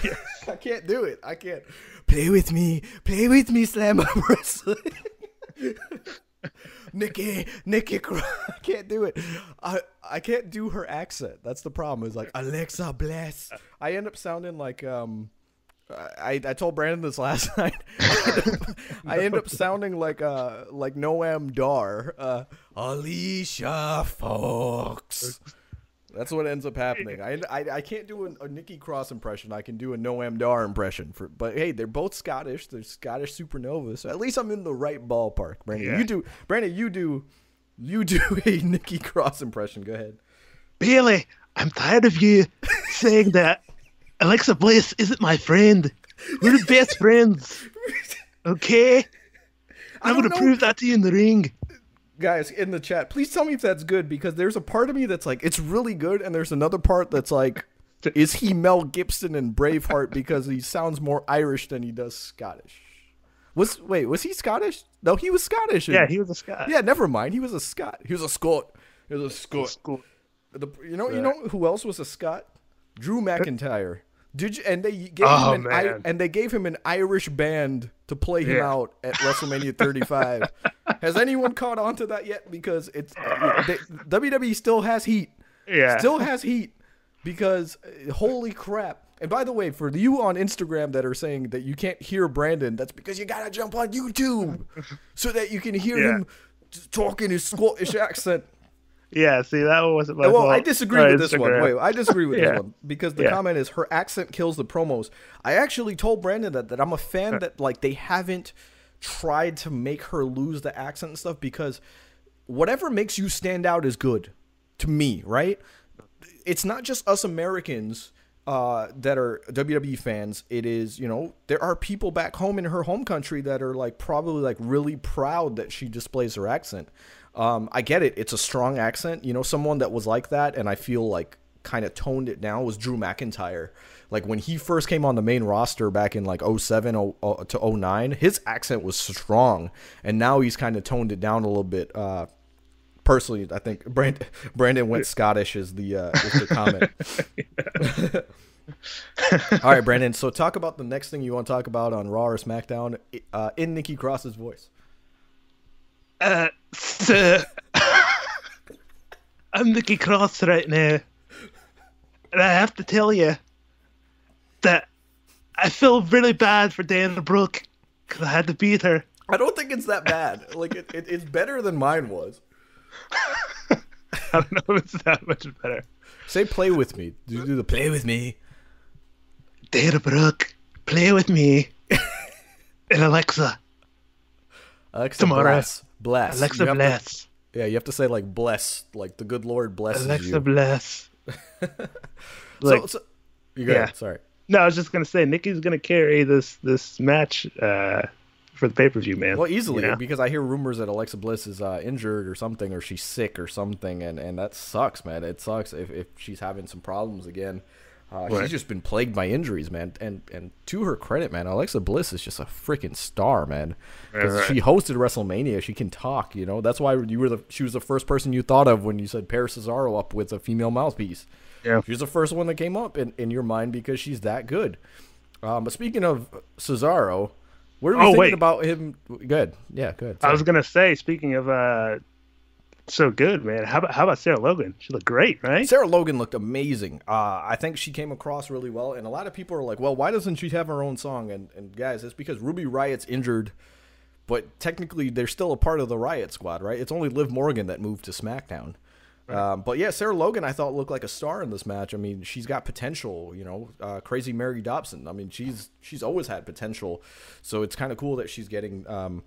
I 0.49 0.57
can't 0.57 0.87
do 0.87 1.05
it. 1.05 1.21
I 1.23 1.35
can't. 1.35 1.63
Play 2.07 2.31
with 2.31 2.53
me. 2.53 2.83
Play 3.05 3.29
with 3.29 3.51
me, 3.51 3.65
Slam 3.65 4.01
Up 4.01 4.29
Wrestling. 4.29 4.77
Nikki, 6.93 7.47
Nikki, 7.67 7.99
Cross. 7.99 8.23
I 8.49 8.59
can't 8.63 8.89
do 8.89 9.05
it. 9.05 9.19
I 9.63 9.81
I 10.09 10.21
can't 10.21 10.51
do 10.51 10.71
her 10.71 10.89
accent. 10.89 11.41
That's 11.45 11.63
the 11.63 11.71
problem. 11.71 12.09
Is 12.09 12.17
like 12.17 12.31
Alexa 12.35 12.93
Bliss. 12.95 13.51
I 13.81 13.93
end 13.93 14.07
up 14.07 14.17
sounding 14.17 14.57
like 14.57 14.83
um. 14.85 15.31
I, 15.91 16.41
I 16.45 16.55
told 16.55 16.75
Brandon 16.75 17.01
this 17.01 17.19
last 17.19 17.57
night. 17.57 17.83
I 19.07 19.21
end 19.21 19.35
up 19.35 19.49
sounding 19.49 19.99
like 19.99 20.21
uh 20.21 20.65
like 20.71 20.95
Noam 20.95 21.53
Dar, 21.55 22.15
uh, 22.19 22.45
Alicia 22.77 24.05
Fox. 24.07 25.41
That's 26.15 26.33
what 26.33 26.47
ends 26.47 26.65
up 26.65 26.77
happening. 26.77 27.21
I, 27.21 27.39
I, 27.51 27.65
I 27.71 27.81
can't 27.81 28.09
do 28.09 28.27
a, 28.27 28.45
a 28.45 28.49
Nikki 28.49 28.79
Cross 28.79 29.13
impression. 29.13 29.53
I 29.53 29.63
can 29.63 29.77
do 29.77 29.93
a 29.93 29.99
Noam 29.99 30.39
Dar 30.39 30.65
impression 30.65 31.13
for. 31.13 31.29
But 31.29 31.57
hey, 31.57 31.73
they're 31.73 31.87
both 31.87 32.15
Scottish. 32.15 32.67
They're 32.67 32.83
Scottish 32.83 33.35
supernovas. 33.35 33.99
So 33.99 34.09
at 34.09 34.19
least 34.19 34.39
I'm 34.39 34.51
in 34.51 34.65
the 34.65 34.75
right 34.75 35.07
ballpark. 35.07 35.57
Brandon, 35.67 35.89
yeah. 35.89 35.99
you 35.99 36.05
do. 36.05 36.25
Brandon, 36.49 36.75
you 36.75 36.91
do. 36.91 37.25
You 37.77 38.05
do 38.05 38.21
a 38.47 38.59
Nikki 38.59 38.99
Cross 38.99 39.43
impression. 39.43 39.83
Go 39.83 39.95
ahead. 39.95 40.19
Bayley, 40.79 41.27
I'm 41.57 41.71
tired 41.71 42.05
of 42.05 42.21
you 42.23 42.47
saying 42.91 43.31
that 43.33 43.63
Alexa 44.21 44.55
Bliss 44.55 44.95
isn't 44.99 45.21
my 45.21 45.37
friend. 45.37 45.93
We're 46.43 46.59
the 46.59 46.65
best 46.65 46.99
friends. 46.99 47.69
Okay. 48.45 49.05
I'm 50.03 50.15
gonna 50.15 50.35
prove 50.35 50.61
that 50.61 50.77
to 50.79 50.87
you 50.87 50.95
in 50.95 51.01
the 51.01 51.13
ring 51.13 51.53
guys 52.19 52.51
in 52.51 52.71
the 52.71 52.81
chat, 52.81 53.11
please 53.11 53.33
tell 53.33 53.45
me 53.45 53.55
if 53.55 53.61
that's 53.61 53.85
good 53.85 54.09
because 54.09 54.35
there's 54.35 54.57
a 54.57 54.61
part 54.61 54.91
of 54.91 54.97
me 54.97 55.07
that's 55.07 55.27
like 55.27 55.43
it's 55.43 55.59
really 55.59 55.95
good, 55.95 56.21
and 56.21 56.35
there's 56.35 56.53
another 56.53 56.79
part 56.79 57.11
that's 57.11 57.31
like, 57.31 57.65
is 58.15 58.35
he 58.35 58.53
Mel 58.53 58.85
Gibson 58.85 59.35
in 59.35 59.55
Braveheart 59.55 60.11
because 60.11 60.47
he 60.47 60.61
sounds 60.61 61.01
more 61.01 61.25
Irish 61.29 61.69
than 61.69 61.83
he 61.83 61.93
does 61.93 62.17
Scottish? 62.17 62.83
Was 63.55 63.81
wait, 63.81 64.07
was 64.07 64.23
he 64.23 64.33
Scottish? 64.33 64.85
No, 65.03 65.17
he 65.17 65.31
was 65.31 65.43
Scottish. 65.43 65.89
Yeah, 65.89 66.07
he 66.07 66.19
was 66.19 66.31
a 66.31 66.35
Scot. 66.35 66.69
Yeah, 66.69 66.81
never 66.81 67.09
mind. 67.09 67.35
He 67.35 67.41
was 67.41 67.55
a 67.55 67.61
Scot. 67.61 68.01
He 68.05 68.13
was 68.13 68.23
a 68.23 68.29
Scot. 68.29 68.71
He 69.09 69.15
was 69.15 69.33
a 69.33 69.35
Scot. 69.35 69.69
Scot. 69.71 70.01
The, 70.53 70.69
you 70.83 70.97
know, 70.97 71.11
you 71.11 71.21
know 71.21 71.49
who 71.49 71.67
else 71.67 71.85
was 71.85 71.99
a 71.99 72.05
Scot? 72.05 72.47
Drew 72.99 73.21
McIntyre. 73.21 74.01
Did 74.37 74.59
you, 74.59 74.65
and 74.67 74.83
they 74.83 74.93
gave 74.93 75.27
oh, 75.29 75.53
him 75.53 75.67
an 75.67 76.03
and 76.05 76.21
they 76.21 76.29
gave 76.29 76.53
him 76.53 76.67
an 76.67 76.77
Irish 76.85 77.29
band 77.29 77.91
to 78.09 78.17
play 78.17 78.45
him 78.45 78.59
yeah. 78.59 78.71
out 78.71 78.95
at 79.03 79.15
WrestleMania 79.15 79.77
35. 79.77 80.45
has 81.03 81.17
anyone 81.17 81.55
caught 81.55 81.79
on 81.79 81.97
to 81.97 82.07
that 82.07 82.27
yet? 82.27 82.51
Because 82.51 82.89
it's 82.95 83.15
uh, 83.17 83.63
they, 83.67 83.77
WWE 83.77 84.55
still 84.55 84.83
has 84.83 85.05
heat. 85.05 85.31
Yeah, 85.67 85.97
still 85.99 86.19
has 86.19 86.43
heat 86.43 86.75
because 87.25 87.79
uh, 87.85 88.13
holy 88.13 88.53
crap. 88.53 89.05
And 89.21 89.31
by 89.31 89.45
the 89.45 89.53
way, 89.53 89.71
for 89.71 89.89
you 89.91 90.23
on 90.23 90.37
Instagram 90.37 90.93
that 90.93 91.05
are 91.05 91.15
saying 91.15 91.49
that 91.49 91.63
you 91.63 91.75
can't 91.75 92.01
hear 92.01 92.29
Brandon, 92.29 92.77
that's 92.77 92.93
because 92.93 93.19
you 93.19 93.25
gotta 93.25 93.51
jump 93.51 93.75
on 93.75 93.93
YouTube 93.93 94.65
so 95.15 95.33
that 95.33 95.51
you 95.51 95.61
can 95.61 95.75
hear 95.75 95.99
yeah. 95.99 96.11
him 96.11 96.27
talking 96.91 97.31
his 97.31 97.45
Scottish 97.45 97.95
accent. 97.95 98.45
Yeah, 99.11 99.41
see 99.43 99.63
that 99.63 99.81
one 99.81 99.95
wasn't 99.95 100.19
my 100.19 100.27
well, 100.27 100.43
fault. 100.43 100.51
I 100.51 100.61
disagree 100.61 101.03
with 101.03 101.19
this 101.19 101.37
one. 101.37 101.61
Wait, 101.63 101.79
I 101.79 101.93
disagree 101.93 102.27
with 102.27 102.39
yeah. 102.41 102.51
this 102.51 102.61
one 102.61 102.75
because 102.87 103.15
the 103.15 103.25
yeah. 103.25 103.31
comment 103.31 103.57
is 103.57 103.71
her 103.71 103.89
accent 103.91 104.33
kills 104.33 104.57
the 104.57 104.65
promos. 104.65 105.09
I 105.45 105.55
actually 105.55 105.97
told 105.97 106.21
Brandon 106.21 106.53
that 106.53 106.69
that 106.69 106.81
I'm 106.81 106.93
a 106.93 106.99
fan 106.99 107.39
that 107.39 107.59
like 107.59 107.81
they 107.81 107.95
haven't 107.95 108.53
tried 109.01 109.57
to 109.59 109.71
make 109.71 110.03
her 110.05 110.25
lose 110.25 110.61
the 110.61 110.77
accent 110.77 111.11
and 111.11 111.19
stuff 111.19 111.41
because 111.41 111.81
whatever 112.47 112.91
makes 112.91 113.17
you 113.17 113.29
stand 113.29 113.65
out 113.65 113.87
is 113.87 113.97
good 113.97 114.33
to 114.79 114.91
me, 114.91 115.23
right? 115.25 115.59
It's 116.45 116.65
not 116.65 116.83
just 116.83 117.07
us 117.09 117.25
Americans 117.25 118.13
uh, 118.47 118.89
that 118.97 119.19
are 119.19 119.43
WWE 119.51 119.99
fans. 119.99 120.45
It 120.49 120.65
is, 120.65 120.99
you 120.99 121.07
know, 121.07 121.35
there 121.49 121.63
are 121.63 121.77
people 121.77 122.11
back 122.11 122.37
home 122.37 122.59
in 122.59 122.65
her 122.65 122.83
home 122.83 123.05
country 123.05 123.43
that 123.43 123.63
are 123.63 123.75
like 123.75 123.99
probably 123.99 124.43
like 124.43 124.57
really 124.59 124.97
proud 124.97 125.57
that 125.57 125.71
she 125.71 125.89
displays 125.89 126.35
her 126.35 126.49
accent. 126.49 126.89
Um, 127.39 127.69
I 127.73 127.83
get 127.83 128.03
it. 128.03 128.15
It's 128.17 128.33
a 128.33 128.39
strong 128.39 128.79
accent. 128.79 129.25
You 129.25 129.33
know, 129.33 129.43
someone 129.43 129.79
that 129.79 129.93
was 129.93 130.07
like 130.07 130.29
that, 130.31 130.57
and 130.57 130.69
I 130.69 130.75
feel 130.75 131.09
like 131.09 131.39
kind 131.63 131.85
of 131.85 131.95
toned 131.95 132.29
it 132.29 132.41
down 132.41 132.65
was 132.65 132.77
Drew 132.77 132.97
McIntyre. 132.97 133.71
Like 134.11 134.27
when 134.27 134.39
he 134.39 134.57
first 134.57 134.89
came 134.89 135.05
on 135.05 135.15
the 135.15 135.23
main 135.23 135.45
roster 135.45 135.91
back 135.91 136.17
in 136.17 136.25
like 136.25 136.43
07 136.43 136.95
to 137.49 137.77
09, 137.77 138.13
his 138.13 138.41
accent 138.47 138.83
was 138.83 138.99
strong, 138.99 139.71
and 140.03 140.19
now 140.19 140.41
he's 140.41 140.57
kind 140.57 140.77
of 140.77 140.85
toned 140.85 141.13
it 141.13 141.21
down 141.21 141.45
a 141.45 141.49
little 141.49 141.65
bit. 141.65 141.95
Uh, 141.95 142.27
personally, 143.05 143.47
I 143.53 143.61
think 143.61 143.85
Brandon, 143.95 144.27
Brandon 144.57 144.89
went 144.89 145.07
Scottish 145.07 145.55
is 145.57 145.75
the 145.75 145.97
uh, 145.97 146.11
is 146.11 146.33
the 146.41 146.47
comment. 146.47 146.91
All 149.65 149.71
right, 149.73 149.85
Brandon. 149.85 150.13
So 150.13 150.31
talk 150.31 150.57
about 150.57 150.79
the 150.79 150.85
next 150.85 151.11
thing 151.11 151.23
you 151.23 151.35
want 151.35 151.47
to 151.47 151.53
talk 151.53 151.67
about 151.67 151.93
on 151.93 152.09
Raw 152.09 152.27
or 152.27 152.37
SmackDown 152.37 152.99
uh, 153.33 153.51
in 153.57 153.75
Nikki 153.75 153.97
Cross's 153.97 154.35
voice. 154.35 154.71
Uh, 156.21 156.49
so 156.75 157.43
I'm 159.53 159.73
Nikki 159.73 159.97
Cross 159.97 160.43
right 160.43 160.69
now, 160.69 160.99
and 162.33 162.43
I 162.43 162.53
have 162.53 162.75
to 162.75 162.85
tell 162.85 163.13
you 163.13 163.37
that 164.63 164.89
I 165.55 165.69
feel 165.69 166.03
really 166.03 166.33
bad 166.33 166.73
for 166.73 166.83
Dana 166.83 167.23
Brooke 167.23 167.63
because 168.07 168.23
I 168.23 168.31
had 168.31 168.47
to 168.49 168.55
beat 168.55 168.83
her. 168.83 169.05
I 169.29 169.37
don't 169.37 169.55
think 169.55 169.71
it's 169.71 169.87
that 169.87 170.05
bad. 170.05 170.55
like 170.55 170.75
it, 170.75 170.93
it, 170.95 171.07
it's 171.09 171.25
better 171.25 171.63
than 171.63 171.77
mine 171.77 172.09
was. 172.09 172.41
I 173.71 173.77
don't 174.33 174.53
know 174.53 174.75
if 174.75 174.85
it's 174.85 175.03
that 175.05 175.27
much 175.27 175.47
better. 175.63 175.85
Say 176.27 176.45
play 176.45 176.71
with 176.71 176.97
me. 176.97 177.15
Do, 177.27 177.45
do 177.45 177.57
the 177.57 177.65
play 177.65 177.91
with 177.91 178.05
me. 178.05 178.37
Dana 179.71 180.01
Brooke, 180.01 180.55
play 180.87 181.13
with 181.13 181.29
me. 181.29 181.69
and 182.91 183.03
Alexa. 183.03 183.59
Alexa 184.93 185.21
Tomorrow. 185.21 185.53
Bless. 185.53 185.85
Bless. 186.09 186.39
Alexa 186.39 186.75
bless. 186.75 187.29
To, 187.53 187.59
yeah, 187.59 187.67
you 187.67 187.75
have 187.75 187.85
to 187.85 187.93
say 187.93 188.07
like 188.07 188.25
bless, 188.35 188.85
like 188.95 189.19
the 189.19 189.25
good 189.25 189.45
Lord 189.45 189.77
blesses 189.77 190.07
Alexa 190.07 190.27
you. 190.27 190.41
bless. 190.41 191.11
like, 191.61 192.81
so, 192.81 192.87
so, 192.87 193.01
you 193.55 193.67
go 193.67 193.73
yeah. 193.75 193.83
Ahead. 193.83 193.97
Sorry. 193.97 194.19
No, 194.49 194.61
I 194.61 194.65
was 194.65 194.75
just 194.75 194.91
gonna 194.91 195.05
say 195.05 195.27
Nikki's 195.27 195.61
gonna 195.61 195.79
carry 195.79 196.25
this 196.25 196.57
this 196.63 196.99
match 196.99 197.47
uh, 197.61 198.05
for 198.55 198.69
the 198.69 198.75
pay 198.75 198.89
per 198.89 199.01
view, 199.01 199.17
man. 199.17 199.37
Well, 199.37 199.49
easily 199.49 199.83
you 199.83 199.91
know? 199.91 199.97
because 199.97 200.19
I 200.19 200.31
hear 200.31 200.41
rumors 200.41 200.79
that 200.79 200.89
Alexa 200.89 201.19
Bliss 201.19 201.47
is 201.47 201.61
uh, 201.61 201.83
injured 201.85 202.27
or 202.27 202.35
something, 202.35 202.73
or 202.73 202.81
she's 202.81 203.03
sick 203.03 203.39
or 203.39 203.47
something, 203.47 204.03
and, 204.03 204.19
and 204.19 204.39
that 204.39 204.55
sucks, 204.55 205.05
man. 205.05 205.25
It 205.25 205.43
sucks 205.43 205.75
if, 205.75 205.91
if 205.91 206.07
she's 206.17 206.41
having 206.41 206.67
some 206.67 206.81
problems 206.81 207.27
again. 207.27 207.61
Uh, 208.11 208.27
right. 208.31 208.43
She's 208.43 208.51
just 208.51 208.69
been 208.69 208.81
plagued 208.81 209.15
by 209.15 209.29
injuries, 209.29 209.71
man. 209.71 209.93
And 210.01 210.23
and 210.33 210.51
to 210.67 210.85
her 210.85 210.97
credit, 210.97 211.31
man, 211.31 211.47
Alexa 211.47 211.81
Bliss 211.81 212.13
is 212.13 212.23
just 212.23 212.41
a 212.41 212.45
freaking 212.45 212.97
star, 212.97 213.45
man. 213.45 213.75
Right. 214.15 214.47
she 214.47 214.61
hosted 214.63 214.97
WrestleMania, 214.97 215.63
she 215.63 215.75
can 215.75 215.91
talk. 215.91 216.35
You 216.35 216.47
know, 216.47 216.61
that's 216.63 216.81
why 216.81 216.95
you 216.95 217.19
were 217.19 217.29
the 217.29 217.45
she 217.51 217.63
was 217.63 217.75
the 217.75 217.81
first 217.81 218.07
person 218.07 218.33
you 218.33 218.43
thought 218.43 218.67
of 218.67 218.85
when 218.85 218.99
you 218.99 219.07
said 219.07 219.29
Paris 219.29 219.59
Cesaro 219.59 219.99
up 219.99 220.15
with 220.15 220.33
a 220.33 220.39
female 220.39 220.71
mouthpiece. 220.71 221.27
Yeah, 221.65 221.83
she's 221.85 221.99
the 221.99 222.07
first 222.07 222.33
one 222.33 222.47
that 222.47 222.55
came 222.55 222.77
up 222.77 222.97
in, 222.97 223.13
in 223.19 223.31
your 223.31 223.43
mind 223.43 223.73
because 223.73 224.01
she's 224.01 224.21
that 224.23 224.47
good. 224.47 224.79
Um, 225.43 225.65
but 225.65 225.73
speaking 225.73 226.03
of 226.03 226.29
Cesaro, 226.57 227.33
what 227.81 227.91
are 227.91 227.97
you 227.97 228.01
oh, 228.01 228.05
thinking 228.05 228.19
wait. 228.19 228.33
about 228.33 228.65
him? 228.65 228.97
Good, 229.27 229.53
yeah, 229.73 229.93
good. 229.93 230.17
I 230.23 230.33
was 230.33 230.43
gonna 230.43 230.63
say, 230.63 230.95
speaking 230.95 231.35
of 231.35 231.49
uh, 231.51 231.99
so 232.95 233.11
good, 233.11 233.45
man. 233.45 233.65
How 233.65 233.79
about 233.79 233.93
how 233.93 234.05
about 234.05 234.19
Sarah 234.19 234.41
Logan? 234.41 234.75
She 234.79 234.93
looked 234.93 235.05
great, 235.05 235.43
right? 235.43 235.69
Sarah 235.69 235.87
Logan 235.87 236.19
looked 236.19 236.35
amazing. 236.35 237.03
Uh, 237.07 237.43
I 237.45 237.57
think 237.59 237.77
she 237.77 237.93
came 237.93 238.13
across 238.13 238.51
really 238.51 238.71
well, 238.71 238.93
and 238.93 239.07
a 239.07 239.11
lot 239.11 239.27
of 239.27 239.33
people 239.33 239.57
are 239.57 239.63
like, 239.63 239.81
"Well, 239.81 239.95
why 239.95 240.11
doesn't 240.11 240.37
she 240.37 240.49
have 240.51 240.67
her 240.67 240.83
own 240.83 240.97
song?" 240.97 241.31
And 241.31 241.49
and 241.57 241.77
guys, 241.77 242.05
it's 242.05 242.15
because 242.15 242.39
Ruby 242.39 242.67
Riott's 242.67 243.05
injured, 243.07 243.53
but 244.27 244.59
technically 244.61 245.11
they're 245.11 245.27
still 245.27 245.53
a 245.53 245.57
part 245.57 245.81
of 245.81 245.89
the 245.89 245.99
Riot 245.99 246.33
Squad, 246.33 246.63
right? 246.63 246.79
It's 246.79 246.93
only 246.93 247.09
Liv 247.09 247.31
Morgan 247.31 247.67
that 247.67 247.81
moved 247.81 248.05
to 248.07 248.11
SmackDown. 248.11 248.75
Right. 249.27 249.37
Um, 249.37 249.61
but 249.61 249.77
yeah, 249.77 249.91
Sarah 249.91 250.15
Logan, 250.15 250.43
I 250.43 250.53
thought 250.53 250.73
looked 250.73 250.91
like 250.91 251.05
a 251.05 251.09
star 251.09 251.43
in 251.43 251.51
this 251.51 251.67
match. 251.67 251.93
I 251.93 251.99
mean, 251.99 252.23
she's 252.23 252.47
got 252.47 252.65
potential. 252.65 253.35
You 253.35 253.45
know, 253.45 253.71
uh, 253.81 254.01
crazy 254.01 254.33
Mary 254.33 254.63
Dobson. 254.63 255.07
I 255.07 255.13
mean, 255.13 255.29
she's 255.29 255.71
she's 255.81 256.03
always 256.03 256.29
had 256.29 256.47
potential. 256.47 257.03
So 257.43 257.63
it's 257.63 257.77
kind 257.77 257.93
of 257.93 257.99
cool 257.99 258.17
that 258.17 258.31
she's 258.31 258.49
getting 258.49 258.89
um, 258.89 259.23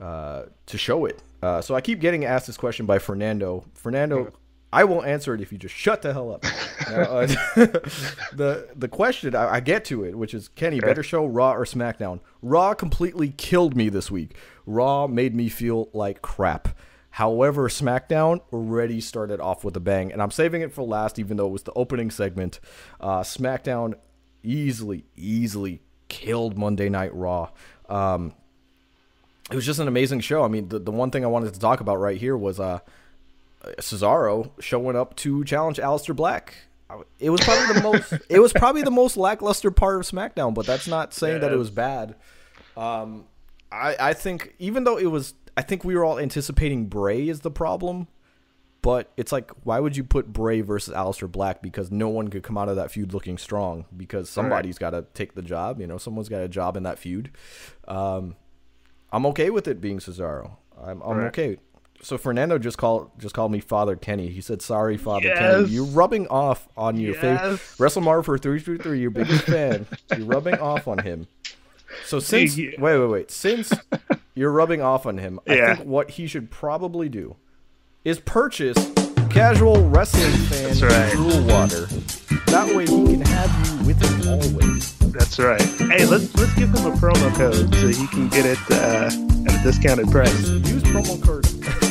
uh, 0.00 0.44
to 0.66 0.78
show 0.78 1.04
it. 1.04 1.22
Uh, 1.42 1.60
so 1.60 1.74
I 1.74 1.80
keep 1.80 2.00
getting 2.00 2.24
asked 2.24 2.46
this 2.46 2.56
question 2.56 2.86
by 2.86 2.98
Fernando. 2.98 3.64
Fernando, 3.74 4.32
I 4.72 4.84
will 4.84 5.02
answer 5.04 5.34
it 5.34 5.40
if 5.40 5.52
you 5.52 5.58
just 5.58 5.74
shut 5.74 6.02
the 6.02 6.12
hell 6.12 6.32
up. 6.32 6.44
now, 6.90 7.02
uh, 7.02 7.26
the 8.32 8.68
the 8.74 8.88
question 8.88 9.34
I, 9.34 9.54
I, 9.54 9.60
get 9.60 9.84
to 9.86 10.04
it, 10.04 10.16
which 10.16 10.34
is 10.34 10.48
Kenny, 10.48 10.78
okay. 10.78 10.86
better 10.86 11.02
show 11.02 11.26
Raw 11.26 11.52
or 11.52 11.64
SmackDown? 11.64 12.20
Raw 12.40 12.74
completely 12.74 13.30
killed 13.30 13.76
me 13.76 13.88
this 13.88 14.10
week. 14.10 14.36
Raw 14.64 15.06
made 15.06 15.34
me 15.34 15.48
feel 15.48 15.90
like 15.92 16.22
crap. 16.22 16.68
However, 17.10 17.68
SmackDown 17.68 18.40
already 18.52 19.00
started 19.02 19.38
off 19.38 19.64
with 19.64 19.76
a 19.76 19.80
bang, 19.80 20.10
and 20.10 20.22
I'm 20.22 20.30
saving 20.30 20.62
it 20.62 20.72
for 20.72 20.82
last, 20.82 21.18
even 21.18 21.36
though 21.36 21.46
it 21.46 21.52
was 21.52 21.64
the 21.64 21.72
opening 21.74 22.10
segment. 22.10 22.58
Uh, 22.98 23.20
SmackDown 23.20 23.94
easily, 24.42 25.04
easily 25.14 25.82
killed 26.08 26.56
Monday 26.56 26.88
Night 26.88 27.14
Raw. 27.14 27.50
Um, 27.90 28.32
it 29.50 29.54
was 29.54 29.66
just 29.66 29.80
an 29.80 29.88
amazing 29.88 30.20
show. 30.20 30.44
I 30.44 30.48
mean, 30.48 30.68
the, 30.68 30.78
the 30.78 30.92
one 30.92 31.10
thing 31.10 31.24
I 31.24 31.28
wanted 31.28 31.52
to 31.54 31.60
talk 31.60 31.80
about 31.80 31.96
right 31.96 32.16
here 32.16 32.36
was 32.36 32.60
uh, 32.60 32.80
Cesaro 33.78 34.50
showing 34.60 34.96
up 34.96 35.16
to 35.16 35.44
challenge 35.44 35.78
Aleister 35.78 36.14
Black. 36.14 36.54
It 37.18 37.30
was 37.30 37.40
probably 37.40 37.74
the 37.74 37.82
most. 37.82 38.12
it 38.28 38.38
was 38.38 38.52
probably 38.52 38.82
the 38.82 38.90
most 38.90 39.16
lackluster 39.16 39.70
part 39.70 39.96
of 39.96 40.02
SmackDown, 40.02 40.54
but 40.54 40.66
that's 40.66 40.86
not 40.86 41.14
saying 41.14 41.40
that 41.40 41.52
it 41.52 41.56
was 41.56 41.70
bad. 41.70 42.16
Um, 42.76 43.24
I 43.70 43.96
I 43.98 44.12
think 44.12 44.54
even 44.58 44.84
though 44.84 44.98
it 44.98 45.06
was, 45.06 45.34
I 45.56 45.62
think 45.62 45.84
we 45.84 45.94
were 45.94 46.04
all 46.04 46.18
anticipating 46.18 46.86
Bray 46.86 47.28
is 47.28 47.40
the 47.40 47.50
problem, 47.50 48.08
but 48.82 49.10
it's 49.16 49.32
like 49.32 49.50
why 49.64 49.80
would 49.80 49.96
you 49.96 50.04
put 50.04 50.34
Bray 50.34 50.60
versus 50.60 50.92
Aleister 50.94 51.30
Black 51.30 51.62
because 51.62 51.90
no 51.90 52.10
one 52.10 52.28
could 52.28 52.42
come 52.42 52.58
out 52.58 52.68
of 52.68 52.76
that 52.76 52.90
feud 52.90 53.14
looking 53.14 53.38
strong 53.38 53.86
because 53.96 54.28
somebody's 54.28 54.74
right. 54.74 54.90
got 54.92 54.98
to 54.98 55.06
take 55.14 55.34
the 55.34 55.42
job. 55.42 55.80
You 55.80 55.86
know, 55.86 55.96
someone's 55.96 56.28
got 56.28 56.42
a 56.42 56.48
job 56.48 56.76
in 56.76 56.82
that 56.82 56.98
feud. 56.98 57.30
Um, 57.88 58.36
I'm 59.12 59.26
okay 59.26 59.50
with 59.50 59.68
it 59.68 59.80
being 59.80 59.98
Cesaro. 59.98 60.56
I'm, 60.82 61.02
I'm 61.02 61.18
right. 61.18 61.26
okay. 61.26 61.58
So 62.02 62.18
Fernando 62.18 62.58
just 62.58 62.78
called 62.78 63.10
just 63.18 63.34
called 63.34 63.52
me 63.52 63.60
Father 63.60 63.94
Kenny. 63.94 64.28
He 64.28 64.40
said, 64.40 64.60
"Sorry, 64.60 64.96
Father 64.96 65.26
yes. 65.26 65.38
Kenny. 65.38 65.68
You're 65.68 65.84
rubbing 65.84 66.26
off 66.28 66.68
on 66.76 66.98
your 66.98 67.14
yes. 67.14 67.20
face. 67.20 67.76
WrestleMar 67.78 68.24
for 68.24 68.38
three 68.38 68.58
three 68.58 68.78
three. 68.78 69.00
Your 69.00 69.10
biggest 69.10 69.44
fan. 69.44 69.86
You're 70.16 70.26
rubbing 70.26 70.54
off 70.56 70.88
on 70.88 70.98
him. 70.98 71.28
So 72.04 72.18
since 72.20 72.56
wait 72.56 72.78
wait 72.80 73.06
wait 73.06 73.30
since 73.30 73.72
you're 74.34 74.50
rubbing 74.50 74.82
off 74.82 75.06
on 75.06 75.18
him, 75.18 75.38
I 75.46 75.74
think 75.76 75.86
what 75.86 76.12
he 76.12 76.26
should 76.26 76.50
probably 76.50 77.08
do 77.08 77.36
is 78.04 78.18
purchase 78.18 78.90
casual 79.30 79.88
wrestling 79.88 80.32
fan 80.32 80.76
right. 80.80 81.12
Drool 81.12 81.44
Water. 81.44 81.86
That 82.46 82.74
way 82.74 82.86
he 82.86 83.01
That's 85.32 85.78
right. 85.78 85.88
Hey, 85.90 86.04
let's 86.04 86.34
let's 86.34 86.52
give 86.56 86.68
him 86.68 86.92
a 86.92 86.94
promo 86.94 87.34
code 87.34 87.74
so 87.76 87.88
he 87.88 88.06
can 88.08 88.28
get 88.28 88.44
it 88.44 88.58
uh, 88.70 89.06
at 89.46 89.60
a 89.60 89.62
discounted 89.62 90.10
price. 90.10 90.46
Use 90.50 90.82
promo 90.82 91.22
code. 91.22 91.46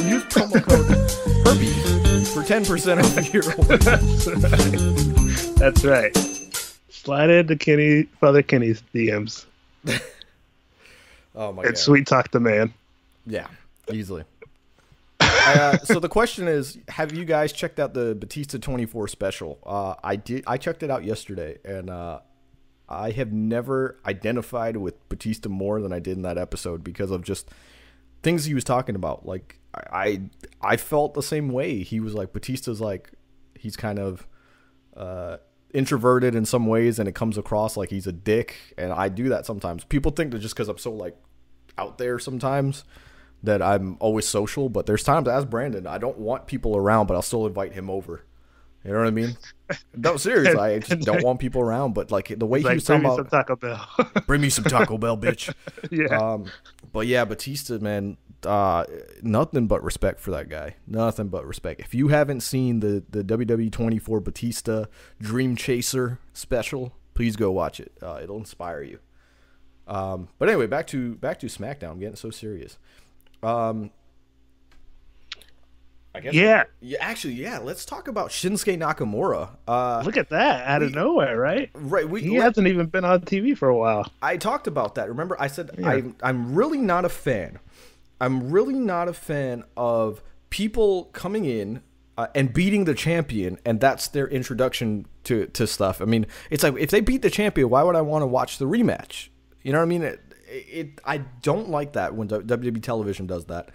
use 0.06 0.24
promo 0.26 0.62
code 0.62 0.86
Herpes 1.48 2.32
for 2.32 2.44
ten 2.44 2.64
percent 2.64 3.00
off 3.00 3.34
your 3.34 3.44
order. 3.58 3.78
That's 3.78 4.28
right. 4.28 5.56
That's 5.58 5.84
right. 5.84 6.16
Slide 6.90 7.32
into 7.32 7.56
Kenny, 7.56 8.04
Father 8.20 8.44
Kenny's 8.44 8.84
DMs. 8.94 9.46
oh 11.36 11.52
my 11.52 11.64
god! 11.64 11.70
And 11.70 11.78
sweet 11.80 12.06
talk 12.06 12.30
the 12.30 12.40
man. 12.40 12.72
Yeah, 13.26 13.48
easily. 13.92 14.24
uh, 15.20 15.80
so 15.80 16.00
the 16.00 16.10
question 16.10 16.48
is, 16.48 16.78
have 16.90 17.12
you 17.12 17.26
guys 17.26 17.52
checked 17.52 17.80
out 17.80 17.96
the 17.96 18.14
Batista 18.14 18.60
24 18.60 19.08
special? 19.08 19.58
Uh, 19.66 19.96
I 20.04 20.16
did. 20.16 20.44
I 20.46 20.58
checked 20.58 20.84
it 20.84 20.92
out 20.92 21.04
yesterday, 21.04 21.58
and 21.66 21.90
uh, 21.90 22.20
I 22.92 23.12
have 23.12 23.32
never 23.32 23.98
identified 24.06 24.78
with 24.78 25.08
Batista 25.10 25.50
more 25.50 25.82
than 25.82 25.94
I 25.94 26.00
did 26.00 26.18
in 26.18 26.24
that 26.24 26.38
episode 26.38 26.84
because 26.84 27.12
of 27.12 27.24
just 27.24 27.50
things 28.22 28.46
he 28.46 28.54
was 28.54 28.64
talking 28.64 28.96
about. 28.96 29.26
Like 29.26 29.60
I 29.74 30.22
I 30.62 30.78
felt 30.78 31.14
the 31.14 31.24
same 31.24 31.50
way. 31.50 31.84
He 31.84 32.00
was 32.00 32.14
like 32.14 32.34
Batista's 32.34 32.82
like 32.82 33.12
he's 33.58 33.76
kind 33.78 34.00
of 34.00 34.28
uh, 34.96 35.38
introverted 35.74 36.36
in 36.36 36.46
some 36.46 36.68
ways 36.68 37.00
and 37.00 37.08
it 37.08 37.16
comes 37.16 37.38
across 37.38 37.78
like 37.78 37.90
he's 37.90 38.08
a 38.08 38.12
dick 38.12 38.58
and 38.78 38.92
I 38.92 39.10
do 39.10 39.30
that 39.30 39.46
sometimes. 39.46 39.84
People 39.86 40.12
think 40.12 40.32
that 40.32 40.40
just 40.40 40.56
cuz 40.56 40.68
I'm 40.68 40.78
so 40.78 40.92
like 40.92 41.18
out 41.78 41.98
there 41.98 42.20
sometimes 42.20 42.84
that 43.44 43.62
I'm 43.62 43.98
always 44.00 44.28
social, 44.28 44.70
but 44.70 44.86
there's 44.86 45.04
times 45.04 45.28
as 45.28 45.46
Brandon, 45.46 45.88
I 45.88 45.98
don't 45.98 46.18
want 46.18 46.46
people 46.46 46.78
around, 46.78 47.08
but 47.08 47.16
I'll 47.16 47.22
still 47.22 47.48
invite 47.48 47.74
him 47.74 47.90
over. 47.90 48.24
You 48.84 48.92
know 48.92 49.00
what 49.00 49.08
I 49.08 49.12
mean? 49.12 49.38
No, 49.96 50.18
seriously, 50.18 50.60
I 50.60 50.80
just 50.80 51.04
don't 51.04 51.24
want 51.24 51.40
people 51.40 51.62
around. 51.62 51.94
But 51.94 52.12
like 52.12 52.38
the 52.38 52.46
way 52.46 52.60
he 52.60 52.66
like, 52.66 52.76
was 52.76 52.84
talking 52.84 53.06
about 53.06 53.32
Taco 53.32 53.56
Bell, 53.56 53.88
bring 54.28 54.42
me 54.42 54.50
some 54.50 54.66
Taco 54.66 54.98
Bell, 54.98 55.18
bitch. 55.18 55.54
yeah. 55.90 56.18
Um, 56.18 56.52
but 56.92 57.08
yeah, 57.08 57.24
Batista, 57.24 57.80
man, 57.80 58.18
uh, 58.46 58.84
nothing 59.22 59.68
but 59.68 59.82
respect 59.82 60.20
for 60.20 60.32
that 60.32 60.50
guy. 60.50 60.76
Nothing 60.86 61.30
but 61.30 61.48
respect. 61.48 61.80
If 61.80 61.96
you 61.96 62.10
haven't 62.10 62.42
seen 62.42 62.82
the 62.82 63.02
the 63.10 63.24
WWE 63.24 63.72
24 63.72 64.20
Batista 64.20 64.88
Dream 65.22 65.56
Chaser 65.56 66.20
special, 66.34 66.92
please 67.14 67.38
go 67.38 67.50
watch 67.50 67.80
it. 67.80 67.94
Uh, 68.02 68.20
it'll 68.22 68.40
inspire 68.40 68.84
you. 68.84 69.00
Um, 69.88 70.28
but 70.38 70.50
anyway, 70.50 70.68
back 70.68 70.88
to 70.88 71.16
back 71.16 71.40
to 71.40 71.46
SmackDown. 71.46 71.92
I'm 71.92 72.00
getting 72.00 72.18
so 72.18 72.30
serious. 72.30 72.78
Um, 73.42 73.92
I 76.14 76.20
guess. 76.20 76.34
Yeah. 76.34 76.64
Yeah. 76.82 76.98
Actually, 77.00 77.36
yeah. 77.36 77.60
Let's 77.60 77.86
talk 77.86 78.08
about 78.08 78.30
Shinsuke 78.30 78.78
Nakamura. 78.78 79.50
Uh, 79.68 80.02
Look 80.06 80.18
at 80.18 80.30
that 80.30 80.68
out 80.68 80.82
we, 80.82 80.88
of 80.88 80.94
nowhere, 80.94 81.38
right? 81.38 81.70
Right. 81.74 82.08
We, 82.08 82.22
he 82.22 82.36
hasn't 82.36 82.68
even 82.68 82.88
been 82.88 83.06
on 83.06 83.22
TV 83.22 83.58
for 83.58 83.70
a 83.70 83.78
while. 83.78 84.12
I 84.22 84.38
talked 84.38 84.68
about 84.68 84.96
that. 84.96 85.08
Remember, 85.08 85.38
I 85.40 85.48
said 85.48 85.72
yeah. 85.78 85.90
I, 85.90 86.04
I'm 86.22 86.54
really 86.54 86.80
not 86.80 87.06
a 87.06 87.10
fan. 87.10 87.60
I'm 88.20 88.52
really 88.52 88.76
not 88.76 89.08
a 89.08 89.14
fan 89.14 89.64
of 89.78 90.22
people 90.50 91.06
coming 91.06 91.46
in 91.46 91.82
uh, 92.18 92.28
and 92.36 92.54
beating 92.54 92.86
the 92.86 92.94
champion, 92.94 93.58
and 93.66 93.80
that's 93.80 94.08
their 94.10 94.28
introduction 94.28 95.08
to 95.24 95.48
to 95.48 95.66
stuff. 95.66 96.02
I 96.02 96.06
mean, 96.06 96.28
it's 96.50 96.62
like 96.62 96.76
if 96.78 96.92
they 96.92 97.02
beat 97.02 97.22
the 97.22 97.30
champion, 97.30 97.70
why 97.70 97.84
would 97.84 97.96
I 97.96 98.02
want 98.02 98.22
to 98.22 98.28
watch 98.28 98.58
the 98.58 98.66
rematch? 98.66 99.30
You 99.64 99.72
know 99.72 99.80
what 99.80 99.86
I 99.86 99.88
mean? 99.88 100.04
It, 100.04 100.20
it 100.48 101.02
I 101.06 101.20
don't 101.42 101.70
like 101.70 101.94
that 101.94 102.14
when 102.14 102.28
WWE 102.28 102.84
television 102.84 103.28
does 103.28 103.46
that. 103.46 103.70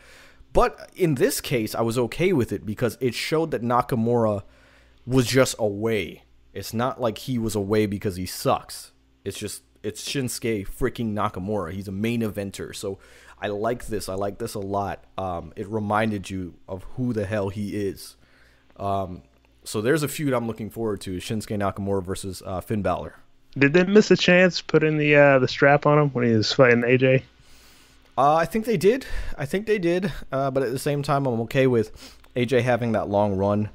But 0.56 0.90
in 0.96 1.16
this 1.16 1.42
case, 1.42 1.74
I 1.74 1.82
was 1.82 1.98
okay 1.98 2.32
with 2.32 2.50
it 2.50 2.64
because 2.64 2.96
it 2.98 3.14
showed 3.14 3.50
that 3.50 3.60
Nakamura 3.60 4.42
was 5.06 5.26
just 5.26 5.54
away. 5.58 6.22
It's 6.54 6.72
not 6.72 6.98
like 6.98 7.18
he 7.18 7.38
was 7.38 7.54
away 7.54 7.84
because 7.84 8.16
he 8.16 8.24
sucks. 8.24 8.92
It's 9.22 9.38
just 9.38 9.64
it's 9.82 10.02
Shinsuke 10.08 10.66
freaking 10.66 11.12
Nakamura. 11.12 11.72
He's 11.72 11.88
a 11.88 11.92
main 11.92 12.22
eventer. 12.22 12.74
So 12.74 12.98
I 13.38 13.48
like 13.48 13.88
this. 13.88 14.08
I 14.08 14.14
like 14.14 14.38
this 14.38 14.54
a 14.54 14.60
lot. 14.60 15.04
Um, 15.18 15.52
it 15.56 15.68
reminded 15.68 16.30
you 16.30 16.54
of 16.66 16.84
who 16.96 17.12
the 17.12 17.26
hell 17.26 17.50
he 17.50 17.76
is. 17.76 18.16
Um, 18.78 19.24
so 19.62 19.82
there's 19.82 20.02
a 20.02 20.08
feud 20.08 20.32
I'm 20.32 20.46
looking 20.46 20.70
forward 20.70 21.02
to: 21.02 21.18
Shinsuke 21.18 21.58
Nakamura 21.58 22.02
versus 22.02 22.42
uh, 22.46 22.62
Finn 22.62 22.80
Balor. 22.80 23.14
Did 23.58 23.74
they 23.74 23.84
miss 23.84 24.10
a 24.10 24.16
chance 24.16 24.62
putting 24.62 24.96
the 24.96 25.16
uh, 25.16 25.38
the 25.38 25.48
strap 25.48 25.84
on 25.84 25.98
him 25.98 26.08
when 26.14 26.26
he 26.26 26.32
was 26.32 26.50
fighting 26.50 26.80
AJ? 26.80 27.24
Uh, 28.18 28.34
I 28.34 28.44
think 28.46 28.64
they 28.64 28.76
did. 28.76 29.06
I 29.36 29.46
think 29.46 29.66
they 29.66 29.78
did. 29.78 30.12
Uh, 30.32 30.50
but 30.50 30.62
at 30.62 30.70
the 30.70 30.78
same 30.78 31.02
time, 31.02 31.26
I'm 31.26 31.40
okay 31.42 31.66
with 31.66 32.18
AJ 32.34 32.62
having 32.62 32.92
that 32.92 33.08
long 33.08 33.36
run. 33.36 33.68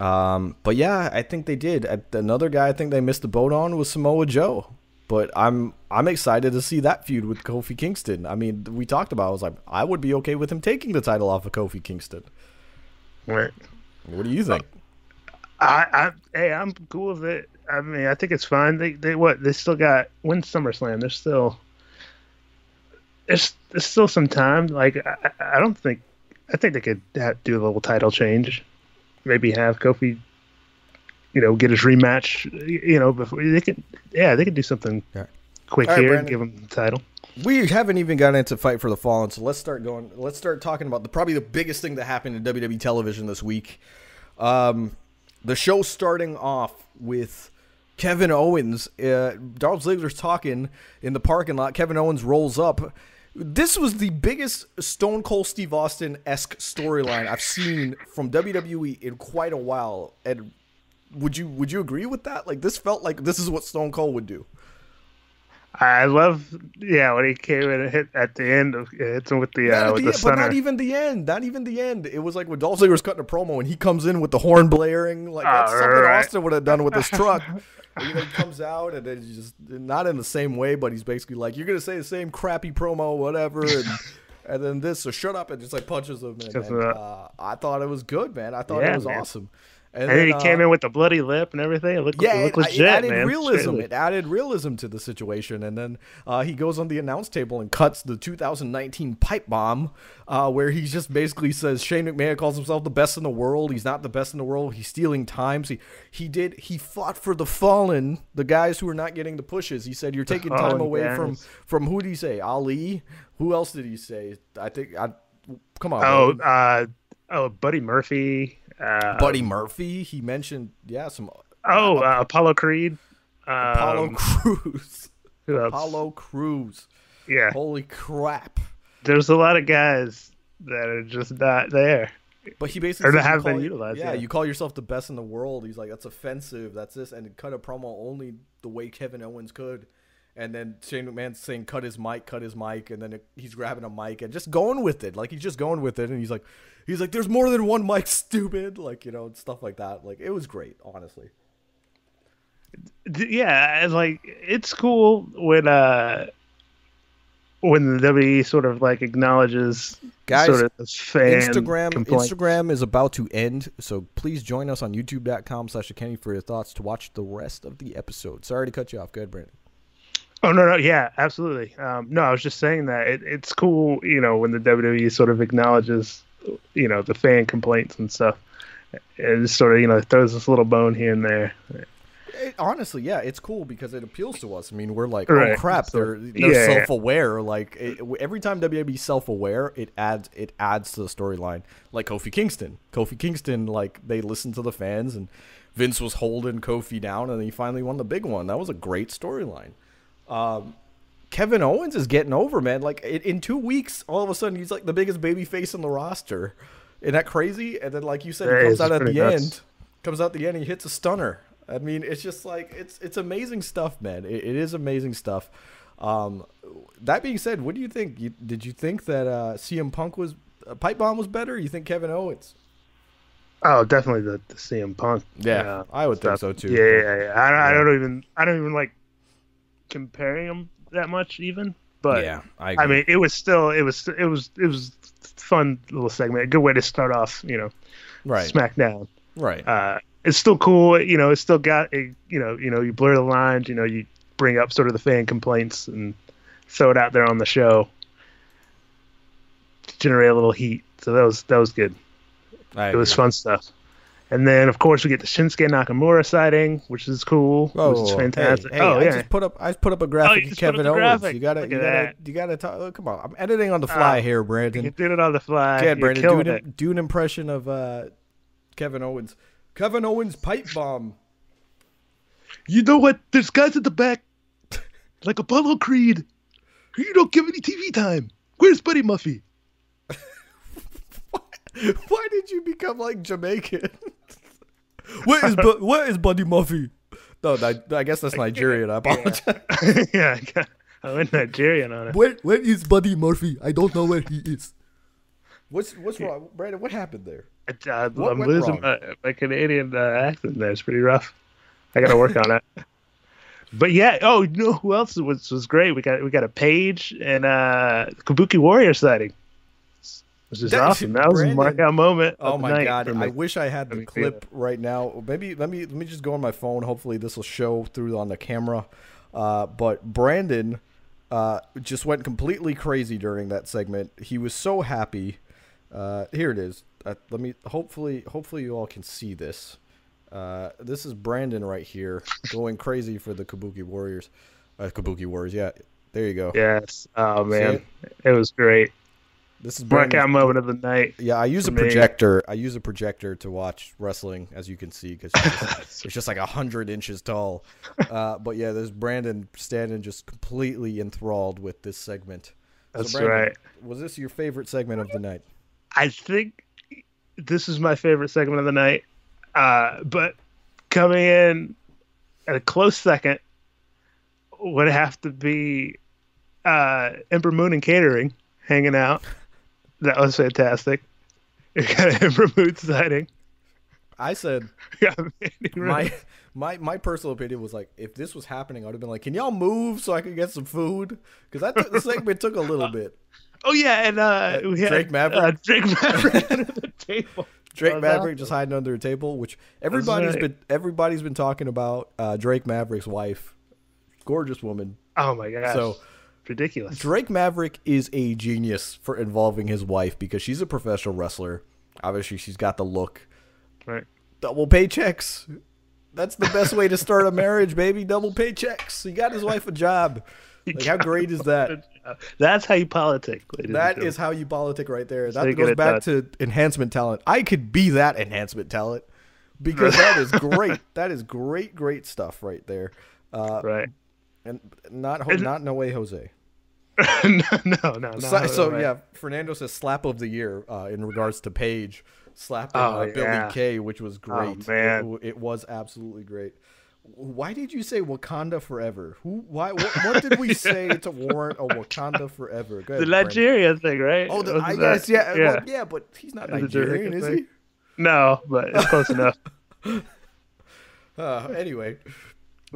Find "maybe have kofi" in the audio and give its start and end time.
29.24-30.18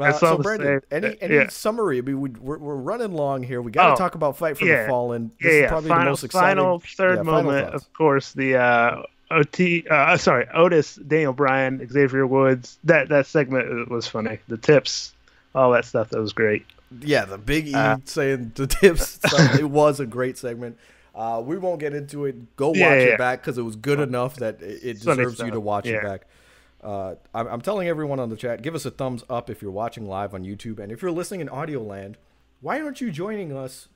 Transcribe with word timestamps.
uh, 0.08 0.12
so 0.12 0.38
Brandon, 0.38 0.80
any 0.90 1.16
any 1.20 1.34
yeah. 1.34 1.48
summary? 1.48 1.98
I 1.98 2.00
mean, 2.02 2.20
we, 2.20 2.30
are 2.30 2.58
we're 2.58 2.76
running 2.76 3.12
long 3.12 3.42
here. 3.42 3.60
We 3.62 3.70
got 3.70 3.88
to 3.88 3.92
oh, 3.92 3.96
talk 3.96 4.14
about 4.14 4.36
Fight 4.36 4.58
for 4.58 4.64
yeah. 4.64 4.82
the 4.82 4.88
Fallen. 4.88 5.30
This 5.40 5.52
yeah, 5.52 5.60
is 5.64 5.68
probably 5.68 5.88
final, 5.88 6.04
the 6.04 6.10
most 6.10 6.24
exciting. 6.24 6.56
Final 6.62 6.80
third 6.80 7.16
yeah, 7.18 7.22
moment, 7.22 7.64
final 7.66 7.76
of 7.76 7.92
course. 7.92 8.32
The 8.32 8.56
uh, 8.56 9.02
OT, 9.30 9.86
uh, 9.88 10.16
sorry, 10.16 10.46
Otis, 10.54 10.96
Daniel 10.96 11.32
Bryan, 11.32 11.86
Xavier 11.88 12.26
Woods. 12.26 12.78
That 12.84 13.08
that 13.10 13.26
segment 13.26 13.90
was 13.90 14.06
funny. 14.06 14.38
The 14.48 14.56
tips, 14.56 15.12
all 15.54 15.70
that 15.72 15.84
stuff. 15.84 16.10
That 16.10 16.20
was 16.20 16.32
great. 16.32 16.66
Yeah, 17.00 17.24
the 17.24 17.38
Big 17.38 17.68
E 17.68 17.74
uh, 17.74 17.98
saying 18.04 18.52
the 18.54 18.66
tips. 18.66 19.06
Stuff, 19.24 19.58
it 19.58 19.64
was 19.64 20.00
a 20.00 20.06
great 20.06 20.36
segment. 20.36 20.76
Uh, 21.14 21.40
we 21.44 21.56
won't 21.56 21.78
get 21.78 21.94
into 21.94 22.24
it. 22.24 22.56
Go 22.56 22.68
watch 22.68 22.78
yeah, 22.78 22.94
yeah. 22.94 23.00
it 23.00 23.18
back 23.18 23.40
because 23.40 23.58
it 23.58 23.62
was 23.62 23.76
good 23.76 24.00
enough 24.00 24.36
that 24.36 24.60
it, 24.60 24.80
it 24.82 25.00
deserves 25.00 25.38
you 25.38 25.50
to 25.50 25.60
watch 25.60 25.86
yeah. 25.86 25.98
it 25.98 26.02
back. 26.02 26.26
Uh, 26.82 27.16
I'm, 27.34 27.46
I'm, 27.46 27.60
telling 27.60 27.88
everyone 27.88 28.18
on 28.18 28.30
the 28.30 28.36
chat, 28.36 28.62
give 28.62 28.74
us 28.74 28.86
a 28.86 28.90
thumbs 28.90 29.22
up 29.28 29.50
if 29.50 29.60
you're 29.60 29.70
watching 29.70 30.06
live 30.06 30.32
on 30.32 30.44
YouTube, 30.44 30.78
and 30.78 30.90
if 30.90 31.02
you're 31.02 31.10
listening 31.10 31.42
in 31.42 31.48
audio 31.50 31.82
land, 31.82 32.16
why 32.62 32.80
aren't 32.80 33.02
you 33.02 33.10
joining 33.10 33.54
us 33.54 33.88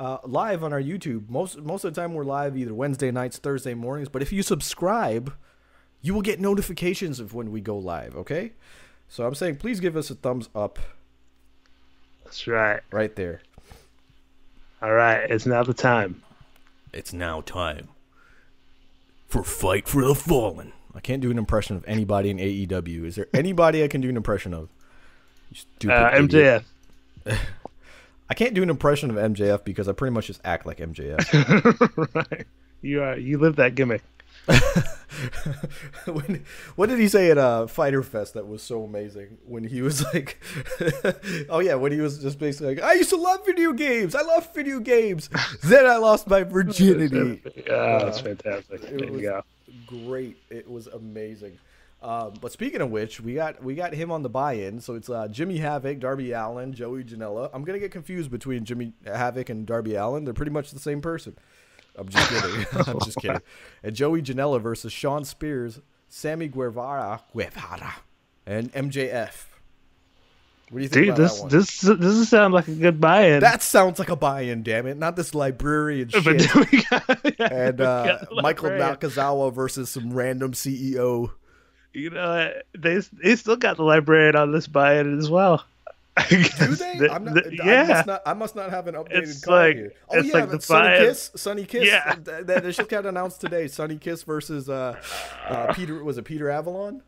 uh, 0.00 0.16
live 0.24 0.64
on 0.64 0.72
our 0.72 0.80
YouTube. 0.80 1.28
Most 1.28 1.58
most 1.58 1.84
of 1.84 1.94
the 1.94 2.00
time 2.00 2.14
we're 2.14 2.24
live 2.24 2.56
either 2.56 2.74
Wednesday 2.74 3.10
nights, 3.10 3.36
Thursday 3.38 3.74
mornings. 3.74 4.08
But 4.08 4.22
if 4.22 4.32
you 4.32 4.42
subscribe, 4.42 5.34
you 6.00 6.14
will 6.14 6.22
get 6.22 6.40
notifications 6.40 7.20
of 7.20 7.34
when 7.34 7.52
we 7.52 7.60
go 7.60 7.76
live. 7.76 8.16
Okay, 8.16 8.52
so 9.08 9.26
I'm 9.26 9.34
saying 9.34 9.56
please 9.56 9.78
give 9.78 9.96
us 9.96 10.10
a 10.10 10.14
thumbs 10.14 10.48
up. 10.54 10.78
That's 12.24 12.46
right. 12.46 12.80
Right 12.90 13.14
there. 13.14 13.42
All 14.80 14.92
right, 14.92 15.30
it's 15.30 15.44
now 15.44 15.62
the 15.62 15.74
time. 15.74 16.22
It's 16.94 17.12
now 17.12 17.42
time 17.42 17.88
for 19.28 19.44
Fight 19.44 19.86
for 19.86 20.02
the 20.02 20.14
Fallen. 20.14 20.72
I 21.00 21.02
can't 21.02 21.22
do 21.22 21.30
an 21.30 21.38
impression 21.38 21.76
of 21.76 21.84
anybody 21.88 22.28
in 22.28 22.36
AEW. 22.36 23.06
Is 23.06 23.14
there 23.14 23.26
anybody 23.32 23.82
I 23.82 23.88
can 23.88 24.02
do 24.02 24.10
an 24.10 24.18
impression 24.18 24.52
of? 24.52 24.68
Uh, 25.82 26.10
MJF. 26.10 26.62
I 28.28 28.34
can't 28.34 28.52
do 28.52 28.62
an 28.62 28.68
impression 28.68 29.08
of 29.08 29.16
MJF 29.16 29.64
because 29.64 29.88
I 29.88 29.92
pretty 29.92 30.12
much 30.12 30.26
just 30.26 30.42
act 30.44 30.66
like 30.66 30.76
MJF. 30.76 32.14
right. 32.30 32.46
You 32.82 33.02
are 33.02 33.16
you 33.16 33.38
live 33.38 33.56
that 33.56 33.76
gimmick. 33.76 34.02
when, 36.06 36.44
what 36.76 36.90
did 36.90 36.98
he 36.98 37.08
say 37.08 37.30
at 37.30 37.38
uh, 37.38 37.66
Fyter 37.66 38.02
Fest 38.02 38.34
that 38.34 38.46
was 38.46 38.62
so 38.62 38.84
amazing? 38.84 39.38
When 39.46 39.64
he 39.64 39.80
was 39.80 40.04
like, 40.12 40.38
"Oh 41.48 41.60
yeah," 41.60 41.76
when 41.76 41.92
he 41.92 42.00
was 42.02 42.18
just 42.18 42.38
basically 42.38 42.74
like, 42.74 42.84
"I 42.84 42.92
used 42.92 43.08
to 43.08 43.16
love 43.16 43.46
video 43.46 43.72
games. 43.72 44.14
I 44.14 44.20
love 44.20 44.54
video 44.54 44.80
games. 44.80 45.30
then 45.62 45.86
I 45.86 45.96
lost 45.96 46.28
my 46.28 46.42
virginity." 46.42 47.40
yeah, 47.56 48.00
that's 48.04 48.18
uh, 48.18 48.22
fantastic. 48.22 48.82
There 48.82 49.04
you 49.04 49.22
go. 49.22 49.42
Great. 49.90 50.36
It 50.48 50.70
was 50.70 50.86
amazing. 50.86 51.58
Um, 52.02 52.32
but 52.40 52.50
speaking 52.50 52.80
of 52.80 52.90
which, 52.90 53.20
we 53.20 53.34
got 53.34 53.62
we 53.62 53.74
got 53.74 53.92
him 53.92 54.10
on 54.10 54.22
the 54.22 54.30
buy-in. 54.30 54.80
So 54.80 54.94
it's 54.94 55.10
uh, 55.10 55.28
Jimmy 55.28 55.58
Havoc, 55.58 56.00
Darby 56.00 56.32
Allin, 56.32 56.72
Joey 56.72 57.04
Janela. 57.04 57.50
I'm 57.52 57.62
gonna 57.62 57.78
get 57.78 57.90
confused 57.92 58.30
between 58.30 58.64
Jimmy 58.64 58.94
Havoc 59.04 59.50
and 59.50 59.66
Darby 59.66 59.96
Allin. 59.96 60.24
They're 60.24 60.32
pretty 60.32 60.52
much 60.52 60.70
the 60.70 60.78
same 60.78 61.02
person. 61.02 61.36
I'm 61.96 62.08
just 62.08 62.30
kidding. 62.30 62.66
I'm 62.86 63.00
just 63.00 63.16
kidding. 63.20 63.42
And 63.82 63.94
Joey 63.94 64.22
Janela 64.22 64.60
versus 64.62 64.92
Shawn 64.92 65.24
Spears, 65.24 65.80
Sammy 66.08 66.48
Guevara, 66.48 67.20
Guevara, 67.34 67.96
and 68.46 68.72
MJF. 68.72 69.44
What 70.70 70.78
do 70.78 70.82
you 70.84 70.88
think 70.88 71.06
Dude, 71.06 71.16
this 71.16 71.40
this 71.42 71.80
this 71.80 72.28
sounds 72.28 72.54
like 72.54 72.68
a 72.68 72.74
good 72.74 73.00
buy-in. 73.00 73.40
That 73.40 73.62
sounds 73.62 73.98
like 73.98 74.08
a 74.08 74.16
buy-in, 74.16 74.62
damn 74.62 74.86
it! 74.86 74.96
Not 74.96 75.16
this 75.16 75.34
librarian 75.34 76.08
shit. 76.08 76.24
got, 76.90 77.38
yeah, 77.38 77.48
and 77.52 77.80
uh, 77.80 78.18
Michael 78.32 78.70
Nakazawa 78.70 79.52
versus 79.52 79.90
some 79.90 80.12
random 80.12 80.52
CEO 80.52 81.32
you 81.92 82.10
know, 82.10 82.52
they 82.78 83.00
they 83.22 83.36
still 83.36 83.56
got 83.56 83.76
the 83.76 83.82
librarian 83.82 84.36
on 84.36 84.52
this 84.52 84.66
buy-in 84.66 85.18
as 85.18 85.28
well. 85.28 85.64
Do 86.28 86.42
they? 86.42 87.08
I'm 87.10 87.24
not, 87.24 87.34
the, 87.34 87.58
yeah. 87.64 87.82
I 87.82 87.86
must 87.88 88.06
not, 88.06 88.22
I 88.26 88.34
must 88.34 88.56
not 88.56 88.70
have 88.70 88.86
an 88.86 88.94
updated 88.94 89.22
it's 89.22 89.44
card 89.44 89.68
like, 89.68 89.76
here. 89.76 89.92
Oh 90.10 90.20
yeah, 90.20 90.44
like 90.44 90.62
Sonny 90.62 90.98
Kiss. 90.98 91.30
Sonny 91.36 91.64
Kiss. 91.64 91.86
Yeah. 91.86 92.14
That, 92.24 92.46
that 92.46 92.64
just 92.64 92.88
got 92.88 93.06
announced 93.06 93.40
today. 93.40 93.68
Sonny 93.68 93.96
Kiss 93.96 94.22
versus 94.22 94.68
uh, 94.68 95.00
uh, 95.48 95.72
Peter. 95.74 96.02
Was 96.04 96.18
it 96.18 96.24
Peter 96.24 96.50
Avalon? 96.50 97.02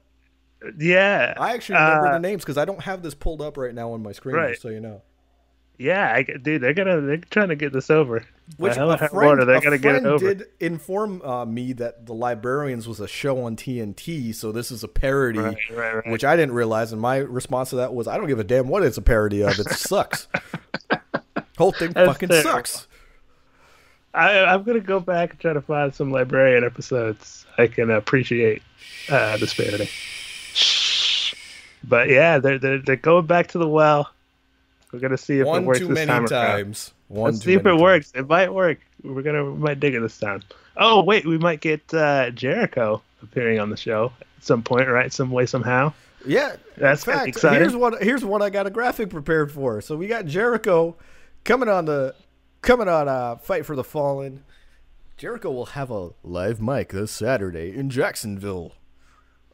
Yeah. 0.79 1.35
I 1.37 1.55
actually 1.55 1.77
remember 1.77 2.09
uh, 2.09 2.13
the 2.13 2.19
names 2.19 2.43
because 2.43 2.59
I 2.59 2.65
don't 2.65 2.83
have 2.83 3.03
this 3.03 3.15
pulled 3.15 3.43
up 3.43 3.57
right 3.57 3.75
now 3.75 3.93
on 3.93 4.03
my 4.03 4.13
screen. 4.13 4.37
Right. 4.37 4.61
so 4.61 4.69
you 4.69 4.81
know. 4.81 5.03
Yeah, 5.79 6.13
I, 6.15 6.23
dude, 6.23 6.63
they're 6.63 6.75
gonna 6.75 7.01
they're 7.01 7.17
trying 7.17 7.49
to 7.49 7.57
get 7.57 7.73
this 7.73 7.91
over. 7.91 8.25
Which 8.57 8.77
a 8.77 8.99
friend, 8.99 9.13
water, 9.13 9.45
they're 9.45 9.61
gonna 9.61 9.79
get 9.79 9.97
it 9.97 10.07
over. 10.07 10.35
did 10.35 10.47
inform 10.61 11.23
uh, 11.23 11.45
me 11.45 11.73
that 11.73 12.07
the 12.07 12.15
Librarians 12.15 12.87
was 12.87 13.01
a 13.01 13.09
show 13.09 13.45
on 13.45 13.57
TNT, 13.57 14.33
so 14.33 14.53
this 14.53 14.71
is 14.71 14.85
a 14.85 14.89
parody, 14.89 15.41
right, 15.41 15.57
right, 15.73 15.95
right. 15.97 16.11
which 16.13 16.25
I 16.25 16.37
didn't 16.37 16.55
realize. 16.55 16.93
And 16.93 17.01
my 17.01 17.17
response 17.17 17.71
to 17.71 17.77
that 17.77 17.95
was, 17.95 18.07
I 18.07 18.17
don't 18.17 18.29
give 18.29 18.39
a 18.39 18.45
damn 18.45 18.69
what 18.69 18.85
it's 18.85 18.99
a 18.99 19.03
parody 19.03 19.43
of. 19.43 19.59
It 19.59 19.71
sucks. 19.71 20.29
Whole 21.59 21.73
thing 21.73 21.93
That's 21.93 22.07
fucking 22.07 22.29
terrible. 22.29 22.51
sucks. 22.51 22.87
I, 24.15 24.55
am 24.55 24.63
gonna 24.63 24.81
go 24.81 25.01
back 25.01 25.31
and 25.31 25.41
try 25.41 25.53
to 25.53 25.63
find 25.63 25.93
some 25.93 26.13
librarian 26.13 26.65
episodes 26.65 27.47
I 27.59 27.67
can 27.67 27.91
appreciate 27.91 28.63
uh, 29.09 29.37
disparity. 29.39 29.89
But 31.85 32.09
yeah, 32.09 32.39
they're, 32.39 32.59
they're 32.59 32.79
they're 32.79 32.97
going 32.97 33.27
back 33.27 33.49
to 33.49 33.59
the 33.59 33.69
well. 33.69 34.11
We're 34.93 35.01
gonna 35.01 35.19
see 35.19 35.41
if 35.41 35.47
One 35.47 35.63
it 35.63 35.67
works 35.67 35.79
too 35.81 35.89
this 35.89 35.95
many 35.95 36.07
time 36.07 36.27
times. 36.27 36.93
One 37.09 37.33
Let's 37.33 37.45
see 37.45 37.55
if 37.55 37.61
it 37.63 37.65
times. 37.65 37.81
works. 37.81 38.13
It 38.15 38.29
might 38.29 38.53
work. 38.53 38.79
We're 39.03 39.23
gonna 39.23 39.45
we 39.45 39.59
might 39.59 39.81
dig 39.81 39.95
it 39.95 40.01
this 40.01 40.19
time. 40.19 40.43
Oh 40.77 41.03
wait, 41.03 41.27
we 41.27 41.39
might 41.39 41.61
get 41.61 41.93
uh, 41.93 42.31
Jericho 42.31 43.03
appearing 43.23 43.59
on 43.59 43.71
the 43.71 43.77
show 43.77 44.13
at 44.21 44.45
some 44.45 44.63
point, 44.63 44.89
right? 44.89 45.13
Some 45.13 45.31
way, 45.31 45.47
somehow. 45.47 45.93
Yeah, 46.27 46.57
that's 46.77 47.07
in 47.07 47.13
fact, 47.13 47.29
exciting. 47.29 47.61
Here's 47.61 47.75
what 47.75 48.03
here's 48.03 48.25
what 48.25 48.43
I 48.43 48.51
got 48.51 48.67
a 48.67 48.71
graphic 48.71 49.11
prepared 49.11 49.51
for. 49.51 49.81
So 49.81 49.97
we 49.97 50.07
got 50.07 50.27
Jericho 50.27 50.95
coming 51.45 51.69
on 51.69 51.87
the 51.87 52.15
coming 52.61 52.89
on 52.89 53.09
uh, 53.09 53.37
Fight 53.37 53.67
for 53.67 53.75
the 53.75 53.85
Fallen. 53.85 54.45
Jericho 55.17 55.51
will 55.51 55.67
have 55.67 55.91
a 55.91 56.11
live 56.23 56.61
mic 56.61 56.91
this 56.91 57.11
Saturday 57.11 57.75
in 57.75 57.91
Jacksonville, 57.91 58.73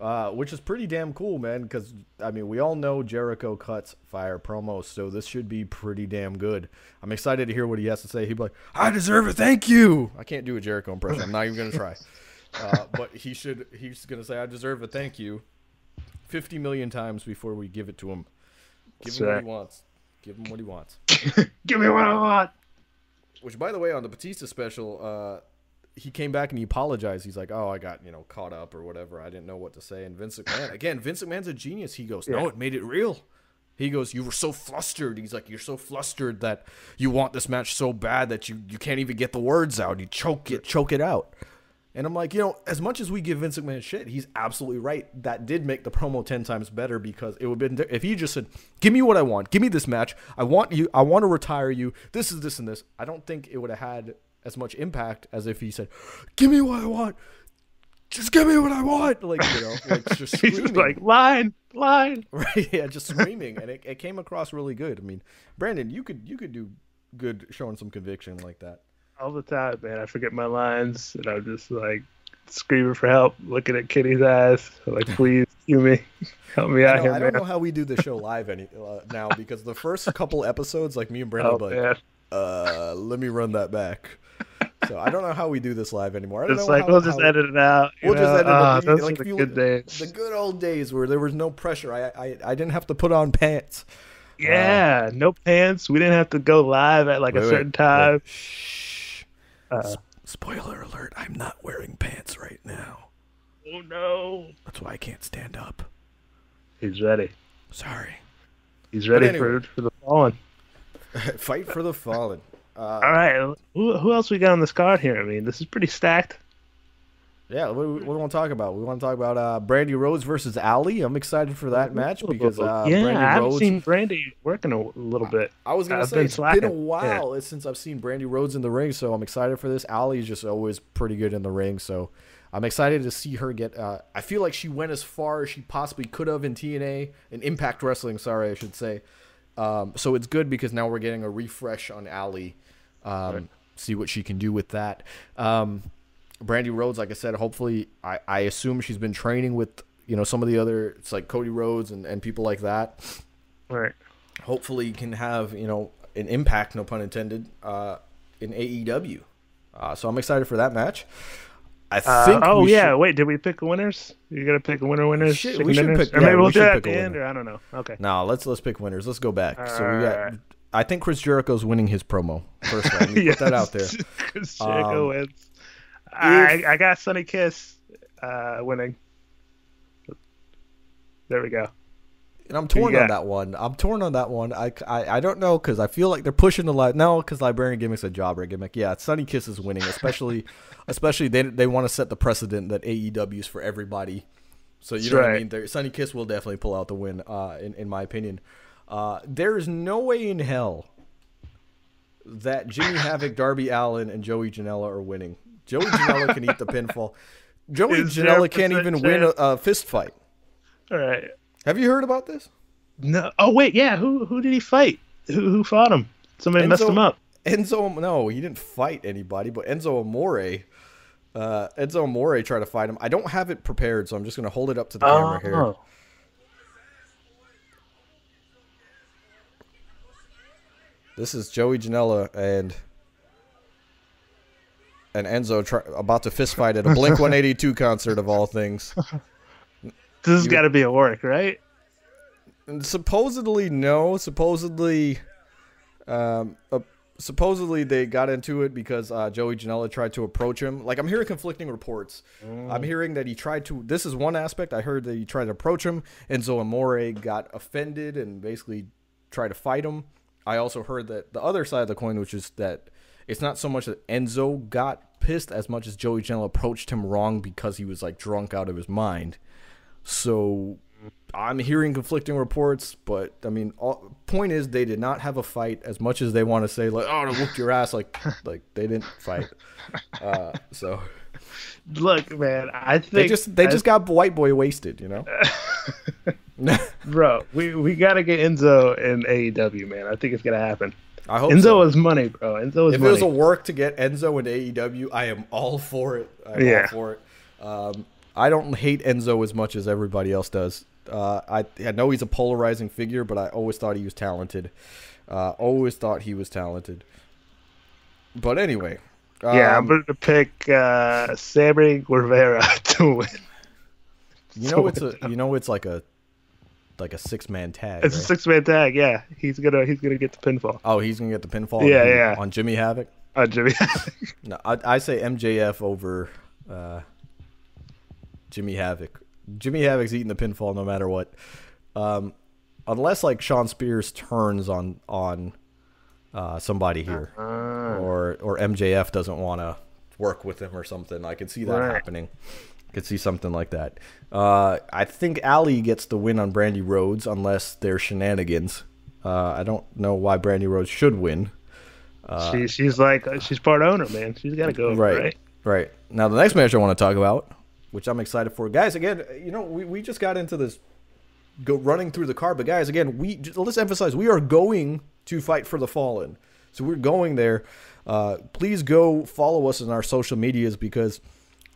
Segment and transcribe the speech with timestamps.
[0.00, 1.62] uh, which is pretty damn cool, man.
[1.62, 6.06] Because I mean, we all know Jericho cuts fire promos, so this should be pretty
[6.06, 6.68] damn good.
[7.02, 8.26] I'm excited to hear what he has to say.
[8.26, 11.22] He'd be like, "I deserve it, thank you." I can't do a Jericho impression.
[11.22, 11.94] I'm not even gonna try.
[12.54, 13.66] Uh, but he should.
[13.78, 15.42] He's gonna say, "I deserve it, thank you."
[16.28, 18.24] 50 million times before we give it to him.
[19.02, 19.82] Give him what he wants.
[20.22, 20.98] Give him what he wants.
[21.66, 22.50] Give me what I want.
[23.42, 25.40] Which, by the way, on the Batista special, uh,
[25.98, 27.24] he came back and he apologized.
[27.24, 29.20] He's like, "Oh, I got you know caught up or whatever.
[29.20, 31.94] I didn't know what to say." And Vince McMahon, again, Vince McMahon's a genius.
[31.94, 32.48] He goes, "No, Yeah.
[32.48, 33.18] it made it real."
[33.76, 37.48] He goes, "You were so flustered." He's like, "You're so flustered that you want this
[37.48, 40.00] match so bad that you you can't even get the words out.
[40.00, 41.34] You choke it, choke it out."
[41.94, 44.78] And I'm like, you know, as much as we give Vince McMahon shit, he's absolutely
[44.78, 45.06] right.
[45.22, 48.14] That did make the promo ten times better because it would have been if he
[48.14, 48.46] just said,
[48.80, 49.50] "Give me what I want.
[49.50, 50.14] Give me this match.
[50.36, 50.88] I want you.
[50.94, 51.92] I want to retire you.
[52.12, 54.14] This is this and this." I don't think it would have had
[54.48, 55.88] as much impact as if he said,
[56.34, 57.14] "Give me what I want.
[58.10, 60.62] Just give me what I want." Like you know, like just screaming.
[60.62, 62.24] just like line, line.
[62.32, 62.68] right?
[62.72, 64.98] Yeah, just screaming, and it, it came across really good.
[64.98, 65.22] I mean,
[65.58, 66.70] Brandon, you could you could do
[67.16, 68.80] good showing some conviction like that.
[69.20, 69.98] all the time, man.
[69.98, 72.02] I forget my lines, and I'm just like
[72.46, 76.00] screaming for help, looking at Kitty's eyes, like, please, you me,
[76.54, 77.32] help me I, out know- here, I man.
[77.34, 80.46] don't know how we do the show live any uh, now because the first couple
[80.46, 81.96] episodes, like me and Brandon, Oh, will like, man.
[82.32, 84.17] uh, let me run that back.
[84.88, 86.44] So I don't know how we do this live anymore.
[86.44, 87.92] I It's like how- we'll just edit it out.
[88.02, 88.84] We'll just edit Ah, it.
[88.86, 89.98] those like the you- good days.
[89.98, 91.92] The good old days where there was no pressure.
[91.92, 93.84] I I, I didn't have to put on pants.
[94.38, 95.90] yeah, no pants.
[95.90, 97.74] We didn't have to go live at like Wait, a certain wait.
[97.74, 98.22] time.
[98.24, 99.24] Shh.
[99.70, 101.12] Uh, S- Spoiler alert!
[101.16, 103.08] I'm not wearing pants right now.
[103.72, 105.82] oh no, That's why I can't stand up.
[106.80, 107.30] he's ready.
[107.70, 108.16] Sorry.
[108.92, 109.58] He's ready anyway.
[109.58, 110.38] for for the fallen.
[111.38, 112.40] Fight for the fallen.
[112.78, 115.20] Uh, All right, who, who else we got on this card here?
[115.20, 116.38] I mean, this is pretty stacked.
[117.48, 118.76] Yeah, what, what do we want to talk about?
[118.76, 121.00] We want to talk about uh, Brandi Rhodes versus Allie.
[121.00, 123.58] I'm excited for that match because uh, yeah, Brandi I haven't Rhodes.
[123.58, 125.50] seen Brandi working a little bit.
[125.64, 128.60] I was gonna I've say it's been a while since I've seen Brandi Rhodes in
[128.62, 129.86] the ring, so I'm excited for this.
[129.88, 132.10] Allie is just always pretty good in the ring, so
[132.52, 133.76] I'm excited to see her get.
[133.76, 137.10] Uh, I feel like she went as far as she possibly could have in TNA
[137.30, 138.18] in Impact Wrestling.
[138.18, 139.00] Sorry, I should say.
[139.56, 142.56] Um, so it's good because now we're getting a refresh on Allie.
[143.04, 145.04] Um, See what she can do with that.
[145.36, 145.84] Um,
[146.44, 150.24] Brandi Rhodes, like I said, hopefully, I, I assume she's been training with you know
[150.24, 152.98] some of the other, it's like Cody Rhodes and, and people like that
[153.68, 153.92] Right.
[154.42, 157.98] hopefully can have you know an impact, no pun intended, uh,
[158.40, 159.20] in AEW.
[159.74, 161.06] Uh, so I'm excited for that match.
[161.92, 162.42] I Uh, think.
[162.44, 164.12] oh we yeah, should- wait, did we pick winners?
[164.28, 165.38] You gotta pick winner, winners.
[165.38, 166.08] chicken we should dinners?
[166.08, 167.60] pick- or yeah, maybe we we'll do that at the end, or I don't know.
[167.74, 167.94] Okay.
[168.00, 169.06] No, let's let's pick winners.
[169.06, 169.56] Let's go back.
[169.68, 170.34] so we got.
[170.72, 172.42] I think Chris Jericho's winning his promo.
[172.62, 173.88] First, let me put that out there.
[174.18, 175.50] Chris Jericho Um, wins.
[176.12, 177.76] I, I got Sonny Kiss
[178.22, 178.96] uh, winning.
[181.28, 181.68] There we go.
[182.48, 183.54] And I'm torn on that one.
[183.58, 184.54] I'm torn on that one.
[184.54, 186.96] I, I, I don't know because I feel like they're pushing the line.
[186.96, 188.74] No, because librarian gimmick's a jobber gimmick.
[188.74, 190.46] Yeah, Sonny Kiss is winning, especially
[190.88, 194.24] especially they they want to set the precedent that AEW is for everybody.
[194.80, 195.38] So you That's know what I right.
[195.40, 195.48] mean.
[195.50, 197.22] There, Sonny Kiss will definitely pull out the win.
[197.26, 198.40] Uh, in in my opinion,
[198.88, 200.86] uh, there is no way in hell
[202.24, 205.36] that Jimmy Havoc, Darby Allin, and Joey Janela are winning.
[205.66, 207.14] Joey Janela can eat the pinfall.
[207.70, 209.34] Joey Is Janela can't even win a, chance?
[209.38, 210.14] a fist fight.
[210.90, 211.24] All right.
[211.66, 212.48] Have you heard about this?
[212.98, 213.30] No.
[213.38, 213.96] Oh wait, yeah.
[213.96, 214.98] Who who did he fight?
[215.26, 216.08] Who who fought him?
[216.38, 217.18] Somebody messed him up.
[217.44, 220.64] Enzo, no, he didn't fight anybody, but Enzo Amore,
[221.34, 222.98] uh, Enzo Amore tried to fight him.
[223.00, 225.40] I don't have it prepared, so I'm just gonna hold it up to the camera
[225.40, 225.74] here.
[231.18, 232.72] This is Joey Janela and
[235.14, 238.94] and Enzo try, about to fist fight at a Blink 182 concert of all things.
[240.24, 241.60] This has got to be a work, right?
[242.66, 245.20] And supposedly no, supposedly,
[246.08, 246.80] um, uh,
[247.18, 250.84] supposedly they got into it because uh, Joey Janela tried to approach him.
[250.84, 252.24] Like I'm hearing conflicting reports.
[252.68, 253.82] I'm hearing that he tried to.
[253.86, 254.74] This is one aspect.
[254.74, 258.86] I heard that he tried to approach him, and so Amore got offended and basically
[259.30, 260.04] tried to fight him.
[260.48, 262.88] I also heard that the other side of the coin, which is that
[263.26, 267.04] it's not so much that Enzo got pissed as much as Joey Janela approached him
[267.04, 269.36] wrong because he was like drunk out of his mind.
[270.04, 270.78] So
[271.34, 275.42] I'm hearing conflicting reports, but I mean, all, point is they did not have a
[275.42, 277.92] fight as much as they want to say like, oh, they whooped your ass.
[277.92, 279.52] Like, like they didn't fight.
[280.22, 280.98] Uh, so
[281.92, 285.26] look, man, I think they just they I, just got white boy wasted, you know.
[287.04, 290.06] bro, we we gotta get Enzo in AEW, man.
[290.06, 290.92] I think it's gonna happen.
[291.28, 291.82] I hope Enzo so.
[291.82, 292.54] is money, bro.
[292.54, 293.10] Enzo is if money.
[293.10, 296.30] it was a work to get Enzo in AEW, I am all for it.
[296.46, 296.82] I'm yeah.
[296.82, 297.20] all for it.
[297.60, 300.84] Um, I don't hate Enzo as much as everybody else does.
[301.10, 304.70] Uh, I I know he's a polarizing figure, but I always thought he was talented.
[305.28, 307.04] Uh, always thought he was talented.
[308.34, 308.98] But anyway,
[309.42, 313.28] um, yeah, I'm going to pick uh, Sammy Guevara to win.
[314.54, 316.02] You know, it's a you know it's like a
[317.00, 318.04] like a six man tag.
[318.04, 318.22] It's right?
[318.22, 318.94] a six man tag.
[318.94, 320.80] Yeah, he's gonna he's gonna get the pinfall.
[320.84, 321.88] Oh, he's gonna get the pinfall.
[321.88, 322.34] Yeah, on, yeah.
[322.38, 323.08] On Jimmy Havoc.
[323.36, 324.14] On Jimmy Havoc.
[324.42, 326.28] no, I, I say MJF over
[326.70, 327.00] uh,
[328.50, 329.20] Jimmy Havoc.
[329.58, 331.32] Jimmy Havoc's eating the pinfall no matter what.
[331.96, 332.34] Um,
[332.86, 335.52] unless like Shawn Spears turns on on
[336.34, 338.00] uh, somebody here, uh-huh.
[338.00, 339.76] or or MJF doesn't want to
[340.18, 341.24] work with him or something.
[341.24, 341.92] I could see that right.
[341.92, 342.28] happening.
[342.92, 344.00] Could see something like that.
[344.32, 348.84] Uh, I think Allie gets the win on Brandi Rhodes unless there's shenanigans.
[349.24, 351.50] Uh, I don't know why Brandi Rhodes should win.
[352.28, 354.34] Uh, she, she's like she's part owner, man.
[354.34, 355.36] She's got to go right, right.
[355.64, 355.90] Right.
[356.10, 357.52] Now the next match I want to talk about,
[357.90, 358.94] which I'm excited for, guys.
[358.94, 360.78] Again, you know we, we just got into this
[361.64, 365.40] go running through the car, but guys, again, we let's emphasize we are going to
[365.40, 366.36] fight for the fallen.
[366.72, 367.64] So we're going there.
[368.06, 371.20] Uh, please go follow us in our social medias because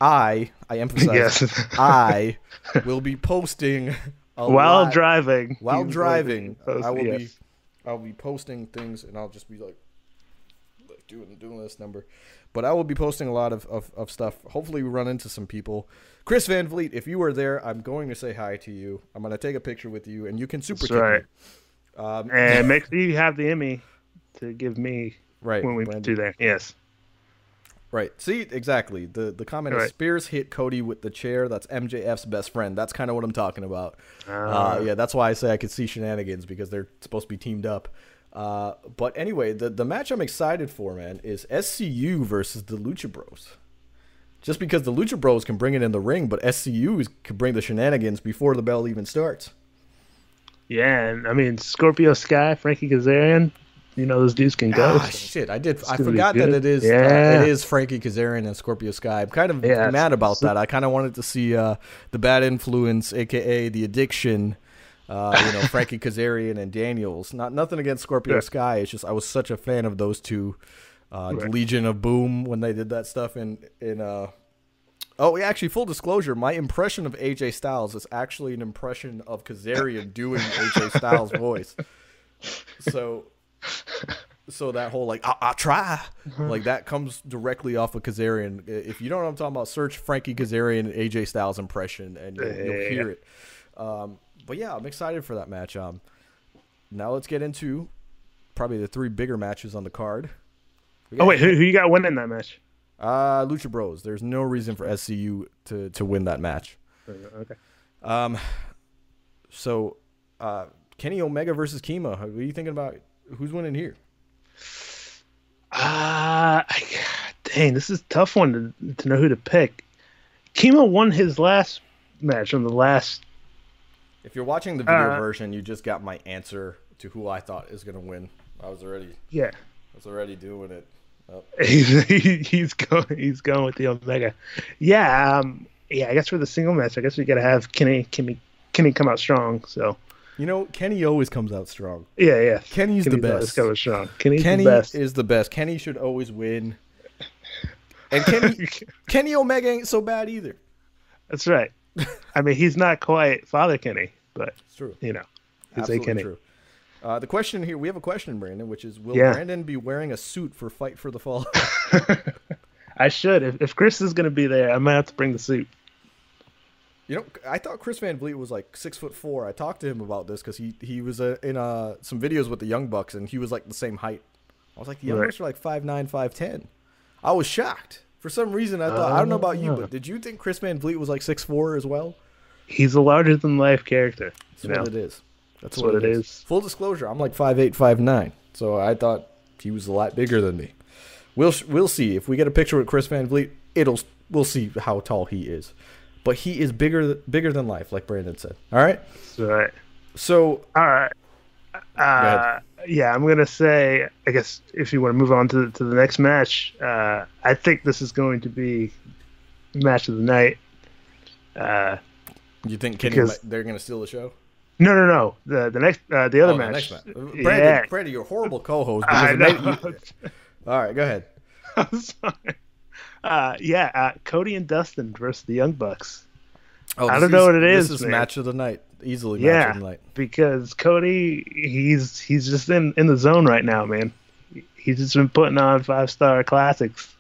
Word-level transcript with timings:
I, 0.02 0.50
I 0.68 0.78
emphasize, 0.78 1.14
yes. 1.40 1.66
I 1.78 2.36
will 2.84 3.00
be 3.00 3.14
posting 3.14 3.94
while 4.34 4.82
lot, 4.82 4.92
driving. 4.92 5.56
While 5.60 5.84
driving, 5.84 6.56
I 6.66 6.90
will 6.90 7.06
yes. 7.06 7.18
be, 7.18 7.28
I'll 7.86 7.98
be 7.98 8.12
posting 8.12 8.66
things, 8.66 9.04
and 9.04 9.16
I'll 9.16 9.28
just 9.28 9.48
be 9.48 9.58
like, 9.58 9.76
like 10.88 11.06
doing 11.06 11.36
doing 11.36 11.60
this 11.62 11.78
number. 11.78 12.04
But 12.52 12.64
I 12.64 12.72
will 12.72 12.84
be 12.84 12.96
posting 12.96 13.28
a 13.28 13.32
lot 13.32 13.52
of, 13.52 13.64
of, 13.66 13.92
of 13.96 14.10
stuff. 14.10 14.42
Hopefully, 14.48 14.82
we 14.82 14.88
run 14.88 15.06
into 15.06 15.28
some 15.28 15.46
people. 15.46 15.88
Chris 16.24 16.48
Van 16.48 16.66
Vliet, 16.66 16.92
if 16.92 17.06
you 17.06 17.22
are 17.22 17.32
there, 17.32 17.64
I'm 17.64 17.80
going 17.80 18.08
to 18.08 18.14
say 18.16 18.32
hi 18.32 18.56
to 18.58 18.72
you. 18.72 19.02
I'm 19.14 19.22
going 19.22 19.30
to 19.30 19.38
take 19.38 19.54
a 19.54 19.60
picture 19.60 19.88
with 19.88 20.08
you, 20.08 20.26
and 20.26 20.38
you 20.38 20.48
can 20.48 20.62
super 20.62 20.88
That's 20.88 20.90
right. 20.90 21.22
me. 21.22 22.04
Um, 22.04 22.30
and 22.32 22.66
make 22.68 22.86
sure 22.86 22.98
you 22.98 23.16
have 23.16 23.36
the 23.36 23.48
Emmy 23.48 23.80
to 24.40 24.52
give 24.52 24.78
me 24.78 25.16
right 25.40 25.64
when 25.64 25.76
we 25.76 25.84
Brandon. 25.84 26.02
do 26.02 26.22
that. 26.22 26.34
Yes. 26.40 26.74
Right. 27.92 28.10
See, 28.16 28.40
exactly. 28.40 29.04
The 29.04 29.30
the 29.30 29.44
comment 29.44 29.76
right. 29.76 29.84
is 29.84 29.90
Spears 29.90 30.28
hit 30.28 30.50
Cody 30.50 30.80
with 30.80 31.02
the 31.02 31.10
chair. 31.10 31.46
That's 31.46 31.66
MJF's 31.66 32.24
best 32.24 32.50
friend. 32.50 32.76
That's 32.76 32.92
kind 32.92 33.10
of 33.10 33.14
what 33.14 33.22
I'm 33.22 33.32
talking 33.32 33.64
about. 33.64 33.96
Uh, 34.26 34.32
uh, 34.32 34.82
yeah, 34.82 34.94
that's 34.94 35.14
why 35.14 35.28
I 35.28 35.34
say 35.34 35.52
I 35.52 35.58
could 35.58 35.70
see 35.70 35.86
shenanigans 35.86 36.46
because 36.46 36.70
they're 36.70 36.88
supposed 37.02 37.24
to 37.24 37.28
be 37.28 37.36
teamed 37.36 37.66
up. 37.66 37.88
Uh, 38.32 38.74
but 38.96 39.14
anyway, 39.14 39.52
the 39.52 39.68
the 39.68 39.84
match 39.84 40.10
I'm 40.10 40.22
excited 40.22 40.70
for, 40.70 40.94
man, 40.94 41.20
is 41.22 41.46
SCU 41.50 42.24
versus 42.24 42.62
the 42.62 42.78
Lucha 42.78 43.12
Bros. 43.12 43.56
Just 44.40 44.58
because 44.58 44.84
the 44.84 44.92
Lucha 44.92 45.20
Bros 45.20 45.44
can 45.44 45.58
bring 45.58 45.74
it 45.74 45.82
in 45.82 45.92
the 45.92 46.00
ring, 46.00 46.28
but 46.28 46.42
SCU 46.42 47.06
can 47.22 47.36
bring 47.36 47.52
the 47.52 47.60
shenanigans 47.60 48.20
before 48.20 48.54
the 48.54 48.62
bell 48.62 48.88
even 48.88 49.04
starts. 49.04 49.50
Yeah, 50.66 51.08
and 51.08 51.28
I 51.28 51.34
mean 51.34 51.58
Scorpio 51.58 52.14
Sky, 52.14 52.54
Frankie 52.54 52.88
Kazarian, 52.88 53.50
you 53.94 54.06
know 54.06 54.20
those 54.20 54.34
dudes 54.34 54.56
can 54.56 54.70
go. 54.70 54.98
Ah, 55.00 55.06
shit, 55.08 55.50
I 55.50 55.58
did. 55.58 55.82
I 55.88 55.96
forgot 55.96 56.34
that 56.36 56.48
it 56.48 56.64
is. 56.64 56.84
Yeah. 56.84 57.38
Uh, 57.40 57.42
it 57.42 57.48
is 57.48 57.62
Frankie 57.62 58.00
Kazarian 58.00 58.46
and 58.46 58.56
Scorpio 58.56 58.90
Sky. 58.90 59.22
I'm 59.22 59.28
kind 59.28 59.50
of 59.50 59.64
yeah, 59.64 59.90
mad 59.90 60.12
about 60.12 60.40
that. 60.40 60.56
I 60.56 60.66
kind 60.66 60.84
of 60.84 60.92
wanted 60.92 61.14
to 61.16 61.22
see 61.22 61.56
uh, 61.56 61.76
the 62.10 62.18
bad 62.18 62.42
influence, 62.42 63.12
aka 63.12 63.68
the 63.68 63.84
addiction. 63.84 64.56
Uh, 65.08 65.38
you 65.46 65.52
know, 65.52 65.60
Frankie 65.66 65.98
Kazarian 65.98 66.56
and 66.56 66.72
Daniels. 66.72 67.34
Not 67.34 67.52
nothing 67.52 67.78
against 67.78 68.02
Scorpio 68.02 68.36
yeah. 68.36 68.40
Sky. 68.40 68.76
It's 68.78 68.90
just 68.90 69.04
I 69.04 69.12
was 69.12 69.26
such 69.26 69.50
a 69.50 69.56
fan 69.56 69.84
of 69.84 69.98
those 69.98 70.20
two. 70.20 70.56
Uh, 71.10 71.32
right. 71.34 71.50
Legion 71.50 71.84
of 71.84 72.00
Boom 72.00 72.44
when 72.44 72.60
they 72.60 72.72
did 72.72 72.88
that 72.90 73.06
stuff 73.06 73.36
in 73.36 73.58
in. 73.80 74.00
Uh, 74.00 74.28
oh, 75.18 75.36
yeah, 75.36 75.46
actually, 75.46 75.68
full 75.68 75.84
disclosure, 75.84 76.34
my 76.34 76.52
impression 76.52 77.04
of 77.04 77.14
AJ 77.18 77.52
Styles 77.52 77.94
is 77.94 78.06
actually 78.10 78.54
an 78.54 78.62
impression 78.62 79.22
of 79.26 79.44
Kazarian 79.44 80.14
doing 80.14 80.40
AJ 80.40 80.96
Styles' 80.96 81.32
voice. 81.32 81.76
So 82.80 83.26
so 84.48 84.72
that 84.72 84.90
whole 84.90 85.06
like 85.06 85.24
I, 85.24 85.52
try 85.56 86.00
like 86.38 86.64
that 86.64 86.86
comes 86.86 87.22
directly 87.26 87.76
off 87.76 87.94
of 87.94 88.02
Kazarian. 88.02 88.68
If 88.68 89.00
you 89.00 89.08
don't 89.08 89.20
know 89.20 89.24
what 89.24 89.30
I'm 89.30 89.36
talking 89.36 89.54
about, 89.54 89.68
search 89.68 89.98
Frankie 89.98 90.34
Kazarian 90.34 90.96
AJ 90.96 91.28
Styles 91.28 91.58
impression, 91.58 92.16
and 92.16 92.36
you'll, 92.36 92.54
you'll 92.54 92.90
hear 92.90 93.10
it. 93.10 93.24
Um, 93.76 94.18
but 94.46 94.56
yeah, 94.56 94.74
I'm 94.74 94.86
excited 94.86 95.24
for 95.24 95.36
that 95.36 95.48
match. 95.48 95.76
Um, 95.76 96.00
now 96.90 97.12
let's 97.12 97.26
get 97.26 97.42
into 97.42 97.88
probably 98.54 98.78
the 98.78 98.88
three 98.88 99.08
bigger 99.08 99.36
matches 99.36 99.74
on 99.74 99.84
the 99.84 99.90
card. 99.90 100.30
Oh 101.18 101.26
wait, 101.26 101.40
who, 101.40 101.54
who 101.54 101.62
you 101.62 101.72
got 101.72 101.90
winning 101.90 102.14
that 102.16 102.28
match? 102.28 102.60
Uh, 102.98 103.44
Lucha 103.46 103.70
Bros. 103.70 104.02
There's 104.02 104.22
no 104.22 104.42
reason 104.42 104.76
for 104.76 104.86
SCU 104.86 105.46
to 105.66 105.90
to 105.90 106.04
win 106.04 106.24
that 106.24 106.40
match. 106.40 106.78
Okay. 107.08 107.54
Um, 108.02 108.38
so, 109.50 109.96
uh, 110.40 110.66
Kenny 110.98 111.20
Omega 111.20 111.52
versus 111.52 111.80
CIMA. 111.84 112.10
What 112.10 112.28
are 112.28 112.42
you 112.42 112.52
thinking 112.52 112.72
about 112.72 112.94
who's 113.36 113.52
winning 113.52 113.74
here? 113.74 113.96
Ah, 115.72 116.64
uh, 116.68 116.80
dang, 117.44 117.74
this 117.74 117.88
is 117.88 118.00
a 118.00 118.04
tough 118.04 118.36
one 118.36 118.74
to, 118.78 118.94
to 118.94 119.08
know 119.08 119.16
who 119.16 119.28
to 119.28 119.36
pick. 119.36 119.84
CIMA 120.54 120.84
won 120.84 121.10
his 121.10 121.38
last 121.38 121.80
match 122.20 122.52
on 122.52 122.62
the 122.62 122.72
last. 122.72 123.24
If 124.24 124.36
you're 124.36 124.44
watching 124.44 124.76
the 124.76 124.84
video 124.84 125.12
uh, 125.12 125.18
version, 125.18 125.52
you 125.52 125.62
just 125.62 125.82
got 125.82 126.02
my 126.02 126.20
answer 126.26 126.76
to 126.98 127.08
who 127.08 127.26
I 127.26 127.40
thought 127.40 127.68
is 127.70 127.84
going 127.84 127.94
to 127.94 128.00
win. 128.00 128.28
I 128.60 128.68
was 128.68 128.82
already. 128.82 129.14
Yeah. 129.30 129.50
I 129.54 129.96
was 129.96 130.06
already 130.06 130.36
doing 130.36 130.70
it. 130.70 130.86
Oh. 131.32 131.42
he's, 131.64 132.02
he's 132.04 132.74
going. 132.74 133.18
He's 133.18 133.40
going 133.40 133.64
with 133.64 133.76
the 133.76 133.88
Omega. 133.88 134.34
Yeah. 134.78 135.38
Um, 135.38 135.66
yeah. 135.90 136.08
I 136.08 136.14
guess 136.14 136.28
for 136.28 136.38
the 136.38 136.46
single 136.46 136.74
match, 136.74 136.98
I 136.98 137.00
guess 137.00 137.16
we 137.16 137.24
got 137.24 137.36
to 137.36 137.42
have 137.42 137.72
Kenny, 137.72 138.04
Kenny, 138.04 138.38
Kenny 138.72 138.92
come 138.92 139.08
out 139.08 139.18
strong. 139.18 139.64
So. 139.64 139.96
You 140.42 140.46
know, 140.46 140.64
Kenny 140.72 141.04
always 141.04 141.30
comes 141.30 141.52
out 141.52 141.68
strong. 141.68 142.04
Yeah, 142.16 142.40
yeah. 142.40 142.58
Kenny's, 142.58 143.04
Kenny's 143.04 143.04
the 143.04 143.16
best. 143.16 143.54
Coming 143.54 143.76
strong. 143.76 144.08
Kenny's 144.18 144.42
Kenny 144.42 144.64
the 144.64 144.70
best. 144.70 144.96
is 144.96 145.12
the 145.12 145.22
best. 145.22 145.52
Kenny 145.52 145.78
should 145.78 145.96
always 145.96 146.32
win. 146.32 146.74
And 148.10 148.24
Kenny, 148.24 148.66
Kenny 149.08 149.36
Omega 149.36 149.68
ain't 149.68 149.86
so 149.86 150.00
bad 150.00 150.28
either. 150.28 150.56
That's 151.28 151.46
right. 151.46 151.70
I 152.34 152.42
mean, 152.42 152.56
he's 152.56 152.76
not 152.76 152.98
quite 152.98 153.46
Father 153.46 153.78
Kenny, 153.78 154.10
but 154.34 154.54
it's 154.66 154.74
true. 154.74 154.96
You 155.00 155.12
know, 155.12 155.22
he's 155.76 155.82
Absolutely 155.82 156.02
a 156.02 156.06
Kenny. 156.06 156.22
True. 156.24 156.38
Uh, 157.04 157.20
the 157.20 157.28
question 157.28 157.62
here, 157.62 157.78
we 157.78 157.86
have 157.86 157.96
a 157.96 158.00
question, 158.00 158.40
Brandon, 158.40 158.68
which 158.68 158.84
is, 158.84 158.98
will 158.98 159.16
yeah. 159.16 159.34
Brandon 159.34 159.62
be 159.62 159.76
wearing 159.76 160.10
a 160.10 160.16
suit 160.16 160.56
for 160.56 160.68
Fight 160.68 160.98
for 160.98 161.12
the 161.12 161.20
Fall? 161.20 161.46
I 162.96 163.10
should. 163.10 163.44
If, 163.44 163.62
if 163.62 163.76
Chris 163.76 164.00
is 164.00 164.12
going 164.12 164.24
to 164.24 164.30
be 164.32 164.48
there, 164.48 164.72
I 164.72 164.78
might 164.78 164.94
have 164.94 165.06
to 165.06 165.14
bring 165.14 165.34
the 165.34 165.38
suit. 165.38 165.68
You 167.08 167.16
know, 167.16 167.24
I 167.46 167.58
thought 167.58 167.80
Chris 167.80 167.98
Van 167.98 168.16
Vliet 168.18 168.38
was 168.38 168.50
like 168.50 168.76
six 168.76 168.96
foot 168.96 169.14
four. 169.14 169.46
I 169.46 169.52
talked 169.52 169.80
to 169.80 169.88
him 169.88 170.00
about 170.00 170.26
this 170.26 170.40
because 170.40 170.56
he 170.56 170.74
he 170.80 171.00
was 171.00 171.20
uh, 171.20 171.36
in 171.42 171.56
uh, 171.56 171.96
some 172.00 172.20
videos 172.20 172.48
with 172.48 172.60
the 172.60 172.66
Young 172.66 172.86
Bucks, 172.86 173.14
and 173.14 173.28
he 173.28 173.38
was 173.38 173.50
like 173.50 173.68
the 173.68 173.74
same 173.74 173.96
height. 173.98 174.22
I 174.76 174.80
was 174.80 174.88
like, 174.88 175.00
the 175.00 175.08
Young 175.08 175.18
right. 175.18 175.26
Bucks 175.26 175.40
are 175.40 175.44
like 175.44 175.56
five 175.56 175.84
nine, 175.84 176.06
five 176.06 176.32
ten. 176.32 176.68
I 177.22 177.32
was 177.32 177.46
shocked 177.46 178.02
for 178.20 178.30
some 178.30 178.52
reason. 178.52 178.80
I 178.80 178.88
thought 178.88 179.12
uh, 179.12 179.14
I 179.14 179.18
don't 179.18 179.28
know 179.28 179.36
about 179.36 179.58
you, 179.58 179.72
but 179.72 179.90
did 179.90 180.06
you 180.06 180.18
think 180.18 180.38
Chris 180.38 180.58
Van 180.60 180.78
Vliet 180.78 180.98
was 180.98 181.08
like 181.08 181.22
six 181.22 181.42
four 181.44 181.76
as 181.76 181.84
well? 181.84 182.14
He's 182.66 182.94
a 182.94 183.00
larger 183.00 183.36
than 183.36 183.58
life 183.58 183.84
character. 183.84 184.32
That's 184.52 184.64
what 184.64 184.76
know? 184.76 184.82
it 184.82 184.94
is. 184.94 185.20
That's, 185.60 185.76
That's 185.76 185.78
what, 185.78 185.94
what, 185.94 186.04
it 186.04 186.10
is. 186.10 186.18
is. 186.18 186.42
Full 186.44 186.60
disclosure, 186.60 187.06
I'm 187.06 187.18
like 187.18 187.34
five 187.34 187.58
eight, 187.58 187.76
five 187.76 188.00
nine. 188.00 188.32
So 188.54 188.78
I 188.78 188.94
thought 188.94 189.26
he 189.60 189.70
was 189.70 189.86
a 189.86 189.92
lot 189.92 190.14
bigger 190.14 190.40
than 190.40 190.56
me. 190.56 190.72
We'll 191.34 191.54
we'll 191.68 191.88
see 191.88 192.16
if 192.16 192.28
we 192.28 192.36
get 192.36 192.46
a 192.46 192.50
picture 192.50 192.78
with 192.78 192.86
Chris 192.86 193.06
Van 193.06 193.26
Vliet. 193.26 193.52
It'll 193.74 193.98
we'll 194.30 194.44
see 194.44 194.70
how 194.78 195.00
tall 195.00 195.26
he 195.26 195.42
is, 195.42 195.72
but 196.24 196.36
he 196.36 196.60
is 196.60 196.72
bigger 196.72 197.14
bigger 197.28 197.52
than 197.52 197.66
life, 197.66 197.92
like 197.92 198.06
Brandon 198.06 198.36
said. 198.36 198.56
All 198.72 198.78
right. 198.78 199.00
All 199.38 199.46
right. 199.46 199.70
So 200.14 200.64
all 200.74 200.86
right. 200.86 201.12
Uh, 201.96 202.60
yeah, 202.86 203.14
I'm 203.14 203.26
gonna 203.26 203.46
say. 203.46 204.08
I 204.26 204.30
guess 204.30 204.60
if 204.74 204.92
you 204.92 205.00
want 205.00 205.14
to 205.14 205.18
move 205.18 205.32
on 205.32 205.48
to 205.48 205.70
to 205.70 205.84
the 205.84 205.94
next 205.94 206.18
match, 206.18 206.74
uh, 206.80 207.24
I 207.42 207.54
think 207.54 207.82
this 207.82 208.02
is 208.02 208.12
going 208.12 208.40
to 208.42 208.48
be 208.48 208.92
match 209.74 210.08
of 210.08 210.16
the 210.16 210.22
night. 210.22 210.58
Uh, 211.56 211.96
you 212.66 212.76
think 212.76 212.98
Kenny 212.98 213.16
because, 213.16 213.38
they're 213.40 213.64
gonna 213.64 213.78
steal 213.78 214.00
the 214.00 214.06
show? 214.06 214.32
No, 214.78 214.94
no, 214.94 215.06
no. 215.06 215.36
The 215.46 215.70
the 215.70 215.78
next 215.78 216.00
uh, 216.12 216.28
the 216.28 216.40
other 216.40 216.54
oh, 216.54 216.56
match. 216.56 216.88
The 216.88 216.94
next 216.94 217.06
match. 217.06 217.14
Brandon, 217.14 217.44
yeah. 217.44 217.86
Brandon, 217.88 218.12
you're 218.12 218.24
horrible 218.24 218.60
co-host. 218.60 219.06
I 219.08 219.34
know. 219.34 219.48
You... 219.48 219.96
All 220.66 220.78
right, 220.78 220.94
go 220.94 221.02
ahead. 221.02 221.24
I'm 221.76 222.00
sorry. 222.00 222.56
Uh, 223.24 223.56
yeah, 223.60 223.90
uh, 223.94 224.12
Cody 224.24 224.54
and 224.54 224.66
Dustin 224.66 225.12
versus 225.12 225.44
the 225.44 225.54
Young 225.54 225.72
Bucks. 225.72 226.24
Oh, 226.98 227.08
I 227.08 227.20
don't 227.20 227.30
know 227.30 227.46
what 227.46 227.54
it 227.54 227.62
is. 227.62 227.88
This 227.88 228.00
is 228.00 228.02
man. 228.02 228.10
match 228.10 228.36
of 228.36 228.44
the 228.44 228.52
night, 228.52 228.82
easily. 229.02 229.40
Yeah, 229.40 229.66
match 229.66 229.76
of 229.76 229.82
the 229.82 229.88
night. 229.88 230.00
because 230.14 230.74
Cody, 230.74 231.46
he's 231.54 232.18
he's 232.18 232.48
just 232.48 232.68
in 232.68 232.92
in 232.96 233.06
the 233.06 233.16
zone 233.16 233.46
right 233.46 233.64
now, 233.64 233.86
man. 233.86 234.12
He's 234.74 234.98
just 234.98 235.14
been 235.14 235.28
putting 235.28 235.58
on 235.58 235.82
five 235.84 236.10
star 236.10 236.42
classics. 236.44 237.14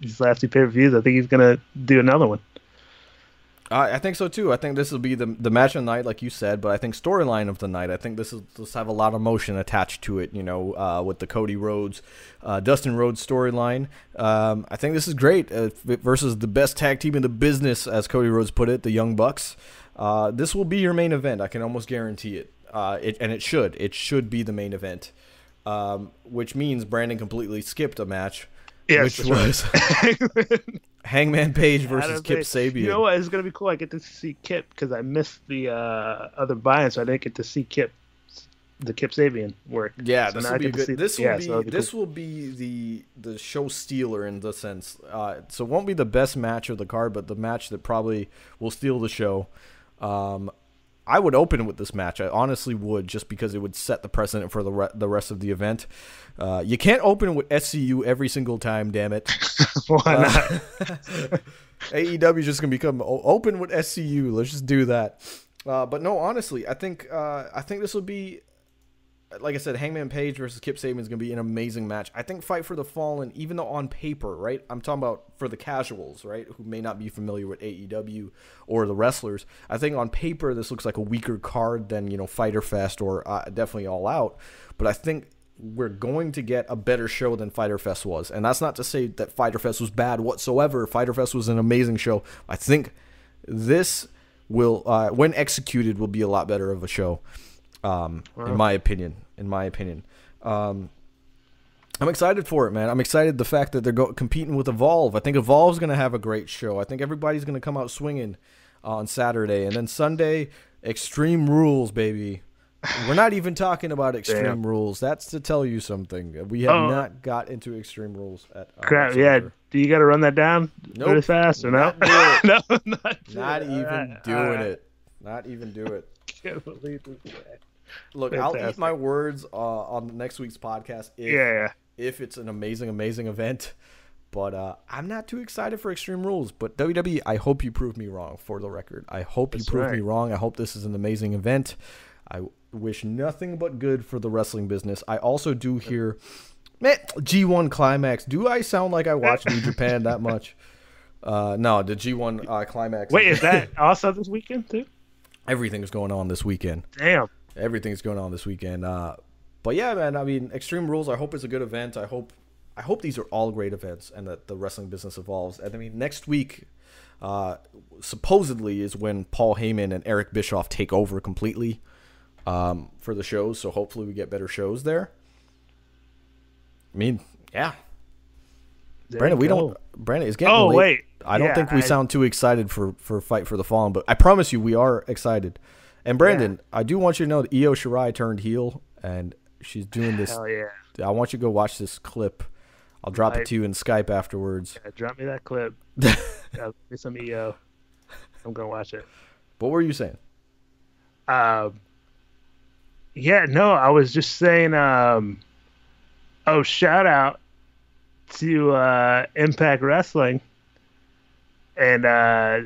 These 0.00 0.20
last 0.20 0.40
two 0.40 0.48
pay 0.48 0.60
per 0.60 0.66
views, 0.66 0.94
I 0.94 1.00
think 1.00 1.16
he's 1.16 1.26
gonna 1.26 1.58
do 1.84 2.00
another 2.00 2.26
one. 2.26 2.40
I, 3.70 3.92
I 3.92 3.98
think 3.98 4.16
so 4.16 4.28
too. 4.28 4.52
I 4.52 4.56
think 4.56 4.76
this 4.76 4.90
will 4.90 4.98
be 4.98 5.14
the 5.14 5.26
the 5.26 5.50
match 5.50 5.74
of 5.74 5.82
the 5.82 5.86
night, 5.86 6.04
like 6.04 6.22
you 6.22 6.30
said. 6.30 6.60
But 6.60 6.72
I 6.72 6.76
think 6.76 6.94
storyline 6.94 7.48
of 7.48 7.58
the 7.58 7.68
night. 7.68 7.90
I 7.90 7.96
think 7.96 8.16
this 8.16 8.32
is 8.32 8.42
this 8.56 8.74
have 8.74 8.88
a 8.88 8.92
lot 8.92 9.14
of 9.14 9.20
motion 9.20 9.56
attached 9.56 10.02
to 10.02 10.18
it. 10.18 10.30
You 10.32 10.42
know, 10.42 10.76
uh, 10.76 11.02
with 11.02 11.18
the 11.18 11.26
Cody 11.26 11.56
Rhodes, 11.56 12.02
uh, 12.42 12.60
Dustin 12.60 12.96
Rhodes 12.96 13.24
storyline. 13.24 13.88
Um, 14.16 14.66
I 14.70 14.76
think 14.76 14.94
this 14.94 15.08
is 15.08 15.14
great 15.14 15.50
uh, 15.52 15.70
versus 15.84 16.38
the 16.38 16.46
best 16.46 16.76
tag 16.76 17.00
team 17.00 17.14
in 17.14 17.22
the 17.22 17.28
business, 17.28 17.86
as 17.86 18.08
Cody 18.08 18.28
Rhodes 18.28 18.50
put 18.50 18.68
it, 18.68 18.82
the 18.82 18.90
Young 18.90 19.16
Bucks. 19.16 19.56
Uh, 19.96 20.30
this 20.30 20.54
will 20.54 20.64
be 20.64 20.78
your 20.78 20.94
main 20.94 21.12
event. 21.12 21.40
I 21.40 21.48
can 21.48 21.62
almost 21.62 21.88
guarantee 21.88 22.36
it. 22.36 22.52
Uh, 22.72 22.98
it 23.02 23.16
and 23.20 23.32
it 23.32 23.42
should. 23.42 23.76
It 23.78 23.94
should 23.94 24.30
be 24.30 24.42
the 24.42 24.52
main 24.52 24.72
event. 24.72 25.12
Um, 25.66 26.12
which 26.24 26.54
means 26.54 26.86
Brandon 26.86 27.18
completely 27.18 27.60
skipped 27.60 28.00
a 28.00 28.06
match 28.06 28.48
Yes, 28.88 29.18
which 29.18 29.28
was 29.28 29.64
Hangman 31.04 31.52
Page 31.52 31.82
versus 31.82 32.20
Kip 32.22 32.40
Sabian. 32.40 32.82
You 32.82 32.88
know 32.88 33.00
what? 33.00 33.14
It's 33.14 33.28
gonna 33.28 33.42
be 33.42 33.50
cool. 33.50 33.68
I 33.68 33.76
get 33.76 33.90
to 33.90 34.00
see 34.00 34.36
Kip 34.42 34.68
because 34.70 34.92
I 34.92 35.02
missed 35.02 35.40
the 35.46 35.68
uh, 35.68 36.28
other 36.36 36.54
buy-in, 36.54 36.90
so 36.90 37.02
I 37.02 37.04
didn't 37.04 37.20
get 37.20 37.34
to 37.34 37.44
see 37.44 37.64
Kip, 37.64 37.92
the 38.80 38.94
Kip 38.94 39.10
Sabian 39.10 39.52
work. 39.68 39.92
Yeah, 40.02 40.30
so 40.30 40.40
this 40.40 40.50
will 40.50 40.58
be 40.58 40.70
good. 40.70 40.98
This 40.98 41.18
will 41.18 41.24
yeah, 41.24 41.36
be 41.36 41.44
so 41.44 41.62
be 41.62 41.70
this 41.70 41.90
cool. 41.90 42.00
will 42.00 42.06
be 42.06 42.50
the 42.50 43.04
the 43.20 43.38
show 43.38 43.68
stealer 43.68 44.26
in 44.26 44.40
the 44.40 44.52
sense. 44.52 44.98
Uh, 45.10 45.42
so 45.48 45.64
it 45.64 45.68
won't 45.68 45.86
be 45.86 45.94
the 45.94 46.06
best 46.06 46.36
match 46.36 46.70
of 46.70 46.78
the 46.78 46.86
card, 46.86 47.12
but 47.12 47.26
the 47.26 47.36
match 47.36 47.68
that 47.68 47.82
probably 47.82 48.30
will 48.58 48.70
steal 48.70 48.98
the 48.98 49.08
show. 49.10 49.48
Um, 50.00 50.50
I 51.08 51.18
would 51.18 51.34
open 51.34 51.66
with 51.66 51.78
this 51.78 51.94
match. 51.94 52.20
I 52.20 52.28
honestly 52.28 52.74
would, 52.74 53.08
just 53.08 53.28
because 53.28 53.54
it 53.54 53.58
would 53.58 53.74
set 53.74 54.02
the 54.02 54.08
precedent 54.08 54.52
for 54.52 54.62
the 54.62 54.70
re- 54.70 54.88
the 54.94 55.08
rest 55.08 55.30
of 55.30 55.40
the 55.40 55.50
event. 55.50 55.86
Uh, 56.38 56.62
you 56.64 56.76
can't 56.78 57.00
open 57.02 57.34
with 57.34 57.48
SCU 57.48 58.04
every 58.04 58.28
single 58.28 58.58
time, 58.58 58.90
damn 58.92 59.12
it. 59.12 59.30
Why 59.88 60.02
not? 60.06 61.40
AEW 61.90 62.38
is 62.38 62.44
just 62.44 62.60
gonna 62.60 62.70
become 62.70 63.02
open 63.04 63.58
with 63.58 63.70
SCU. 63.70 64.32
Let's 64.32 64.50
just 64.50 64.66
do 64.66 64.84
that. 64.84 65.20
Uh, 65.66 65.86
but 65.86 66.02
no, 66.02 66.18
honestly, 66.18 66.66
I 66.68 66.74
think 66.74 67.06
uh, 67.10 67.44
I 67.54 67.62
think 67.62 67.80
this 67.80 67.94
will 67.94 68.02
be 68.02 68.40
like 69.40 69.54
I 69.54 69.58
said, 69.58 69.76
Hangman 69.76 70.08
Page 70.08 70.38
versus 70.38 70.58
Kip 70.60 70.76
Sabian 70.76 71.00
is 71.00 71.08
going 71.08 71.18
to 71.18 71.24
be 71.24 71.32
an 71.32 71.38
amazing 71.38 71.86
match. 71.86 72.10
I 72.14 72.22
think 72.22 72.42
Fight 72.42 72.64
for 72.64 72.74
the 72.74 72.84
Fallen, 72.84 73.30
even 73.34 73.58
though 73.58 73.68
on 73.68 73.88
paper, 73.88 74.34
right? 74.34 74.64
I'm 74.70 74.80
talking 74.80 75.02
about 75.02 75.24
for 75.36 75.48
the 75.48 75.56
casuals, 75.56 76.24
right, 76.24 76.46
who 76.56 76.64
may 76.64 76.80
not 76.80 76.98
be 76.98 77.08
familiar 77.08 77.46
with 77.46 77.60
AEW 77.60 78.30
or 78.66 78.86
the 78.86 78.94
wrestlers. 78.94 79.44
I 79.68 79.76
think 79.76 79.96
on 79.96 80.08
paper 80.08 80.54
this 80.54 80.70
looks 80.70 80.86
like 80.86 80.96
a 80.96 81.02
weaker 81.02 81.36
card 81.36 81.90
than 81.90 82.10
you 82.10 82.16
know 82.16 82.26
Fyter 82.26 82.62
Fest 82.62 83.02
or 83.02 83.26
uh, 83.28 83.44
definitely 83.44 83.86
All 83.86 84.06
Out. 84.06 84.38
But 84.78 84.86
I 84.86 84.92
think 84.94 85.28
we're 85.58 85.88
going 85.88 86.32
to 86.32 86.42
get 86.42 86.64
a 86.68 86.76
better 86.76 87.06
show 87.06 87.36
than 87.36 87.50
Fyter 87.50 87.78
Fest 87.78 88.06
was, 88.06 88.30
and 88.30 88.46
that's 88.46 88.62
not 88.62 88.76
to 88.76 88.84
say 88.84 89.08
that 89.08 89.32
Fyter 89.32 89.58
Fest 89.58 89.80
was 89.80 89.90
bad 89.90 90.20
whatsoever. 90.20 90.86
Fyter 90.86 91.12
Fest 91.12 91.34
was 91.34 91.48
an 91.48 91.58
amazing 91.58 91.96
show. 91.96 92.22
I 92.48 92.56
think 92.56 92.94
this 93.46 94.08
will, 94.48 94.82
uh, 94.86 95.10
when 95.10 95.34
executed, 95.34 95.98
will 95.98 96.08
be 96.08 96.22
a 96.22 96.28
lot 96.28 96.48
better 96.48 96.72
of 96.72 96.82
a 96.82 96.88
show 96.88 97.20
um, 97.84 98.24
wow. 98.36 98.46
in 98.46 98.56
my 98.56 98.72
opinion. 98.72 99.16
In 99.36 99.48
my 99.48 99.64
opinion, 99.64 100.04
um, 100.42 100.90
I'm 102.00 102.08
excited 102.08 102.46
for 102.46 102.66
it, 102.66 102.72
man. 102.72 102.88
I'm 102.88 103.00
excited 103.00 103.38
the 103.38 103.44
fact 103.44 103.72
that 103.72 103.82
they're 103.82 103.92
go- 103.92 104.12
competing 104.12 104.56
with 104.56 104.68
Evolve. 104.68 105.14
I 105.14 105.20
think 105.20 105.36
Evolve's 105.36 105.78
going 105.78 105.90
to 105.90 105.96
have 105.96 106.14
a 106.14 106.18
great 106.18 106.48
show. 106.48 106.80
I 106.80 106.84
think 106.84 107.00
everybody's 107.00 107.44
going 107.44 107.54
to 107.54 107.60
come 107.60 107.76
out 107.76 107.90
swinging 107.90 108.36
on 108.82 109.06
Saturday, 109.06 109.64
and 109.64 109.74
then 109.74 109.86
Sunday, 109.86 110.50
Extreme 110.84 111.50
Rules, 111.50 111.90
baby. 111.90 112.42
We're 113.08 113.14
not 113.14 113.32
even 113.32 113.54
talking 113.54 113.90
about 113.90 114.14
Extreme 114.16 114.44
Damn. 114.44 114.66
Rules. 114.66 115.00
That's 115.00 115.26
to 115.26 115.40
tell 115.40 115.66
you 115.66 115.80
something. 115.80 116.48
We 116.48 116.62
have 116.62 116.76
oh. 116.76 116.88
not 116.88 117.22
got 117.22 117.48
into 117.48 117.76
Extreme 117.76 118.14
Rules 118.14 118.46
at. 118.54 118.70
Uh, 118.78 118.82
Crap! 118.82 119.16
Yeah. 119.16 119.40
Do 119.70 119.78
you 119.78 119.88
got 119.88 119.98
to 119.98 120.04
run 120.04 120.20
that 120.22 120.34
down 120.34 120.70
nope. 120.96 121.08
really 121.08 121.22
fast 121.22 121.64
or 121.64 121.70
no? 121.70 121.92
no, 122.44 122.60
not, 122.84 123.18
not 123.34 123.62
even 123.62 123.84
right. 123.84 124.24
doing 124.24 124.48
right. 124.48 124.60
it. 124.60 124.90
Not 125.20 125.46
even 125.46 125.72
do 125.72 125.84
it. 125.84 126.08
Can't 126.26 126.64
believe 126.64 127.02
this. 127.02 127.34
Look, 128.14 128.32
Fantastic. 128.32 128.62
I'll 128.62 128.70
eat 128.70 128.78
my 128.78 128.92
words 128.92 129.44
uh, 129.52 129.56
on 129.56 130.16
next 130.16 130.38
week's 130.38 130.56
podcast. 130.56 131.10
If, 131.16 131.32
yeah, 131.32 131.72
If 131.96 132.20
it's 132.20 132.36
an 132.36 132.48
amazing, 132.48 132.88
amazing 132.88 133.26
event, 133.26 133.74
but 134.30 134.54
uh, 134.54 134.76
I'm 134.90 135.08
not 135.08 135.26
too 135.26 135.38
excited 135.38 135.80
for 135.80 135.90
Extreme 135.90 136.26
Rules. 136.26 136.52
But 136.52 136.76
WWE, 136.76 137.20
I 137.24 137.36
hope 137.36 137.64
you 137.64 137.72
prove 137.72 137.96
me 137.96 138.08
wrong. 138.08 138.36
For 138.36 138.60
the 138.60 138.70
record, 138.70 139.04
I 139.08 139.22
hope 139.22 139.52
That's 139.52 139.66
you 139.66 139.72
prove 139.72 139.84
right. 139.86 139.94
me 139.94 140.00
wrong. 140.00 140.32
I 140.32 140.36
hope 140.36 140.56
this 140.56 140.76
is 140.76 140.84
an 140.84 140.94
amazing 140.94 141.32
event. 141.32 141.76
I 142.30 142.42
wish 142.72 143.04
nothing 143.04 143.56
but 143.56 143.78
good 143.78 144.04
for 144.04 144.18
the 144.18 144.28
wrestling 144.28 144.68
business. 144.68 145.02
I 145.08 145.16
also 145.16 145.54
do 145.54 145.78
hear, 145.78 146.18
man, 146.80 146.98
G1 147.16 147.70
Climax. 147.70 148.24
Do 148.24 148.46
I 148.46 148.60
sound 148.60 148.92
like 148.92 149.06
I 149.06 149.14
watch 149.14 149.46
New 149.46 149.60
Japan 149.60 150.02
that 150.02 150.20
much? 150.20 150.56
Uh, 151.22 151.56
no, 151.58 151.82
the 151.82 151.96
G1 151.96 152.48
uh, 152.48 152.64
Climax. 152.66 153.12
Wait, 153.12 153.28
is 153.28 153.40
that 153.40 153.70
also 153.78 154.12
this 154.12 154.28
weekend 154.28 154.68
too? 154.68 154.84
Everything's 155.48 155.90
going 155.90 156.12
on 156.12 156.28
this 156.28 156.44
weekend. 156.44 156.84
Damn 156.96 157.28
everything's 157.58 158.02
going 158.02 158.18
on 158.18 158.30
this 158.30 158.46
weekend. 158.46 158.84
Uh, 158.84 159.16
but 159.62 159.74
yeah, 159.74 159.94
man. 159.94 160.16
I 160.16 160.24
mean, 160.24 160.50
Extreme 160.54 160.90
Rules. 160.90 161.08
I 161.08 161.16
hope 161.16 161.34
it's 161.34 161.44
a 161.44 161.48
good 161.48 161.62
event. 161.62 161.96
I 161.96 162.06
hope 162.06 162.32
I 162.76 162.82
hope 162.82 163.02
these 163.02 163.18
are 163.18 163.24
all 163.24 163.50
great 163.50 163.72
events 163.72 164.10
and 164.14 164.26
that 164.28 164.46
the 164.46 164.56
wrestling 164.56 164.88
business 164.88 165.18
evolves. 165.18 165.58
And 165.58 165.74
I 165.74 165.78
mean, 165.78 165.98
next 165.98 166.28
week, 166.28 166.62
uh, 167.20 167.56
supposedly 168.00 168.80
is 168.80 168.94
when 168.94 169.24
Paul 169.24 169.56
Heyman 169.56 169.92
and 169.92 170.06
Eric 170.06 170.32
Bischoff 170.32 170.68
take 170.68 170.92
over 170.92 171.20
completely 171.20 171.80
um, 172.46 172.90
for 173.00 173.14
the 173.14 173.24
shows. 173.24 173.58
So 173.58 173.70
hopefully 173.70 174.06
we 174.06 174.12
get 174.12 174.30
better 174.30 174.46
shows 174.46 174.84
there. 174.84 175.10
I 176.94 176.98
mean, 176.98 177.20
yeah. 177.52 177.72
There 179.10 179.18
Brandon, 179.18 179.38
we 179.38 179.48
don't. 179.48 179.76
Brandon 179.96 180.28
is 180.28 180.36
getting. 180.36 180.54
Oh 180.54 180.68
late. 180.68 180.76
wait, 180.76 181.04
I 181.24 181.38
don't 181.38 181.48
yeah, 181.48 181.54
think 181.54 181.72
we 181.72 181.78
I, 181.78 181.80
sound 181.80 182.10
too 182.10 182.22
excited 182.22 182.70
for 182.70 182.94
for 182.98 183.20
Fight 183.20 183.46
for 183.46 183.56
the 183.56 183.64
Fallen, 183.64 183.92
but 183.92 184.04
I 184.06 184.14
promise 184.14 184.52
you 184.52 184.60
we 184.60 184.74
are 184.74 185.04
excited. 185.08 185.58
And 186.04 186.18
Brandon, 186.18 186.52
yeah. 186.52 186.78
I 186.78 186.82
do 186.82 186.98
want 186.98 187.18
you 187.18 187.26
to 187.26 187.28
know 187.28 187.42
that 187.42 187.52
Io 187.52 187.74
Shirai 187.74 188.14
turned 188.14 188.40
heel, 188.40 188.82
and 189.02 189.34
she's 189.60 189.86
doing 189.86 190.16
this. 190.16 190.30
Hell 190.30 190.48
yeah! 190.48 190.68
I 191.02 191.10
want 191.10 191.32
you 191.32 191.38
to 191.38 191.42
go 191.42 191.50
watch 191.50 191.78
this 191.78 191.98
clip. 191.98 192.42
I'll 193.04 193.12
drop 193.12 193.36
it 193.36 193.46
to 193.46 193.54
you 193.54 193.64
in 193.64 193.72
Skype 193.72 194.10
afterwards. 194.10 194.78
Yeah, 194.84 194.90
drop 194.94 195.18
me 195.18 195.24
that 195.26 195.44
clip. 195.44 195.74
yeah, 195.98 196.70
some 196.96 197.16
Io. 197.20 197.54
I'm 198.44 198.52
gonna 198.52 198.68
watch 198.68 198.94
it. 198.94 199.04
What 199.58 199.70
were 199.70 199.82
you 199.82 199.92
saying? 199.92 200.16
Um. 201.26 201.80
Yeah, 203.14 203.46
no, 203.48 203.72
I 203.72 203.90
was 203.90 204.12
just 204.12 204.36
saying. 204.36 204.74
Um. 204.74 205.40
Oh, 206.46 206.62
shout 206.62 207.06
out 207.06 207.40
to 208.30 208.72
uh, 208.72 209.26
Impact 209.36 209.82
Wrestling 209.82 210.40
and 211.76 212.04
uh, 212.04 212.60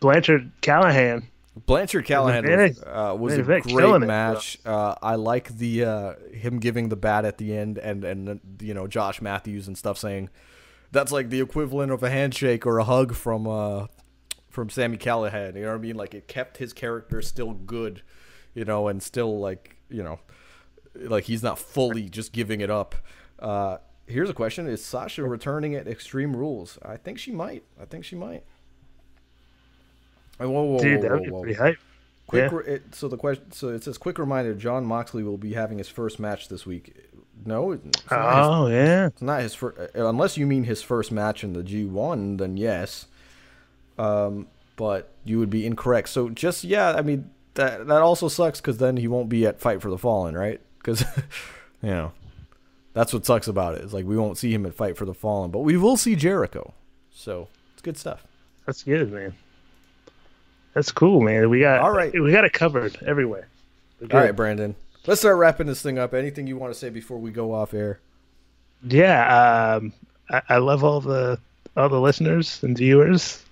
Blanchard 0.00 0.50
Callihan 0.62 1.24
Blanchard 1.56 2.04
Callihan 2.06 2.68
was, 2.68 2.82
uh, 2.82 3.16
was 3.16 3.34
a 3.34 3.42
great 3.42 4.00
match. 4.00 4.58
Uh, 4.66 4.96
I 5.00 5.14
like 5.14 5.56
the 5.56 5.84
uh, 5.84 6.14
him 6.32 6.58
giving 6.58 6.88
the 6.88 6.96
bat 6.96 7.24
at 7.24 7.38
the 7.38 7.56
end, 7.56 7.78
and 7.78 8.04
and 8.04 8.40
you 8.60 8.74
know 8.74 8.88
Josh 8.88 9.22
Matthews 9.22 9.68
and 9.68 9.78
stuff 9.78 9.96
saying 9.96 10.30
that's 10.90 11.12
like 11.12 11.30
the 11.30 11.40
equivalent 11.40 11.92
of 11.92 12.02
a 12.02 12.10
handshake 12.10 12.66
or 12.66 12.78
a 12.78 12.84
hug 12.84 13.14
from 13.14 13.46
uh, 13.46 13.86
from 14.50 14.68
Sami 14.68 14.96
Callihan. 14.96 15.54
You 15.54 15.62
know 15.62 15.68
what 15.68 15.76
I 15.76 15.78
mean? 15.78 15.96
Like 15.96 16.14
it 16.14 16.26
kept 16.26 16.56
his 16.56 16.72
character 16.72 17.22
still 17.22 17.52
good, 17.52 18.02
you 18.54 18.64
know, 18.64 18.88
and 18.88 19.00
still 19.00 19.38
like 19.38 19.76
you 19.88 20.02
know, 20.02 20.18
like 20.96 21.24
he's 21.24 21.42
not 21.42 21.58
fully 21.58 22.08
just 22.08 22.32
giving 22.32 22.60
it 22.60 22.70
up. 22.70 22.96
Uh, 23.38 23.78
here's 24.06 24.30
a 24.30 24.34
question: 24.34 24.66
Is 24.66 24.84
Sasha 24.84 25.22
returning 25.24 25.76
at 25.76 25.86
Extreme 25.86 26.36
Rules? 26.36 26.78
I 26.82 26.96
think 26.96 27.18
she 27.18 27.30
might. 27.30 27.62
I 27.80 27.84
think 27.84 28.04
she 28.04 28.16
might. 28.16 28.44
Whoa, 30.38 30.48
whoa, 30.48 30.78
Dude, 30.78 31.02
whoa, 31.02 31.08
that'd 31.08 31.24
be 31.24 31.30
pretty 31.30 31.54
hype. 31.54 31.78
Quick, 32.26 32.50
yeah. 32.50 32.74
it, 32.74 32.94
so 32.94 33.08
the 33.08 33.18
question, 33.18 33.52
so 33.52 33.68
it 33.68 33.84
says, 33.84 33.98
quick 33.98 34.18
reminder: 34.18 34.54
Jon 34.54 34.84
Moxley 34.86 35.22
will 35.22 35.36
be 35.36 35.52
having 35.52 35.78
his 35.78 35.88
first 35.88 36.18
match 36.18 36.48
this 36.48 36.64
week. 36.64 36.94
no. 37.44 37.78
oh 38.10 38.66
his, 38.66 38.74
yeah. 38.74 39.06
It's 39.06 39.22
not 39.22 39.42
his 39.42 39.54
first. 39.54 39.78
Uh, 39.78 40.06
unless 40.08 40.38
you 40.38 40.46
mean 40.46 40.64
his 40.64 40.82
first 40.82 41.12
match 41.12 41.44
in 41.44 41.52
the 41.52 41.62
G1, 41.62 42.38
then 42.38 42.56
yes. 42.56 43.06
Um, 43.98 44.46
but 44.76 45.12
you 45.24 45.38
would 45.38 45.50
be 45.50 45.66
incorrect. 45.66 46.08
So 46.08 46.30
just 46.30 46.64
yeah, 46.64 46.92
I 46.92 47.02
mean 47.02 47.30
that 47.54 47.86
that 47.86 48.02
also 48.02 48.28
sucks 48.28 48.60
because 48.60 48.78
then 48.78 48.96
he 48.96 49.06
won't 49.06 49.28
be 49.28 49.46
at 49.46 49.60
Fight 49.60 49.82
for 49.82 49.90
the 49.90 49.98
Fallen, 49.98 50.34
right? 50.34 50.60
Because 50.78 51.02
you 51.82 51.90
know 51.90 52.12
that's 52.94 53.12
what 53.12 53.26
sucks 53.26 53.48
about 53.48 53.74
it. 53.74 53.82
It's 53.82 53.92
like 53.92 54.06
we 54.06 54.16
won't 54.16 54.38
see 54.38 54.52
him 54.52 54.64
at 54.66 54.74
Fight 54.74 54.96
for 54.96 55.04
the 55.04 55.14
Fallen, 55.14 55.50
but 55.50 55.60
we 55.60 55.76
will 55.76 55.96
see 55.96 56.16
Jericho. 56.16 56.72
So 57.12 57.48
it's 57.74 57.82
good 57.82 57.98
stuff. 57.98 58.26
That's 58.66 58.82
good, 58.82 59.12
man. 59.12 59.34
That's 60.74 60.90
cool, 60.90 61.20
man. 61.20 61.48
We 61.50 61.60
got 61.60 61.80
all 61.80 61.92
right. 61.92 62.12
We 62.12 62.32
got 62.32 62.44
it 62.44 62.52
covered 62.52 62.96
everywhere. 63.06 63.48
All 64.02 64.20
right, 64.20 64.34
Brandon. 64.34 64.74
Let's 65.06 65.20
start 65.20 65.36
wrapping 65.36 65.66
this 65.66 65.82
thing 65.82 65.98
up. 65.98 66.14
Anything 66.14 66.46
you 66.46 66.56
want 66.56 66.72
to 66.72 66.78
say 66.78 66.90
before 66.90 67.18
we 67.18 67.30
go 67.30 67.54
off 67.54 67.74
air? 67.74 68.00
Yeah, 68.86 69.76
um, 69.76 69.92
I, 70.28 70.42
I 70.48 70.56
love 70.58 70.82
all 70.82 71.00
the 71.00 71.38
all 71.76 71.88
the 71.88 72.00
listeners 72.00 72.62
and 72.62 72.76
viewers. 72.76 73.42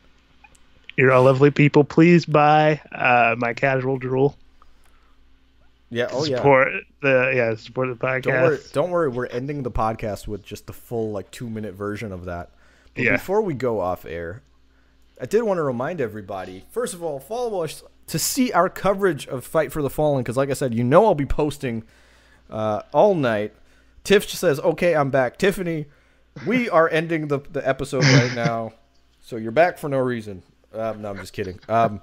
You're 0.96 1.12
all 1.12 1.24
lovely 1.24 1.50
people. 1.50 1.84
Please 1.84 2.26
buy 2.26 2.80
uh, 2.92 3.34
my 3.38 3.54
casual 3.54 3.98
drool. 3.98 4.36
Yeah. 5.90 6.08
Oh 6.10 6.24
support 6.24 6.68
yeah. 6.72 6.80
the 7.02 7.32
yeah 7.34 7.54
support 7.54 7.88
the 7.88 7.94
podcast. 7.94 8.22
Don't 8.22 8.42
worry, 8.42 8.58
don't 8.72 8.90
worry. 8.90 9.08
We're 9.10 9.26
ending 9.26 9.62
the 9.62 9.70
podcast 9.70 10.26
with 10.26 10.42
just 10.42 10.66
the 10.66 10.72
full 10.72 11.12
like 11.12 11.30
two 11.30 11.48
minute 11.48 11.74
version 11.74 12.12
of 12.12 12.24
that. 12.24 12.50
But 12.94 13.04
yeah. 13.04 13.12
before 13.12 13.42
we 13.42 13.54
go 13.54 13.78
off 13.78 14.04
air, 14.06 14.42
I 15.20 15.26
did 15.26 15.42
want 15.42 15.58
to 15.58 15.62
remind 15.62 16.00
everybody. 16.00 16.64
First 16.70 16.94
of 16.94 17.02
all, 17.02 17.20
follow 17.20 17.62
us 17.62 17.82
to 18.08 18.18
see 18.18 18.52
our 18.52 18.68
coverage 18.68 19.26
of 19.26 19.44
Fight 19.44 19.72
for 19.72 19.82
the 19.82 19.90
Fallen 19.90 20.22
because, 20.22 20.36
like 20.36 20.50
I 20.50 20.54
said, 20.54 20.74
you 20.74 20.84
know 20.84 21.04
I'll 21.06 21.14
be 21.14 21.26
posting 21.26 21.84
uh, 22.50 22.82
all 22.92 23.14
night. 23.14 23.54
Tiff 24.04 24.28
says, 24.28 24.58
"Okay, 24.60 24.94
I'm 24.94 25.10
back." 25.10 25.38
Tiffany, 25.38 25.86
we 26.46 26.68
are 26.68 26.88
ending 26.88 27.28
the 27.28 27.38
the 27.38 27.66
episode 27.66 28.04
right 28.04 28.34
now, 28.34 28.72
so 29.20 29.36
you're 29.36 29.52
back 29.52 29.78
for 29.78 29.88
no 29.88 29.98
reason. 29.98 30.42
Um, 30.74 31.02
no, 31.02 31.10
I'm 31.10 31.18
just 31.18 31.32
kidding. 31.32 31.60
Um, 31.68 32.00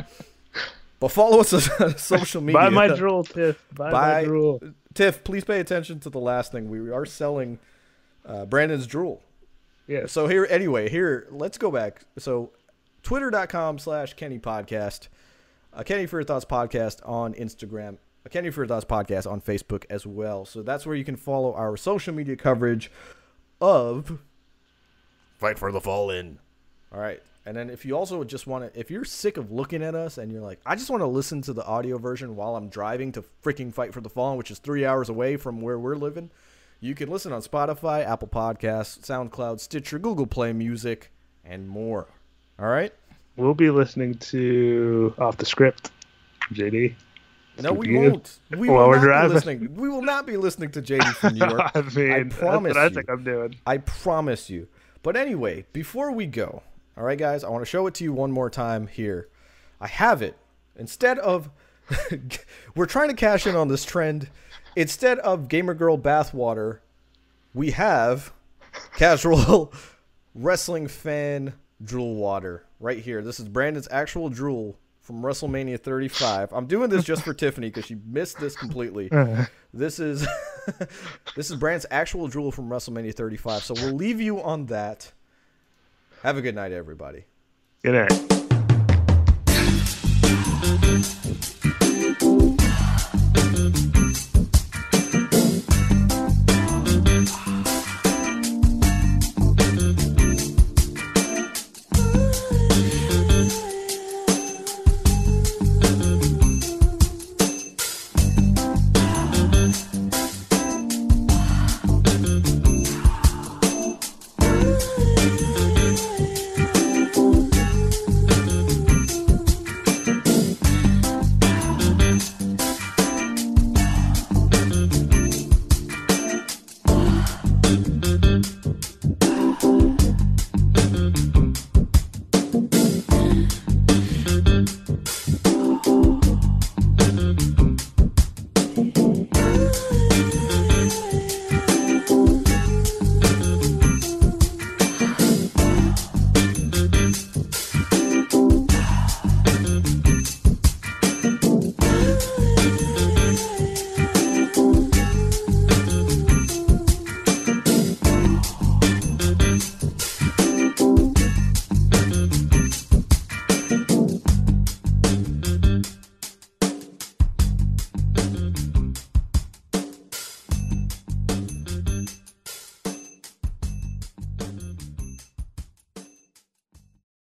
but 1.00 1.10
follow 1.10 1.40
us 1.40 1.54
on 1.82 1.98
social 1.98 2.42
media. 2.42 2.60
Buy 2.60 2.70
my 2.70 2.88
drool, 2.88 3.24
Tiff. 3.24 3.64
Buy, 3.74 3.92
Buy 3.92 4.14
my 4.14 4.24
drool. 4.24 4.62
Tiff, 4.94 5.24
please 5.24 5.44
pay 5.44 5.60
attention 5.60 6.00
to 6.02 6.10
the 6.10 6.20
last 6.20 6.52
thing. 6.52 6.70
We 6.70 6.92
are 6.92 7.06
selling 7.06 7.60
uh, 8.26 8.46
Brandon's 8.46 8.88
drool. 8.88 9.22
Yeah. 9.88 10.06
So 10.06 10.28
here, 10.28 10.46
anyway, 10.50 10.90
here, 10.90 11.28
let's 11.32 11.58
go 11.58 11.72
back. 11.72 12.02
So, 12.18 12.52
twitter.com 13.04 13.80
slash 13.80 14.14
Kenny 14.14 14.40
Podcast, 14.40 15.08
uh, 15.74 15.84
Kenny 15.84 16.06
for 16.06 16.18
Your 16.18 16.26
Thoughts 16.26 16.46
Podcast 16.46 17.08
on 17.08 17.34
Instagram, 17.34 17.98
uh, 18.26 18.30
Kenny 18.30 18.50
for 18.50 18.62
Your 18.62 18.68
Thoughts 18.68 18.86
Podcast 18.86 19.30
on 19.30 19.42
Facebook 19.42 19.86
as 19.90 20.06
well. 20.06 20.46
So 20.46 20.62
that's 20.62 20.86
where 20.86 20.96
you 20.96 21.06
can 21.06 21.16
follow 21.16 21.54
our 21.54 21.78
social 21.78 22.14
media 22.14 22.36
coverage 22.36 22.92
of 23.62 24.20
Fight 25.38 25.60
for 25.60 25.72
the 25.72 25.82
Fallen. 25.82 26.40
All 26.92 27.00
right. 27.00 27.22
And 27.46 27.56
then 27.56 27.70
if 27.70 27.86
you 27.86 27.96
also 27.98 28.24
just 28.24 28.46
want 28.46 28.72
to, 28.72 28.80
if 28.80 28.92
you're 28.92 29.06
sick 29.06 29.38
of 29.38 29.52
looking 29.52 29.82
at 29.82 29.96
us 29.96 30.18
and 30.18 30.32
you're 30.32 30.42
like, 30.42 30.60
I 30.66 30.76
just 30.76 30.90
want 30.90 31.02
to 31.02 31.08
listen 31.08 31.42
to 31.44 31.54
the 31.54 31.66
audio 31.66 31.98
version 31.98 32.36
while 32.36 32.56
I'm 32.56 32.70
driving 32.70 33.12
to 33.14 33.24
freaking 33.44 33.74
Fight 33.74 33.94
for 33.94 34.02
the 34.02 34.10
Fallen, 34.10 34.38
which 34.38 34.52
is 34.52 34.60
three 34.60 34.86
hours 34.86 35.10
away 35.10 35.38
from 35.38 35.62
where 35.62 35.80
we're 35.80 35.96
living, 35.96 36.30
you 36.82 36.96
can 36.96 37.10
listen 37.10 37.32
on 37.32 37.42
Spotify, 37.42 38.06
Apple 38.06 38.28
Podcasts, 38.28 39.00
SoundCloud, 39.00 39.60
Stitcher, 39.60 40.00
Google 40.00 40.28
Play 40.28 40.54
Music, 40.54 41.12
and 41.44 41.68
more. 41.68 42.08
All 42.60 42.68
right? 42.68 42.94
We'll 43.36 43.54
be 43.54 43.70
listening 43.70 44.16
to 44.16 45.14
Off 45.18 45.38
the 45.38 45.46
Script, 45.46 45.92
JD. 46.52 46.94
No, 47.62 47.74
we 47.74 47.96
won't. 47.96 48.40
We 48.52 48.70
While 48.70 48.84
will 48.84 48.90
we're 48.90 49.00
driving. 49.00 49.34
listening. 49.34 49.76
We 49.76 49.90
will 49.90 50.02
not 50.02 50.26
be 50.26 50.38
listening 50.38 50.72
to 50.72 50.82
JD 50.82 51.14
from 51.16 51.34
New 51.36 51.46
York. 51.46 51.72
I 51.76 51.82
mean, 51.82 52.12
I 52.12 52.24
promise 52.24 52.76
I 52.76 52.90
think 52.90 53.10
I'm 53.10 53.24
doing. 53.24 53.56
I 53.66 53.78
promise 53.78 54.50
you. 54.50 54.68
But 55.04 55.16
anyway, 55.16 55.66
before 55.74 56.12
we 56.12 56.26
go, 56.26 56.64
all 56.98 57.04
right, 57.04 57.18
guys, 57.18 57.44
I 57.44 57.50
want 57.50 57.62
to 57.62 57.70
show 57.70 57.88
it 57.88 57.94
to 57.96 58.04
you 58.04 58.12
one 58.14 58.32
more 58.32 58.50
time 58.50 58.88
here. 58.88 59.30
I 59.80 59.88
have 59.88 60.22
it. 60.22 60.38
Instead 60.78 61.20
of, 61.20 61.50
we're 62.76 62.86
trying 62.86 63.10
to 63.10 63.16
cash 63.16 63.48
in 63.48 63.56
on 63.56 63.70
this 63.70 63.86
trend. 63.86 64.30
Instead 64.76 65.20
of 65.20 65.48
Gamer 65.48 65.74
Girl 65.74 65.98
bathwater, 65.98 66.80
we 67.54 67.72
have 67.72 68.34
casual 68.96 69.74
wrestling 70.36 70.88
fan 70.88 71.54
drool 71.84 72.16
water 72.16 72.66
right 72.80 73.00
here. 73.00 73.22
This 73.22 73.40
is 73.40 73.48
Brandon's 73.48 73.88
actual 73.92 74.30
drool 74.30 74.78
from 75.02 75.22
WrestleMania 75.22 75.80
35. 75.80 76.54
I'm 76.54 76.68
doing 76.68 76.90
this 76.90 77.04
just 77.04 77.24
for 77.24 77.34
Tiffany 77.36 77.68
because 77.68 77.86
she 77.86 77.96
missed 78.06 78.40
this 78.40 78.56
completely. 78.56 79.10
Uh-huh. 79.20 79.46
This 79.74 80.00
is 80.00 80.26
this 81.36 81.52
is 81.52 81.56
Brandon's 81.56 81.86
actual 81.92 82.28
drool 82.28 82.52
from 82.52 82.70
WrestleMania 82.70 83.14
35. 83.14 83.64
So 83.64 83.74
we'll 83.76 83.94
leave 83.94 84.20
you 84.22 84.42
on 84.42 84.68
that. 84.68 85.12
Have 86.24 86.38
a 86.38 86.42
good 86.42 86.56
night, 86.56 86.72
everybody. 86.72 87.26
Good 87.84 87.94
night. 87.94 88.40